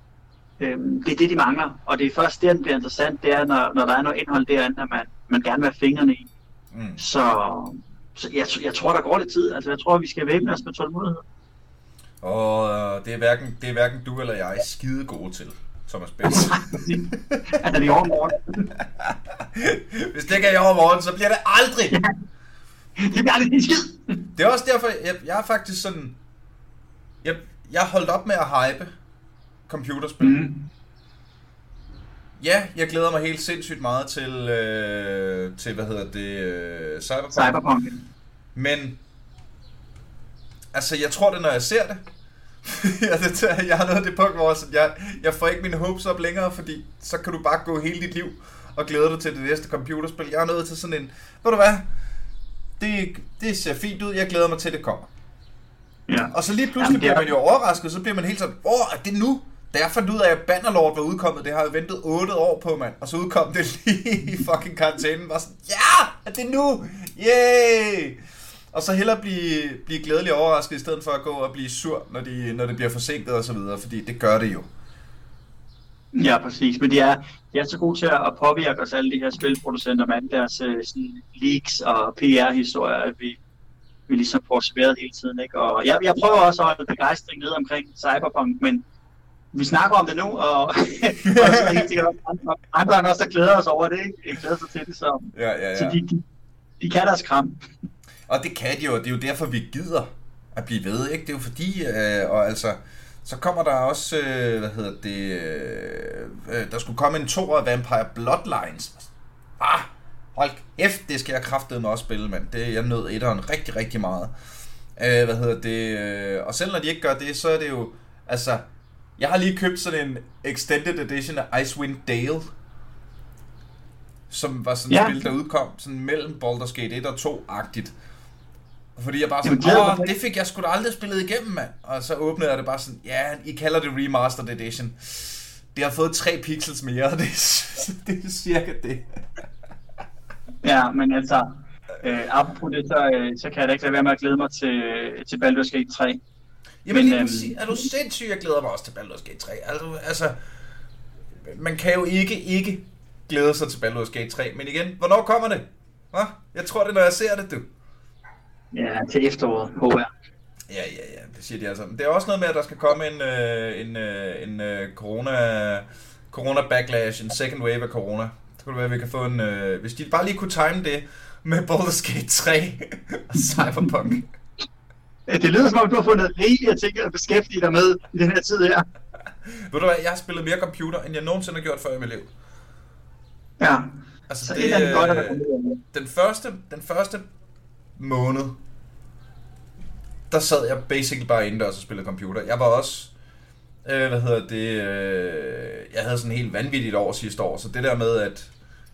øh, 0.61 0.79
det 0.79 1.13
er 1.13 1.17
det, 1.17 1.31
de 1.31 1.37
mangler. 1.37 1.81
Og 1.87 1.99
det 1.99 2.07
er 2.07 2.11
først 2.15 2.43
der, 2.43 2.53
den 2.53 2.63
bliver 2.63 2.77
interessant, 2.77 3.23
det 3.23 3.33
er, 3.33 3.45
når, 3.45 3.73
når 3.75 3.87
der 3.87 3.97
er 3.97 4.03
noget 4.03 4.19
indhold 4.19 4.47
derinde, 4.47 4.83
at 4.83 4.89
man, 4.91 5.07
man 5.29 5.43
gerne 5.43 5.61
vil 5.63 5.71
have 5.71 5.79
fingrene 5.81 6.15
i. 6.15 6.27
Mm. 6.75 6.99
Så, 6.99 7.25
så 8.15 8.31
jeg, 8.33 8.47
jeg 8.65 8.75
tror, 8.75 8.93
der 8.93 9.01
går 9.01 9.19
lidt 9.19 9.33
tid. 9.33 9.53
Altså, 9.53 9.71
jeg 9.71 9.79
tror, 9.79 9.99
vi 9.99 10.07
skal 10.07 10.27
væbne 10.27 10.53
os 10.53 10.65
med 10.65 10.73
tålmodighed. 10.73 11.17
Og 12.23 12.71
øh, 12.71 13.05
det, 13.05 13.15
er 13.15 13.19
hverken, 13.19 13.57
det 13.61 13.69
er 13.69 13.73
hverken 13.73 14.05
du 14.07 14.21
eller 14.21 14.35
jeg 14.35 14.59
skide 14.67 15.05
gode 15.05 15.33
til, 15.33 15.47
Thomas 15.89 16.11
Benz. 16.11 16.37
er 17.53 17.71
det 17.71 17.85
i 17.85 17.89
overmorgen? 17.89 18.33
Hvis 20.13 20.25
det 20.25 20.37
ikke 20.37 20.49
er 20.49 20.53
i 20.53 20.57
overmorgen, 20.57 21.03
så 21.03 21.15
bliver 21.15 21.29
det 21.29 21.39
aldrig. 21.47 21.93
Ja. 21.93 22.09
Det 23.03 23.13
bliver 23.13 23.33
aldrig 23.33 23.63
skid. 23.63 24.17
Det 24.39 24.47
er 24.47 24.49
også 24.49 24.65
derfor, 24.73 24.87
jeg, 25.05 25.15
jeg 25.25 25.39
er 25.39 25.45
faktisk 25.45 25.83
sådan... 25.83 26.15
Jeg, 27.25 27.37
jeg 27.73 27.83
holdt 27.83 28.09
op 28.09 28.27
med 28.27 28.35
at 28.35 28.47
hype 28.47 28.89
computerspil. 29.69 30.27
Mm. 30.29 30.55
Ja, 32.45 32.67
jeg 32.77 32.89
glæder 32.89 33.11
mig 33.11 33.21
helt 33.21 33.41
sindssygt 33.41 33.81
meget 33.81 34.07
til, 34.07 34.33
øh, 34.49 35.57
til 35.57 35.75
hvad 35.75 35.87
hedder 35.87 36.11
det, 36.11 36.39
øh, 36.39 37.01
Cyberpunk. 37.01 37.33
Cyberpunk. 37.33 37.85
Men 38.55 38.99
Altså, 40.75 40.97
jeg 40.97 41.11
tror 41.11 41.31
det, 41.31 41.43
når 41.43 41.51
jeg 41.51 41.63
ser 41.63 41.87
det. 41.87 41.97
jeg, 43.11 43.21
det, 43.21 43.67
jeg 43.67 43.79
har 43.79 43.95
nået 43.95 44.05
det 44.05 44.17
punkt, 44.17 44.35
hvor 44.35 44.57
jeg, 44.73 44.91
jeg 45.23 45.35
får 45.35 45.49
ikke 45.49 45.63
mine 45.63 45.77
hopes 45.77 46.07
op 46.07 46.21
længere, 46.21 46.53
fordi 46.53 46.85
så 47.03 47.19
kan 47.19 47.33
du 47.33 47.43
bare 47.43 47.61
gå 47.65 47.81
hele 47.81 48.01
dit 48.01 48.15
liv 48.15 48.27
og 48.77 48.87
glæde 48.87 49.11
dig 49.11 49.21
til 49.21 49.33
det 49.35 49.41
næste 49.41 49.69
computerspil. 49.69 50.29
Jeg 50.31 50.41
er 50.41 50.45
nået 50.45 50.69
til 50.69 50.77
sådan 50.77 51.03
en, 51.03 51.11
ved 51.43 51.51
du 51.51 51.57
hvad, 51.57 51.75
det, 52.81 53.17
det 53.41 53.59
ser 53.59 53.75
fint 53.75 54.03
ud, 54.03 54.15
jeg 54.15 54.29
glæder 54.29 54.49
mig 54.49 54.59
til, 54.59 54.73
det 54.73 54.83
kommer. 54.83 55.05
Ja. 56.09 56.27
Og 56.35 56.45
så 56.45 56.53
lige 56.53 56.67
pludselig 56.67 56.89
Jamen, 56.89 57.01
bliver 57.01 57.15
man 57.15 57.29
jo 57.29 57.37
overrasket, 57.37 57.93
så 57.93 58.01
bliver 58.01 58.15
man 58.15 58.25
helt 58.25 58.39
sådan, 58.39 58.55
åh, 58.65 58.81
er 58.93 59.03
det 59.05 59.15
nu? 59.15 59.41
Da 59.75 59.79
jeg 59.79 59.91
fandt 59.91 60.11
ud 60.11 60.21
af, 60.21 60.31
at 60.31 60.39
Bannerlord 60.39 60.97
var 60.97 61.03
udkommet, 61.03 61.45
det 61.45 61.53
har 61.53 61.63
jeg 61.63 61.73
ventet 61.73 62.01
8 62.03 62.35
år 62.35 62.61
på, 62.63 62.77
mand. 62.77 62.95
Og 63.01 63.09
så 63.09 63.17
udkom 63.17 63.53
det 63.53 63.79
lige 63.85 64.33
i 64.33 64.37
fucking 64.37 64.77
karantænen. 64.77 65.29
Var 65.29 65.39
sådan, 65.39 65.57
ja, 65.69 66.07
er 66.27 66.31
det 66.31 66.51
nu? 66.51 66.85
Yay! 67.19 68.19
Og 68.73 68.83
så 68.83 68.93
hellere 68.93 69.21
blive, 69.21 69.79
blive 69.87 70.03
glædelig 70.03 70.35
overrasket, 70.35 70.77
i 70.77 70.79
stedet 70.79 71.05
for 71.05 71.11
at 71.11 71.23
gå 71.23 71.31
og 71.31 71.53
blive 71.53 71.71
sur, 71.71 72.07
når, 72.11 72.21
de, 72.21 72.53
når 72.53 72.67
det 72.67 72.77
bliver 72.77 72.91
forsinket 72.91 73.35
og 73.35 73.45
så 73.45 73.53
videre, 73.53 73.79
fordi 73.79 74.05
det 74.05 74.19
gør 74.21 74.39
det 74.39 74.53
jo. 74.53 74.63
Ja, 76.25 76.39
præcis. 76.39 76.81
Men 76.81 76.91
de 76.91 76.99
er, 76.99 77.17
de 77.53 77.59
er 77.59 77.65
så 77.65 77.79
gode 77.79 77.99
til 77.99 78.07
at 78.07 78.33
påvirke 78.39 78.83
os 78.83 78.93
alle 78.93 79.11
de 79.11 79.19
her 79.19 79.31
spilproducenter 79.31 80.07
med 80.07 80.15
alle 80.15 80.29
deres 80.29 80.61
øh, 80.61 80.85
sådan, 80.85 81.23
leaks 81.35 81.81
og 81.81 82.15
PR-historier, 82.17 82.97
at 82.97 83.15
vi, 83.19 83.39
vi 84.09 84.17
ligesom 84.17 84.41
får 84.49 84.61
serveret 84.61 84.97
hele 85.01 85.13
tiden. 85.13 85.41
Ikke? 85.41 85.61
Og 85.61 85.87
jeg, 85.87 85.99
jeg 86.03 86.15
prøver 86.23 86.41
også 86.41 86.63
at 86.63 86.69
holde 86.69 86.87
begejstring 86.89 87.39
ned 87.39 87.49
omkring 87.49 87.87
Cyberpunk, 87.97 88.63
men 88.63 88.85
vi 89.53 89.65
snakker 89.65 89.97
om 89.97 90.07
det 90.07 90.17
nu, 90.17 90.23
og, 90.23 90.63
og 90.65 90.75
så 91.25 91.63
er 91.69 91.73
helt 91.73 91.89
sikkert 91.89 92.07
andre, 92.31 92.55
andre 92.73 93.11
også, 93.11 93.25
der 93.25 93.31
glæder 93.31 93.57
os 93.57 93.67
over 93.67 93.89
det, 93.89 93.99
ikke? 93.99 94.15
Jeg 94.27 94.37
glæder 94.37 94.57
sig 94.57 94.69
til 94.69 94.87
det, 94.87 94.97
så, 94.97 95.23
Ja, 95.39 95.51
ja, 95.51 95.71
ja. 95.71 95.79
så 95.79 95.91
de, 95.93 96.01
de, 96.09 96.23
de 96.83 96.91
kan 96.91 97.07
deres 97.07 97.23
kram. 97.23 97.57
Og 98.33 98.43
det 98.43 98.57
kan 98.57 98.77
de 98.81 98.85
jo, 98.85 98.99
det 98.99 99.07
er 99.07 99.11
jo 99.11 99.17
derfor, 99.19 99.47
vi 99.47 99.69
gider 99.73 100.03
at 100.57 100.65
blive 100.65 100.85
ved, 100.85 101.11
ikke? 101.11 101.23
Det 101.27 101.29
er 101.33 101.37
jo 101.37 101.43
fordi, 101.43 101.85
øh, 101.87 102.31
og 102.31 102.47
altså, 102.49 102.75
så 103.25 103.37
kommer 103.37 103.63
der 103.63 103.71
også, 103.75 104.19
øh, 104.19 104.59
hvad 104.59 104.69
hedder 104.71 104.93
det, 105.03 105.41
øh, 105.41 106.29
øh, 106.53 106.71
der 106.71 106.79
skulle 106.79 106.97
komme 106.97 107.19
en 107.19 107.27
to 107.29 107.55
af 107.55 107.67
Vampire 107.67 108.07
Bloodlines. 108.15 108.93
Ah, 109.61 109.81
hold 110.37 110.51
kæft, 110.79 111.03
det 111.09 111.21
skal 111.21 111.33
jeg 111.33 111.43
kraftedeme 111.43 111.89
også 111.89 112.05
spille, 112.05 112.29
mand. 112.29 112.47
Det, 112.53 112.75
jeg 112.75 112.83
nød 112.83 113.11
etteren 113.11 113.51
rigtig, 113.51 113.77
rigtig 113.77 114.01
meget. 114.01 114.29
Øh, 115.05 115.25
hvad 115.25 115.37
hedder 115.37 115.61
det, 115.61 115.99
øh, 115.99 116.47
og 116.47 116.55
selv 116.55 116.73
når 116.73 116.79
de 116.79 116.87
ikke 116.89 117.01
gør 117.01 117.19
det, 117.19 117.37
så 117.37 117.49
er 117.49 117.59
det 117.59 117.69
jo, 117.69 117.93
altså, 118.29 118.59
jeg 119.19 119.29
har 119.29 119.37
lige 119.37 119.57
købt 119.57 119.81
sådan 119.81 120.09
en 120.09 120.19
extended 120.45 120.99
edition 120.99 121.39
af 121.39 121.63
Icewind 121.63 121.97
Dale, 122.09 122.41
som 124.31 124.65
var 124.65 124.75
sådan 124.75 124.93
et 124.93 125.01
Ja. 125.01 125.05
spil, 125.11 125.25
der 125.25 125.31
udkom 125.31 125.69
sådan 125.79 126.01
mellem 126.01 126.41
Baldur's 126.45 126.73
Gate 126.73 126.97
1 126.97 127.07
og 127.07 127.15
2-agtigt. 127.15 127.93
Fordi 128.99 129.21
jeg 129.21 129.29
bare 129.29 129.43
Jamen, 129.45 129.63
sådan, 129.63 129.75
glæder 129.75 130.01
åh, 130.01 130.07
det 130.07 130.17
fik 130.17 130.37
jeg 130.37 130.47
sgu 130.47 130.63
da 130.63 130.67
aldrig 130.67 130.93
spillet 130.93 131.31
igennem, 131.31 131.53
mand. 131.53 131.69
Og 131.83 132.03
så 132.03 132.15
åbnede 132.15 132.51
jeg 132.51 132.59
det 132.59 132.67
bare 132.67 132.79
sådan, 132.79 133.01
ja, 133.05 133.23
I 133.45 133.53
kalder 133.53 133.81
det 133.81 133.91
Remastered 133.97 134.49
Edition. 134.49 134.93
Det 135.77 135.85
har 135.85 135.91
fået 135.91 136.13
3 136.13 136.41
pixels 136.43 136.83
mere, 136.83 137.05
og 137.05 137.19
det 137.19 137.27
er, 137.27 137.93
det 138.07 138.25
er 138.25 138.31
cirka 138.31 138.73
det. 138.83 138.99
Ja, 140.65 140.91
men 140.91 141.15
altså, 141.15 141.47
øh, 142.05 142.21
apropos 142.31 142.71
det, 142.75 142.85
så, 142.87 143.11
øh, 143.15 143.33
så 143.39 143.51
kan 143.51 143.61
jeg 143.61 143.69
da 143.69 143.73
ikke 143.73 143.85
lade 143.85 143.93
være 143.93 144.03
med 144.03 144.13
at 144.13 144.19
glæde 144.19 144.37
mig 144.37 144.51
til, 144.51 144.83
til 145.29 145.37
Baldur's 145.45 145.71
Gate 145.79 145.93
3. 145.93 146.21
Jamen, 146.87 147.05
Men, 147.05 147.13
lige 147.13 147.21
præcis, 147.21 147.57
er 147.59 147.67
du 147.67 147.77
sindssyg, 147.77 148.27
jeg 148.29 148.39
glæder 148.39 148.61
mig 148.61 148.71
også 148.71 148.85
til 148.85 148.93
Baldur's 148.93 149.25
Gate 149.25 149.39
3. 149.39 149.53
Altså, 149.65 149.99
altså, 150.05 150.31
man 151.57 151.77
kan 151.77 151.95
jo 151.95 152.05
ikke, 152.05 152.41
ikke 152.41 152.81
glæde 153.29 153.55
sig 153.55 153.69
til 153.69 153.79
Baldur's 153.79 154.13
Gate 154.13 154.31
3, 154.31 154.53
men 154.57 154.69
igen, 154.69 154.95
hvornår 154.99 155.23
kommer 155.23 155.49
det? 155.49 155.61
Hva? 156.11 156.21
Jeg 156.55 156.65
tror 156.67 156.85
det, 156.85 156.95
når 156.95 157.01
jeg 157.01 157.13
ser 157.13 157.37
det, 157.37 157.51
du. 157.51 157.57
Ja, 158.77 158.99
til 159.11 159.27
efteråret, 159.27 159.73
håber 159.77 159.99
jeg. 159.99 160.07
Ja, 160.71 160.83
ja, 160.83 161.13
ja, 161.21 161.23
det 161.37 161.45
siger 161.45 161.59
de 161.61 161.69
altså. 161.69 161.87
Men 161.87 161.99
det 161.99 162.05
er 162.05 162.09
også 162.09 162.27
noget 162.27 162.41
med, 162.41 162.49
at 162.49 162.55
der 162.55 162.63
skal 162.63 162.77
komme 162.77 163.07
en, 163.07 163.21
øh, 163.23 163.81
en, 163.81 163.97
øh, 163.97 164.43
en 164.43 164.61
øh, 164.61 164.95
corona, 164.95 165.31
corona 166.31 166.61
backlash, 166.71 167.25
en 167.25 167.31
second 167.31 167.63
wave 167.63 167.83
af 167.83 167.89
corona. 167.89 168.23
Det 168.23 168.65
kunne 168.65 168.73
det 168.73 168.77
være, 168.77 168.85
at 168.85 168.91
vi 168.91 168.99
kan 168.99 169.09
få 169.09 169.25
en... 169.25 169.41
Øh, 169.41 169.81
hvis 169.81 169.95
de 169.95 170.05
bare 170.11 170.25
lige 170.25 170.37
kunne 170.37 170.51
time 170.51 170.85
det 170.85 171.05
med 171.43 171.59
Baldur's 171.59 172.13
Gate 172.13 172.27
3 172.29 172.79
og 173.29 173.35
Cyberpunk. 173.37 174.15
Øh, 175.29 175.43
Det 175.43 175.51
lyder 175.51 175.69
som 175.69 175.79
om, 175.79 175.89
du 175.91 175.97
har 175.97 176.03
fundet 176.03 176.33
rigeligt 176.39 176.81
ting 176.81 176.99
at 177.01 177.13
beskæftige 177.13 177.61
dig 177.61 177.73
med 177.73 177.97
i 178.13 178.19
den 178.19 178.29
her 178.33 178.41
tid 178.41 178.59
her. 178.59 178.83
Ved 179.73 179.81
du 179.81 179.87
hvad, 179.87 179.95
jeg 180.03 180.11
har 180.11 180.17
spillet 180.17 180.45
mere 180.45 180.59
computer, 180.61 181.03
end 181.03 181.15
jeg 181.15 181.25
nogensinde 181.25 181.59
har 181.59 181.63
gjort 181.65 181.81
før 181.81 181.97
i 181.97 181.99
mit 182.01 182.09
liv. 182.09 182.19
Ja, 183.61 183.77
Altså, 184.31 184.47
så 184.47 184.55
det, 184.55 184.75
er 184.75 184.79
den 184.79 184.95
godt, 184.95 185.11
at 185.11 185.33
øh, 185.33 185.39
den 185.95 186.07
første, 186.09 186.49
den 186.71 186.83
første 186.83 187.21
måned, 188.03 188.45
der 190.33 190.39
sad 190.39 190.67
jeg 190.67 190.79
basically 190.89 191.27
bare 191.27 191.47
indendørs 191.47 191.77
og 191.77 191.83
spillede 191.83 192.07
computer. 192.07 192.43
Jeg 192.43 192.59
var 192.59 192.67
også, 192.67 193.09
øh, 193.91 194.09
hvad 194.09 194.21
hedder 194.21 194.47
det, 194.49 194.83
øh, 194.83 195.95
jeg 195.95 196.03
havde 196.03 196.19
sådan 196.19 196.37
helt 196.37 196.53
vanvittigt 196.53 196.95
år 196.95 197.13
sidste 197.13 197.43
år, 197.43 197.57
så 197.57 197.69
det 197.69 197.85
der 197.85 197.97
med, 197.97 198.17
at 198.17 198.51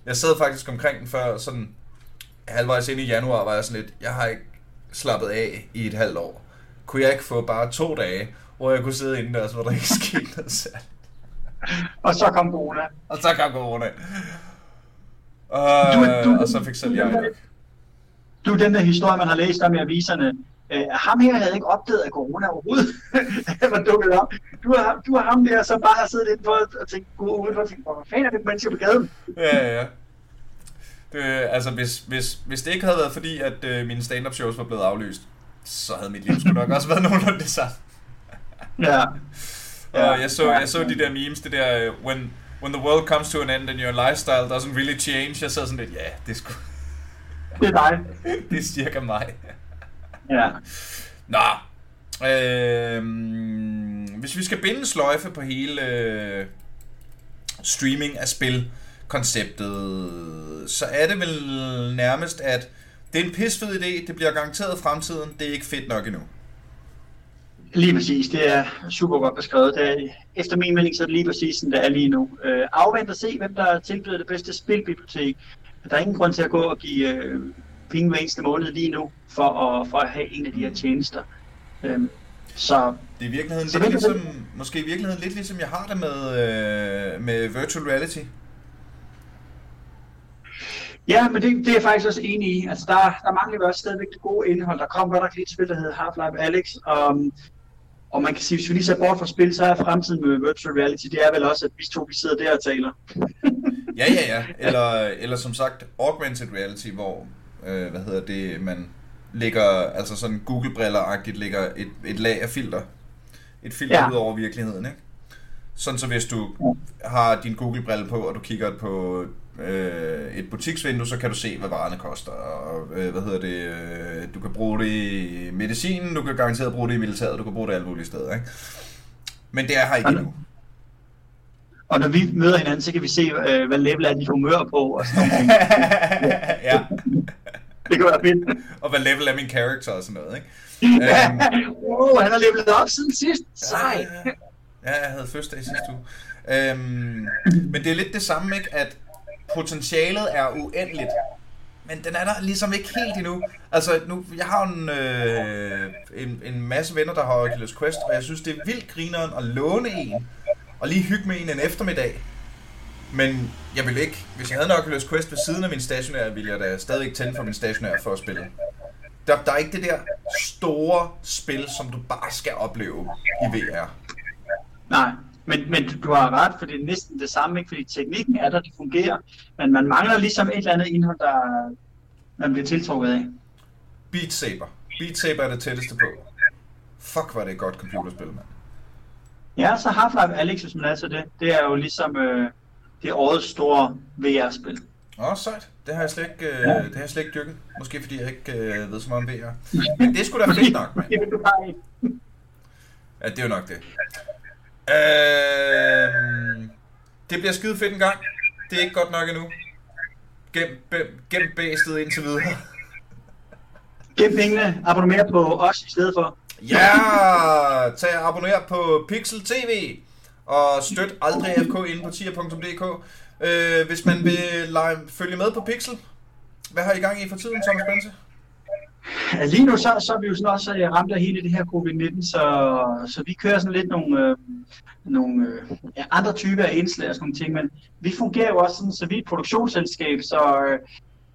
jeg 0.06 0.16
sad 0.16 0.38
faktisk 0.38 0.68
omkring 0.68 0.98
den 0.98 1.08
før 1.08 1.38
sådan 1.38 1.68
halvvejs 2.48 2.88
ind 2.88 3.00
i 3.00 3.04
januar, 3.06 3.44
var 3.44 3.54
jeg 3.54 3.64
sådan 3.64 3.82
lidt, 3.82 3.94
jeg 4.00 4.14
har 4.14 4.26
ikke 4.26 4.42
slappet 4.92 5.28
af 5.28 5.68
i 5.74 5.86
et 5.86 5.94
halvt 5.94 6.16
år. 6.16 6.42
Kunne 6.86 7.02
jeg 7.02 7.12
ikke 7.12 7.24
få 7.24 7.40
bare 7.46 7.70
to 7.70 7.94
dage, 7.94 8.28
hvor 8.56 8.70
jeg 8.72 8.82
kunne 8.82 8.94
sidde 8.94 9.18
indendørs, 9.18 9.52
hvor 9.52 9.62
der 9.62 9.70
ikke 9.70 9.88
skete 10.04 10.30
noget 10.36 10.52
særligt. 10.52 10.88
Og 12.02 12.14
så 12.14 12.30
kom 12.34 12.50
corona. 12.50 12.80
Og 13.08 13.18
så 13.18 13.28
kom 13.38 13.52
corona. 13.52 13.86
Og, 15.48 15.94
Du- 15.94 16.30
du- 16.30 16.40
og 16.40 16.48
så 16.48 16.64
fik 16.64 16.74
selv 16.74 16.94
jeg 16.94 17.10
nok. 17.12 17.24
Du, 18.48 18.54
den 18.54 18.74
der 18.74 18.80
historie, 18.80 19.16
man 19.16 19.28
har 19.28 19.36
læst 19.36 19.62
om 19.62 19.74
i 19.74 19.78
aviserne, 19.78 20.32
øh, 20.72 20.84
ham 20.90 21.20
her 21.20 21.34
havde 21.34 21.54
ikke 21.54 21.66
opdaget, 21.66 22.02
at 22.06 22.10
corona 22.10 22.46
overhovedet 22.46 22.86
var 23.74 23.82
dukket 23.82 24.10
op. 24.20 24.32
Du 24.62 24.70
er, 24.70 25.02
du 25.06 25.14
er 25.14 25.22
ham 25.22 25.44
der, 25.44 25.62
som 25.62 25.80
bare 25.80 25.94
har 25.96 26.06
siddet 26.06 26.28
indenfor 26.28 26.58
og 26.80 26.88
tænkt, 26.88 27.06
udenfor 27.18 27.62
og 27.62 27.68
tænkt, 27.68 27.82
hvor 27.82 28.06
fanden 28.10 28.26
er 28.26 28.30
det 28.30 28.40
mennesker 28.44 28.70
på 28.70 28.76
gaden? 28.76 29.10
Ja, 29.36 29.56
ja, 29.56 29.78
ja. 29.78 29.86
Det, 31.12 31.22
altså, 31.50 31.70
hvis, 31.70 31.98
hvis, 31.98 32.38
hvis 32.46 32.62
det 32.62 32.72
ikke 32.74 32.84
havde 32.84 32.98
været 32.98 33.12
fordi, 33.12 33.38
at 33.38 33.64
øh, 33.64 33.86
mine 33.86 34.04
stand-up 34.04 34.34
shows 34.34 34.58
var 34.58 34.64
blevet 34.64 34.82
aflyst, 34.82 35.20
så 35.64 35.92
havde 35.98 36.10
mit 36.10 36.24
liv 36.24 36.40
sgu 36.40 36.52
nok 36.52 36.70
også 36.70 36.88
været 36.88 37.02
nogenlunde 37.08 37.38
det 37.38 37.50
samme. 37.50 37.72
Ja. 38.78 39.04
Og 39.92 40.20
jeg 40.20 40.30
så, 40.30 40.52
jeg 40.52 40.68
så 40.68 40.84
de 40.84 40.98
der 40.98 41.10
memes, 41.10 41.40
det 41.40 41.52
der, 41.52 41.78
øh, 41.78 42.04
when, 42.04 42.32
when 42.62 42.72
the 42.72 42.82
world 42.82 43.06
comes 43.06 43.30
to 43.30 43.40
an 43.40 43.50
end 43.50 43.70
and 43.70 43.80
your 43.80 44.08
lifestyle 44.08 44.56
doesn't 44.56 44.74
really 44.76 44.98
change, 44.98 45.34
jeg 45.42 45.50
sad 45.50 45.66
sådan 45.66 45.76
lidt, 45.76 45.92
ja, 45.92 46.08
det 46.26 46.32
er, 46.32 46.34
sgu, 46.34 46.52
Det 47.60 47.68
er 47.68 47.90
dig. 47.90 48.00
det 48.50 48.58
er 48.58 48.62
cirka 48.62 49.00
mig. 49.00 49.34
Ja. 50.30 50.50
Nå, 51.28 51.38
øh, 52.26 53.02
hvis 54.18 54.36
vi 54.36 54.44
skal 54.44 54.62
binde 54.62 54.86
sløjfe 54.86 55.30
på 55.30 55.40
hele 55.40 55.88
øh, 55.88 56.46
streaming 57.62 58.18
af 58.18 58.28
spil 58.28 58.70
konceptet, 59.08 60.10
så 60.66 60.84
er 60.92 61.06
det 61.06 61.18
vel 61.20 61.42
nærmest, 61.96 62.40
at 62.40 62.68
det 63.12 63.20
er 63.20 63.24
en 63.24 63.32
pisfed 63.32 63.68
idé, 63.68 64.06
det 64.06 64.16
bliver 64.16 64.32
garanteret 64.32 64.78
fremtiden, 64.78 65.30
det 65.38 65.48
er 65.48 65.52
ikke 65.52 65.66
fedt 65.66 65.88
nok 65.88 66.06
endnu. 66.06 66.20
Lige 67.74 67.94
præcis, 67.94 68.28
det 68.28 68.48
er 68.48 68.64
super 68.90 69.18
godt 69.18 69.36
beskrevet. 69.36 69.74
Det 69.74 69.90
er, 69.90 70.08
efter 70.36 70.56
min 70.56 70.74
mening, 70.74 70.96
så 70.96 71.02
er 71.02 71.06
det 71.06 71.14
lige 71.14 71.24
præcis, 71.24 71.56
som 71.56 71.70
det 71.70 71.84
er 71.84 71.88
lige 71.88 72.08
nu. 72.08 72.30
Øh, 72.44 72.66
afvent 72.72 73.10
og 73.10 73.16
se, 73.16 73.38
hvem 73.38 73.54
der 73.54 73.80
tilbyder 73.80 74.18
det 74.18 74.26
bedste 74.26 74.52
spilbibliotek. 74.52 75.36
Der 75.90 75.96
er 75.96 76.00
ingen 76.00 76.16
grund 76.16 76.32
til 76.32 76.42
at 76.42 76.50
gå 76.50 76.60
og 76.60 76.78
give 76.78 77.14
øh, 77.14 77.40
penge 77.90 78.08
hver 78.10 78.18
eneste 78.18 78.42
måned 78.42 78.72
lige 78.72 78.90
nu, 78.90 79.10
for 79.28 79.42
at, 79.42 79.88
for 79.88 79.98
at 79.98 80.08
have 80.08 80.32
en 80.32 80.46
af 80.46 80.52
de 80.52 80.60
her 80.60 80.74
tjenester. 80.74 81.22
Øhm, 81.82 82.10
så 82.54 82.94
Det 83.18 83.24
er 83.24 83.28
i 83.28 83.32
virkeligheden 83.32 83.68
Så 83.68 83.78
lidt 83.78 83.90
ligesom, 83.90 84.20
måske 84.56 84.78
i 84.78 84.84
virkeligheden 84.84 85.22
lidt 85.22 85.34
ligesom 85.34 85.58
jeg 85.58 85.68
har 85.68 85.86
det 85.86 86.00
med, 86.00 86.16
øh, 87.14 87.22
med 87.22 87.48
virtual 87.48 87.84
reality. 87.84 88.18
ja, 91.08 91.28
men 91.28 91.42
det, 91.42 91.56
det 91.56 91.68
er 91.68 91.72
jeg 91.72 91.82
faktisk 91.82 92.06
også 92.06 92.20
enig 92.24 92.48
i. 92.56 92.66
Altså, 92.66 92.84
der, 92.88 92.94
der 93.24 93.32
mangler 93.32 93.58
vi 93.58 93.64
også 93.64 93.78
stadigvæk 93.78 94.06
det 94.12 94.22
gode 94.22 94.48
indhold. 94.48 94.78
Der 94.78 94.86
kom 94.86 95.10
godt 95.10 95.22
nok 95.22 95.34
lige 95.34 95.42
et 95.42 95.50
spil, 95.50 95.68
der 95.68 95.74
hedder 95.74 95.92
Half-Life 95.92 96.38
Alyx, 96.40 96.74
og, 96.86 97.30
og 98.10 98.22
man 98.22 98.34
kan 98.34 98.42
sige, 98.42 98.58
hvis 98.58 98.68
vi 98.68 98.74
lige 98.74 98.84
ser 98.84 98.98
bort 98.98 99.18
fra 99.18 99.26
spil, 99.26 99.54
så 99.54 99.64
er 99.64 99.74
fremtiden 99.74 100.28
med 100.28 100.38
virtual 100.38 100.74
reality, 100.74 101.06
det 101.10 101.20
er 101.26 101.32
vel 101.34 101.44
også, 101.44 101.64
at 101.66 101.72
vi 101.76 101.84
to 101.92 102.02
vi 102.08 102.14
sidder 102.14 102.36
der 102.36 102.52
og 102.52 102.64
taler. 102.64 102.92
Ja, 103.98 104.04
ja, 104.12 104.36
ja. 104.38 104.44
Eller, 104.58 104.90
eller 105.00 105.36
som 105.36 105.54
sagt, 105.54 105.86
augmented 105.98 106.46
reality, 106.54 106.88
hvor, 106.90 107.26
øh, 107.66 107.90
hvad 107.90 108.00
hedder 108.00 108.26
det, 108.26 108.60
man 108.60 108.88
lægger, 109.32 109.62
altså 109.70 110.16
sådan 110.16 110.42
Google-briller-agtigt, 110.46 111.36
lægger 111.36 111.68
et, 111.76 111.88
et 112.04 112.20
lag 112.20 112.42
af 112.42 112.48
filter. 112.48 112.80
Et 113.62 113.72
filter 113.74 113.96
Ja. 113.98 114.10
ud 114.10 114.14
over 114.16 114.36
virkeligheden, 114.36 114.86
ikke? 114.86 114.98
Sådan 115.74 115.98
så 115.98 116.06
hvis 116.06 116.24
du 116.24 116.54
har 117.04 117.40
din 117.40 117.54
Google-brille 117.54 118.06
på, 118.08 118.16
og 118.20 118.34
du 118.34 118.40
kigger 118.40 118.78
på 118.78 119.24
øh, 119.62 120.34
et 120.34 120.50
butiksvindue, 120.50 121.06
så 121.06 121.16
kan 121.16 121.30
du 121.30 121.36
se, 121.36 121.58
hvad 121.58 121.68
varerne 121.68 121.96
koster. 121.96 122.32
Og, 122.32 122.88
øh, 122.98 123.12
hvad 123.12 123.22
hedder 123.22 123.40
det, 123.40 123.68
øh, 124.22 124.28
du 124.34 124.40
kan 124.40 124.52
bruge 124.52 124.78
det 124.78 124.86
i 124.86 125.50
medicinen, 125.52 126.14
du 126.14 126.22
kan 126.22 126.36
garanteret 126.36 126.72
bruge 126.72 126.88
det 126.88 126.94
i 126.94 126.98
militæret, 126.98 127.38
du 127.38 127.44
kan 127.44 127.52
bruge 127.52 127.68
det 127.68 127.74
alle 127.74 127.86
mulige 127.86 128.06
steder, 128.06 128.34
ikke? 128.34 128.46
Men 129.50 129.66
det 129.68 129.76
er 129.78 129.86
her 129.86 129.96
ikke 129.96 130.08
endnu. 130.08 130.34
Og 131.88 132.00
når 132.00 132.08
vi 132.08 132.30
møder 132.32 132.58
hinanden, 132.58 132.82
så 132.82 132.92
kan 132.92 133.02
vi 133.02 133.08
se, 133.08 133.22
øh, 133.48 133.68
hvad 133.68 133.78
level 133.78 134.04
er 134.04 134.14
de 134.14 134.26
humør 134.26 134.68
på, 134.70 134.78
og 134.78 135.06
sådan 135.06 135.28
nogle 135.28 135.38
ting. 135.38 135.50
ja. 136.70 136.80
Det 137.88 137.96
kan 137.96 138.04
være 138.04 138.20
fedt. 138.24 138.58
Og 138.80 138.90
hvad 138.90 139.00
level 139.00 139.28
er 139.28 139.34
min 139.34 139.48
character 139.48 139.92
og 139.92 140.02
sådan 140.02 140.22
noget, 140.22 140.36
ikke? 140.36 140.48
Øhm. 140.82 141.70
wow, 141.88 142.20
han 142.20 142.32
har 142.32 142.38
levelet 142.38 142.68
op 142.68 142.88
siden 142.88 143.14
sidst. 143.14 143.42
Sej. 143.54 144.06
Ja, 144.24 144.30
ja, 144.86 145.00
jeg 145.02 145.10
havde 145.10 145.26
fødselsdag 145.26 145.58
sidste 145.58 145.88
uge. 145.88 146.00
Øhm, 146.48 147.28
men 147.72 147.84
det 147.84 147.86
er 147.86 147.94
lidt 147.94 148.12
det 148.12 148.22
samme, 148.22 148.56
ikke? 148.56 148.74
At 148.74 148.96
potentialet 149.54 150.26
er 150.32 150.48
uendeligt. 150.48 151.10
Men 151.84 152.04
den 152.04 152.16
er 152.16 152.24
der 152.24 152.40
ligesom 152.42 152.72
ikke 152.72 152.88
helt 152.96 153.16
endnu. 153.16 153.42
Altså, 153.72 154.00
nu, 154.06 154.24
jeg 154.36 154.46
har 154.46 154.66
en, 154.66 154.88
øh, 154.88 155.92
en, 156.16 156.42
en 156.44 156.60
masse 156.60 156.94
venner, 156.94 157.14
der 157.14 157.24
har 157.24 157.34
Oculus 157.34 157.76
Quest, 157.78 157.98
og 158.08 158.14
jeg 158.14 158.22
synes, 158.22 158.40
det 158.40 158.58
er 158.58 158.64
vildt 158.66 158.88
grineren 158.88 159.30
at 159.38 159.44
låne 159.44 159.88
en, 159.90 160.28
og 160.80 160.88
lige 160.88 161.02
hygge 161.02 161.28
med 161.28 161.40
en 161.40 161.50
en 161.50 161.60
eftermiddag. 161.60 162.22
Men 163.14 163.50
jeg 163.76 163.86
vil 163.86 163.96
ikke, 163.96 164.24
hvis 164.36 164.50
jeg 164.50 164.58
havde 164.58 164.72
en 164.72 164.78
Oculus 164.80 165.04
Quest 165.08 165.30
ved 165.30 165.38
siden 165.46 165.64
af 165.64 165.70
min 165.70 165.80
stationære, 165.80 166.34
ville 166.34 166.52
jeg 166.52 166.60
da 166.60 166.78
stadigvæk 166.78 167.14
tænde 167.14 167.36
for 167.36 167.42
min 167.42 167.54
stationære 167.54 167.96
for 168.02 168.12
at 168.12 168.18
spille. 168.18 168.46
Der, 169.26 169.42
der 169.42 169.52
er 169.52 169.56
ikke 169.56 169.72
det 169.72 169.82
der 169.82 169.98
store 170.40 171.10
spil, 171.22 171.66
som 171.76 171.90
du 171.90 171.98
bare 172.08 172.30
skal 172.30 172.54
opleve 172.54 173.08
i 173.42 173.56
VR. 173.56 173.94
Nej, 174.90 175.10
Men, 175.46 175.70
men 175.70 176.00
du 176.02 176.12
har 176.12 176.30
ret, 176.30 176.54
for 176.58 176.66
det 176.66 176.80
er 176.80 176.84
næsten 176.86 177.18
det 177.18 177.30
samme, 177.30 177.58
ikke? 177.58 177.68
fordi 177.68 177.84
teknikken 177.84 178.36
er 178.36 178.50
der, 178.50 178.60
det 178.60 178.72
fungerer, 178.76 179.16
men 179.58 179.72
man 179.72 179.86
mangler 179.88 180.18
ligesom 180.18 180.48
et 180.48 180.56
eller 180.56 180.72
andet 180.72 180.86
indhold, 180.86 181.18
der 181.18 181.74
man 182.36 182.52
bliver 182.52 182.66
tiltrukket 182.66 183.12
af. 183.12 183.26
Beat 184.10 184.32
Saber. 184.32 184.66
Beat 185.00 185.18
Saber 185.18 185.42
er 185.42 185.48
det 185.48 185.60
tætteste 185.60 185.94
på. 185.94 186.06
Fuck, 186.98 187.34
var 187.34 187.44
det 187.44 187.52
et 187.52 187.58
godt 187.58 187.74
computerspil, 187.74 188.26
mand. 188.26 188.38
Ja, 189.58 189.76
så 189.76 189.88
Half-Life 189.88 190.32
Alyx, 190.34 190.62
hvis 190.62 190.74
man 190.74 190.84
er 190.84 190.94
til 190.96 191.10
det, 191.10 191.24
det 191.40 191.54
er 191.54 191.64
jo 191.64 191.74
ligesom 191.74 192.16
øh, 192.16 192.50
det 193.02 193.12
årets 193.12 193.46
store 193.50 193.96
VR-spil. 194.16 194.78
Åh, 195.18 195.30
oh, 195.30 195.36
sejt. 195.36 195.68
Det 195.86 195.94
har 195.94 196.02
jeg 196.02 196.10
slet 196.10 196.24
ikke, 196.24 196.46
øh, 196.58 196.64
det 196.84 196.94
har 196.94 197.00
jeg 197.00 197.10
slet 197.10 197.22
ikke 197.24 197.34
dyrket. 197.38 197.56
Måske 197.78 198.00
fordi 198.00 198.20
jeg 198.20 198.28
ikke 198.28 198.52
øh, 198.58 198.92
ved 198.92 199.00
så 199.00 199.08
meget 199.08 199.22
om 199.22 199.28
VR. 199.28 199.76
Men 199.98 200.14
det 200.14 200.26
skulle 200.26 200.46
da 200.46 200.50
fedt 200.52 200.72
nok, 200.72 200.96
mand. 200.96 201.12
Ja, 203.22 203.28
det 203.28 203.38
er 203.38 203.42
jo 203.42 203.48
nok 203.48 203.68
det. 203.68 203.76
Øh, 204.90 206.68
det 207.30 207.38
bliver 207.38 207.52
skide 207.52 207.76
fedt 207.76 207.92
en 207.92 207.98
gang. 207.98 208.18
Det 208.70 208.78
er 208.78 208.82
ikke 208.82 208.94
godt 208.94 209.10
nok 209.10 209.28
endnu. 209.28 209.44
Gem, 210.52 210.68
bem- 210.90 211.20
gem 211.30 211.42
bæstet 211.56 211.98
indtil 211.98 212.22
videre. 212.22 212.42
Gem 214.16 214.36
pengene, 214.36 214.82
abonner 214.86 215.30
på 215.30 215.60
os 215.60 215.82
i 215.82 215.90
stedet 215.90 216.14
for. 216.16 216.36
Ja, 216.62 217.90
tag 217.96 218.18
og 218.18 218.28
abonner 218.28 218.60
på 218.68 219.04
Pixel 219.08 219.44
TV 219.44 219.96
og 220.46 220.82
støt 220.82 221.14
aldrig 221.22 221.54
FK 221.58 221.90
inde 221.90 222.02
på 222.02 222.10
tier.dk. 222.10 222.82
Øh, 223.40 223.86
hvis 223.86 224.06
man 224.06 224.24
vil 224.24 224.40
lege, 224.68 224.96
følge 225.08 225.36
med 225.36 225.52
på 225.52 225.60
Pixel, 225.60 225.98
hvad 226.72 226.82
har 226.82 226.92
I 226.92 227.00
gang 227.00 227.22
i 227.22 227.28
for 227.28 227.36
tiden, 227.36 227.62
Thomas 227.62 227.84
Bense? 227.88 228.12
Lige 229.56 229.66
nu 229.66 229.76
så, 229.76 229.96
så 230.00 230.12
er 230.14 230.20
vi 230.20 230.26
jo 230.26 230.34
sådan 230.34 230.52
også 230.52 230.74
øh, 230.74 230.92
ramt 230.92 231.12
af 231.12 231.20
hele 231.20 231.42
det 231.42 231.50
her 231.50 231.64
covid-19, 231.64 232.30
så, 232.30 232.42
så 233.06 233.22
vi 233.26 233.32
kører 233.32 233.58
sådan 233.58 233.72
lidt 233.72 233.88
nogle, 233.88 234.28
øh, 234.28 234.36
nogle 235.04 235.46
øh, 235.46 235.76
ja, 235.96 236.04
andre 236.10 236.32
typer 236.32 236.64
af 236.64 236.74
indslag 236.76 237.08
og 237.08 237.14
sådan 237.14 237.22
nogle 237.24 237.34
ting, 237.34 237.52
men 237.52 237.70
vi 238.00 238.14
fungerer 238.18 238.48
jo 238.48 238.56
også 238.56 238.76
sådan, 238.76 238.92
så 238.92 239.06
vi 239.06 239.14
er 239.14 239.18
et 239.18 239.28
produktionsselskab, 239.28 240.18
så, 240.22 240.64
øh, 240.68 240.78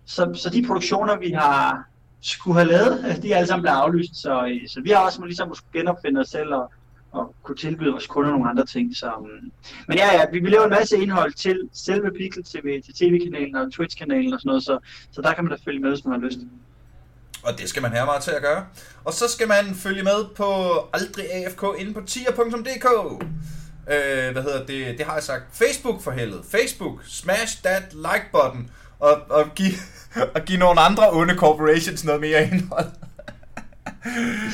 så, 0.06 0.32
så 0.34 0.50
de 0.50 0.68
produktioner, 0.68 1.18
vi 1.18 1.32
har 1.32 1.88
skulle 2.30 2.60
have 2.60 2.72
lavet, 2.72 3.06
de 3.22 3.32
er 3.32 3.38
alle 3.38 3.48
sammen 3.48 3.64
blevet 3.64 3.78
aflyst, 3.78 4.16
så, 4.16 4.46
øh, 4.46 4.68
så 4.68 4.82
vi 4.82 4.90
har 4.90 4.98
også 4.98 5.20
må 5.20 5.26
ligesom 5.26 5.48
måske 5.48 5.68
genopfinde 5.74 6.22
os 6.22 6.30
selv 6.30 6.54
og, 6.54 6.72
og 7.12 7.36
kunne 7.44 7.58
tilbyde 7.58 7.92
vores 7.92 8.08
kunder 8.08 8.32
nogle 8.32 8.50
andre 8.50 8.66
ting. 8.66 8.96
Så, 8.96 9.12
um, 9.20 9.52
men 9.88 9.98
ja, 9.98 10.14
ja, 10.14 10.26
vi 10.32 10.40
vi 10.40 10.50
laver 10.50 10.64
en 10.64 10.70
masse 10.70 10.98
indhold 10.98 11.34
til 11.34 11.70
selve 11.74 12.12
Pixel 12.18 12.44
TV, 12.44 12.82
til 12.82 12.94
tv-kanalen 12.94 13.56
og 13.56 13.74
Twitch-kanalen 13.74 14.34
og 14.34 14.40
sådan 14.40 14.50
noget, 14.50 14.64
så, 14.64 14.80
så 15.12 15.22
der 15.22 15.34
kan 15.34 15.44
man 15.44 15.52
da 15.52 15.58
følge 15.66 15.80
med, 15.80 15.90
hvis 15.90 16.06
man 16.06 16.20
har 16.20 16.28
lyst. 16.28 16.40
Og 17.44 17.60
det 17.60 17.70
skal 17.70 17.82
man 17.82 17.92
have 17.92 18.06
meget 18.06 18.24
til 18.24 18.32
at 18.32 18.42
gøre. 18.42 18.66
Og 19.04 19.14
så 19.14 19.28
skal 19.28 19.48
man 19.48 19.76
følge 19.76 20.04
med 20.04 20.36
på 20.36 20.46
aldrig 20.94 21.26
AFK 21.34 21.64
inde 21.80 21.94
på 21.94 22.02
tier.dk. 22.02 22.88
Øh, 23.88 24.32
hvad 24.32 24.44
hedder 24.44 24.66
det? 24.66 24.98
Det 24.98 25.06
har 25.06 25.14
jeg 25.14 25.24
sagt. 25.24 25.44
Facebook 25.54 26.02
for 26.02 26.12
helvede. 26.12 26.44
Facebook. 26.52 27.04
Smash 27.06 27.64
that 27.64 27.94
like 27.94 28.26
button. 28.32 28.70
Og, 29.00 29.22
og 29.30 29.46
give, 29.56 29.74
og 30.36 30.42
give 30.46 30.60
nogle 30.60 30.82
andre 30.82 31.12
onde 31.12 31.36
corporations 31.36 32.04
noget 32.04 32.22
mere 32.22 32.44
indhold. 32.44 32.86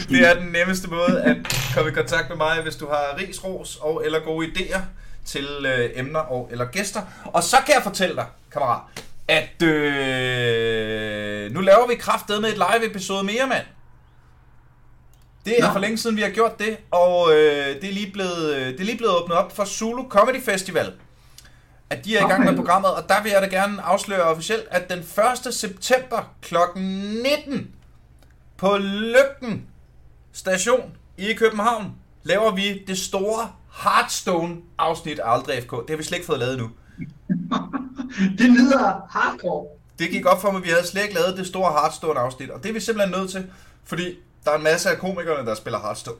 Det 0.10 0.28
er 0.30 0.34
den 0.34 0.52
nemmeste 0.52 0.90
måde 0.90 1.22
at 1.22 1.38
komme 1.76 1.92
i 1.92 1.94
kontakt 1.94 2.30
med 2.30 2.38
mig, 2.38 2.62
hvis 2.64 2.76
du 2.76 2.88
har 2.88 3.18
ris, 3.18 3.44
ros 3.44 3.76
og 3.76 4.06
eller 4.06 4.20
gode 4.20 4.48
idéer 4.48 4.80
til 5.26 5.48
øh, 5.66 5.90
emner 5.96 6.20
og 6.20 6.50
eller 6.52 6.66
gæster. 6.66 7.02
Og 7.26 7.44
så 7.44 7.58
kan 7.66 7.76
jeg 7.76 7.84
fortælle 7.84 8.16
dig, 8.16 8.26
kammerat, 8.52 8.82
at 9.28 9.62
øh, 9.64 11.52
nu 11.52 11.62
laver 11.62 11.88
vi 11.88 11.96
kraftedet 11.96 12.42
med 12.42 12.50
et 12.50 12.56
live 12.56 12.86
episode 12.86 13.24
mere, 13.24 13.48
mand. 13.48 13.66
Det 15.46 15.60
er 15.60 15.68
Nå. 15.68 15.72
for 15.72 15.80
længe 15.80 15.98
siden, 15.98 16.16
vi 16.16 16.22
har 16.22 16.30
gjort 16.30 16.60
det, 16.60 16.78
og 16.92 17.32
øh, 17.32 17.82
det, 17.82 17.90
er 17.90 17.94
lige 17.94 18.12
blevet, 18.12 18.56
øh, 18.56 18.68
det 18.68 18.80
er 18.80 18.86
lige 18.86 18.98
blevet 18.98 19.16
åbnet 19.16 19.38
op 19.38 19.56
for 19.56 19.66
Zulu 19.66 20.10
Comedy 20.10 20.42
Festival. 20.42 20.94
At 21.90 22.06
de 22.06 22.18
er 22.18 22.26
i 22.26 22.30
gang 22.30 22.46
med 22.46 22.56
programmet, 22.56 22.92
og 22.92 23.10
der 23.10 23.24
vil 23.24 23.32
jeg 23.32 23.42
da 23.42 23.48
gerne 23.48 23.82
afsløre 23.82 24.24
officielt, 24.24 24.68
at 24.72 24.90
den 24.90 25.00
1. 25.48 25.54
september 25.54 26.34
kl. 26.42 26.56
19 26.76 27.72
på 28.58 28.78
Lygten 28.78 29.66
station 30.32 30.92
i 31.18 31.34
København 31.34 31.94
laver 32.24 32.52
vi 32.52 32.84
det 32.88 32.98
store 32.98 33.52
Hearthstone-afsnit 33.84 35.20
af 35.20 35.34
Aldrig 35.34 35.64
FK. 35.64 35.72
Det 35.72 35.90
har 35.90 35.98
vi 35.98 36.04
slet 36.04 36.18
ikke 36.18 36.28
fået 36.28 36.40
lavet 36.40 36.54
endnu. 36.54 36.70
Det 38.38 38.50
lyder 38.50 39.08
hardcore. 39.10 39.68
Det 40.00 40.10
gik 40.10 40.26
op 40.26 40.42
for 40.42 40.52
mig, 40.52 40.60
at 40.60 40.66
vi 40.66 40.70
havde 40.70 40.88
slet 40.88 41.04
ikke 41.04 41.14
lavet 41.14 41.38
det 41.38 41.48
store 41.48 41.72
Hearthstone-afsnit, 41.72 42.50
og 42.50 42.64
det 42.64 42.70
er 42.70 42.74
vi 42.74 42.80
simpelthen 42.80 43.20
nødt 43.20 43.32
til, 43.32 43.46
fordi 43.84 44.18
der 44.46 44.52
er 44.52 44.56
en 44.56 44.64
masse 44.64 44.90
af 44.90 44.98
komikerne, 44.98 45.46
der 45.46 45.56
spiller 45.56 45.80
Hearthstone. 45.80 46.18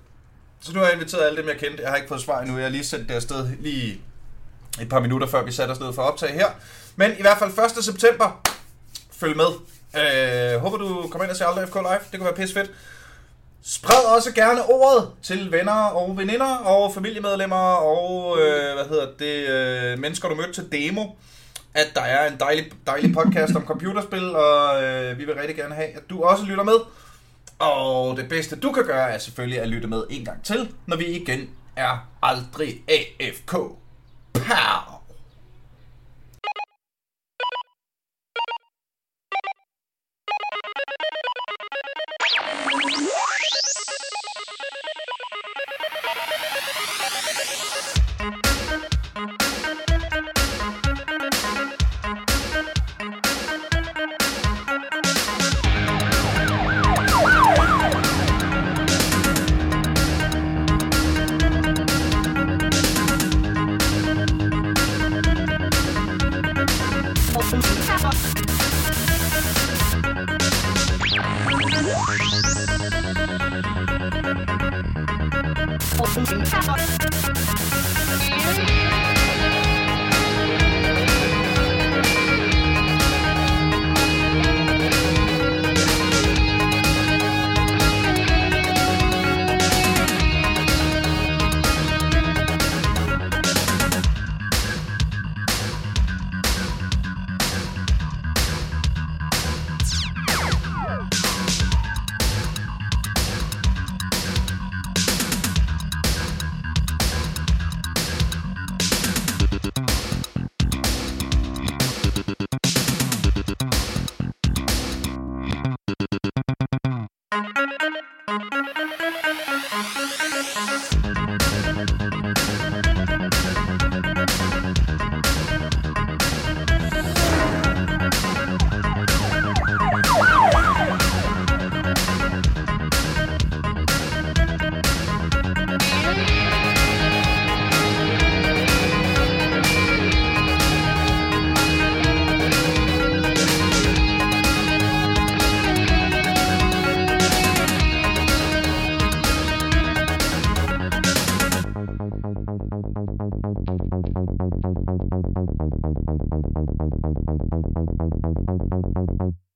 Så 0.60 0.74
nu 0.74 0.80
har 0.80 0.86
jeg 0.86 0.94
inviteret 0.94 1.26
alle 1.26 1.38
dem, 1.42 1.48
jeg 1.48 1.58
kendte. 1.58 1.84
Jeg 1.84 1.90
har 1.92 1.96
ikke 1.96 2.08
fået 2.08 2.22
svar 2.22 2.42
endnu. 2.42 2.58
Jeg 2.58 2.66
har 2.66 2.72
lige 2.72 2.84
sendt 2.84 3.10
det 3.10 3.16
afsted 3.16 3.50
lige 3.60 4.02
et 4.82 4.90
par 4.90 5.00
minutter, 5.00 5.28
før 5.28 5.44
vi 5.44 5.52
satte 5.52 5.72
os 5.72 5.80
ned 5.80 5.94
for 5.94 6.02
at 6.02 6.12
optage 6.12 6.34
her. 6.34 6.48
Men 6.96 7.12
i 7.18 7.22
hvert 7.22 7.38
fald 7.38 7.78
1. 7.78 7.84
september, 7.84 8.42
følg 9.12 9.38
med. 9.38 9.48
Øh, 9.96 10.62
håber 10.62 10.78
du 10.78 11.08
kommer 11.12 11.24
ind 11.24 11.32
og 11.32 11.38
ser 11.38 11.46
Aldrig 11.46 11.68
FK 11.68 11.76
Live. 11.76 12.00
Det 12.12 12.20
kunne 12.20 12.26
være 12.26 12.36
pisse 12.36 12.54
fedt. 12.54 12.72
Spred 13.62 14.16
også 14.16 14.34
gerne 14.34 14.66
ordet 14.66 15.10
til 15.24 15.52
venner 15.52 15.84
og 15.84 16.18
veninder 16.18 16.56
og 16.56 16.94
familiemedlemmer 16.94 17.74
og 17.74 18.38
øh, 18.42 18.74
hvad 18.76 18.86
hedder 18.90 19.08
det, 19.20 19.50
øh, 19.50 20.00
mennesker 20.00 20.30
du 20.30 20.36
mødte 20.36 20.54
til 20.54 20.72
demo, 20.72 21.06
at 21.74 21.88
der 21.96 22.02
er 22.02 22.32
en 22.32 22.40
dejlig, 22.40 22.72
dejlig 22.88 23.14
podcast 23.14 23.56
om 23.56 23.66
computerspil, 23.66 24.36
og 24.36 24.84
øh, 24.84 25.18
vi 25.18 25.26
vil 25.26 25.36
rigtig 25.36 25.56
gerne 25.56 25.76
have, 25.76 25.88
at 25.88 26.10
du 26.10 26.24
også 26.24 26.44
lytter 26.44 26.64
med. 26.64 26.76
Og 27.60 28.18
det 28.18 28.30
bedste 28.30 28.56
du 28.56 28.72
kan 28.72 28.84
gøre 28.84 29.12
er 29.12 29.18
selvfølgelig 29.18 29.62
at 29.62 29.68
lytte 29.68 29.88
med 29.88 30.04
en 30.10 30.26
gang 30.26 30.44
til, 30.44 30.72
når 30.86 30.98
vi 30.98 31.06
igen 31.06 31.50
er 31.76 32.08
aldrig 32.22 32.84
AFK. 32.88 33.56
Pow! 34.44 34.99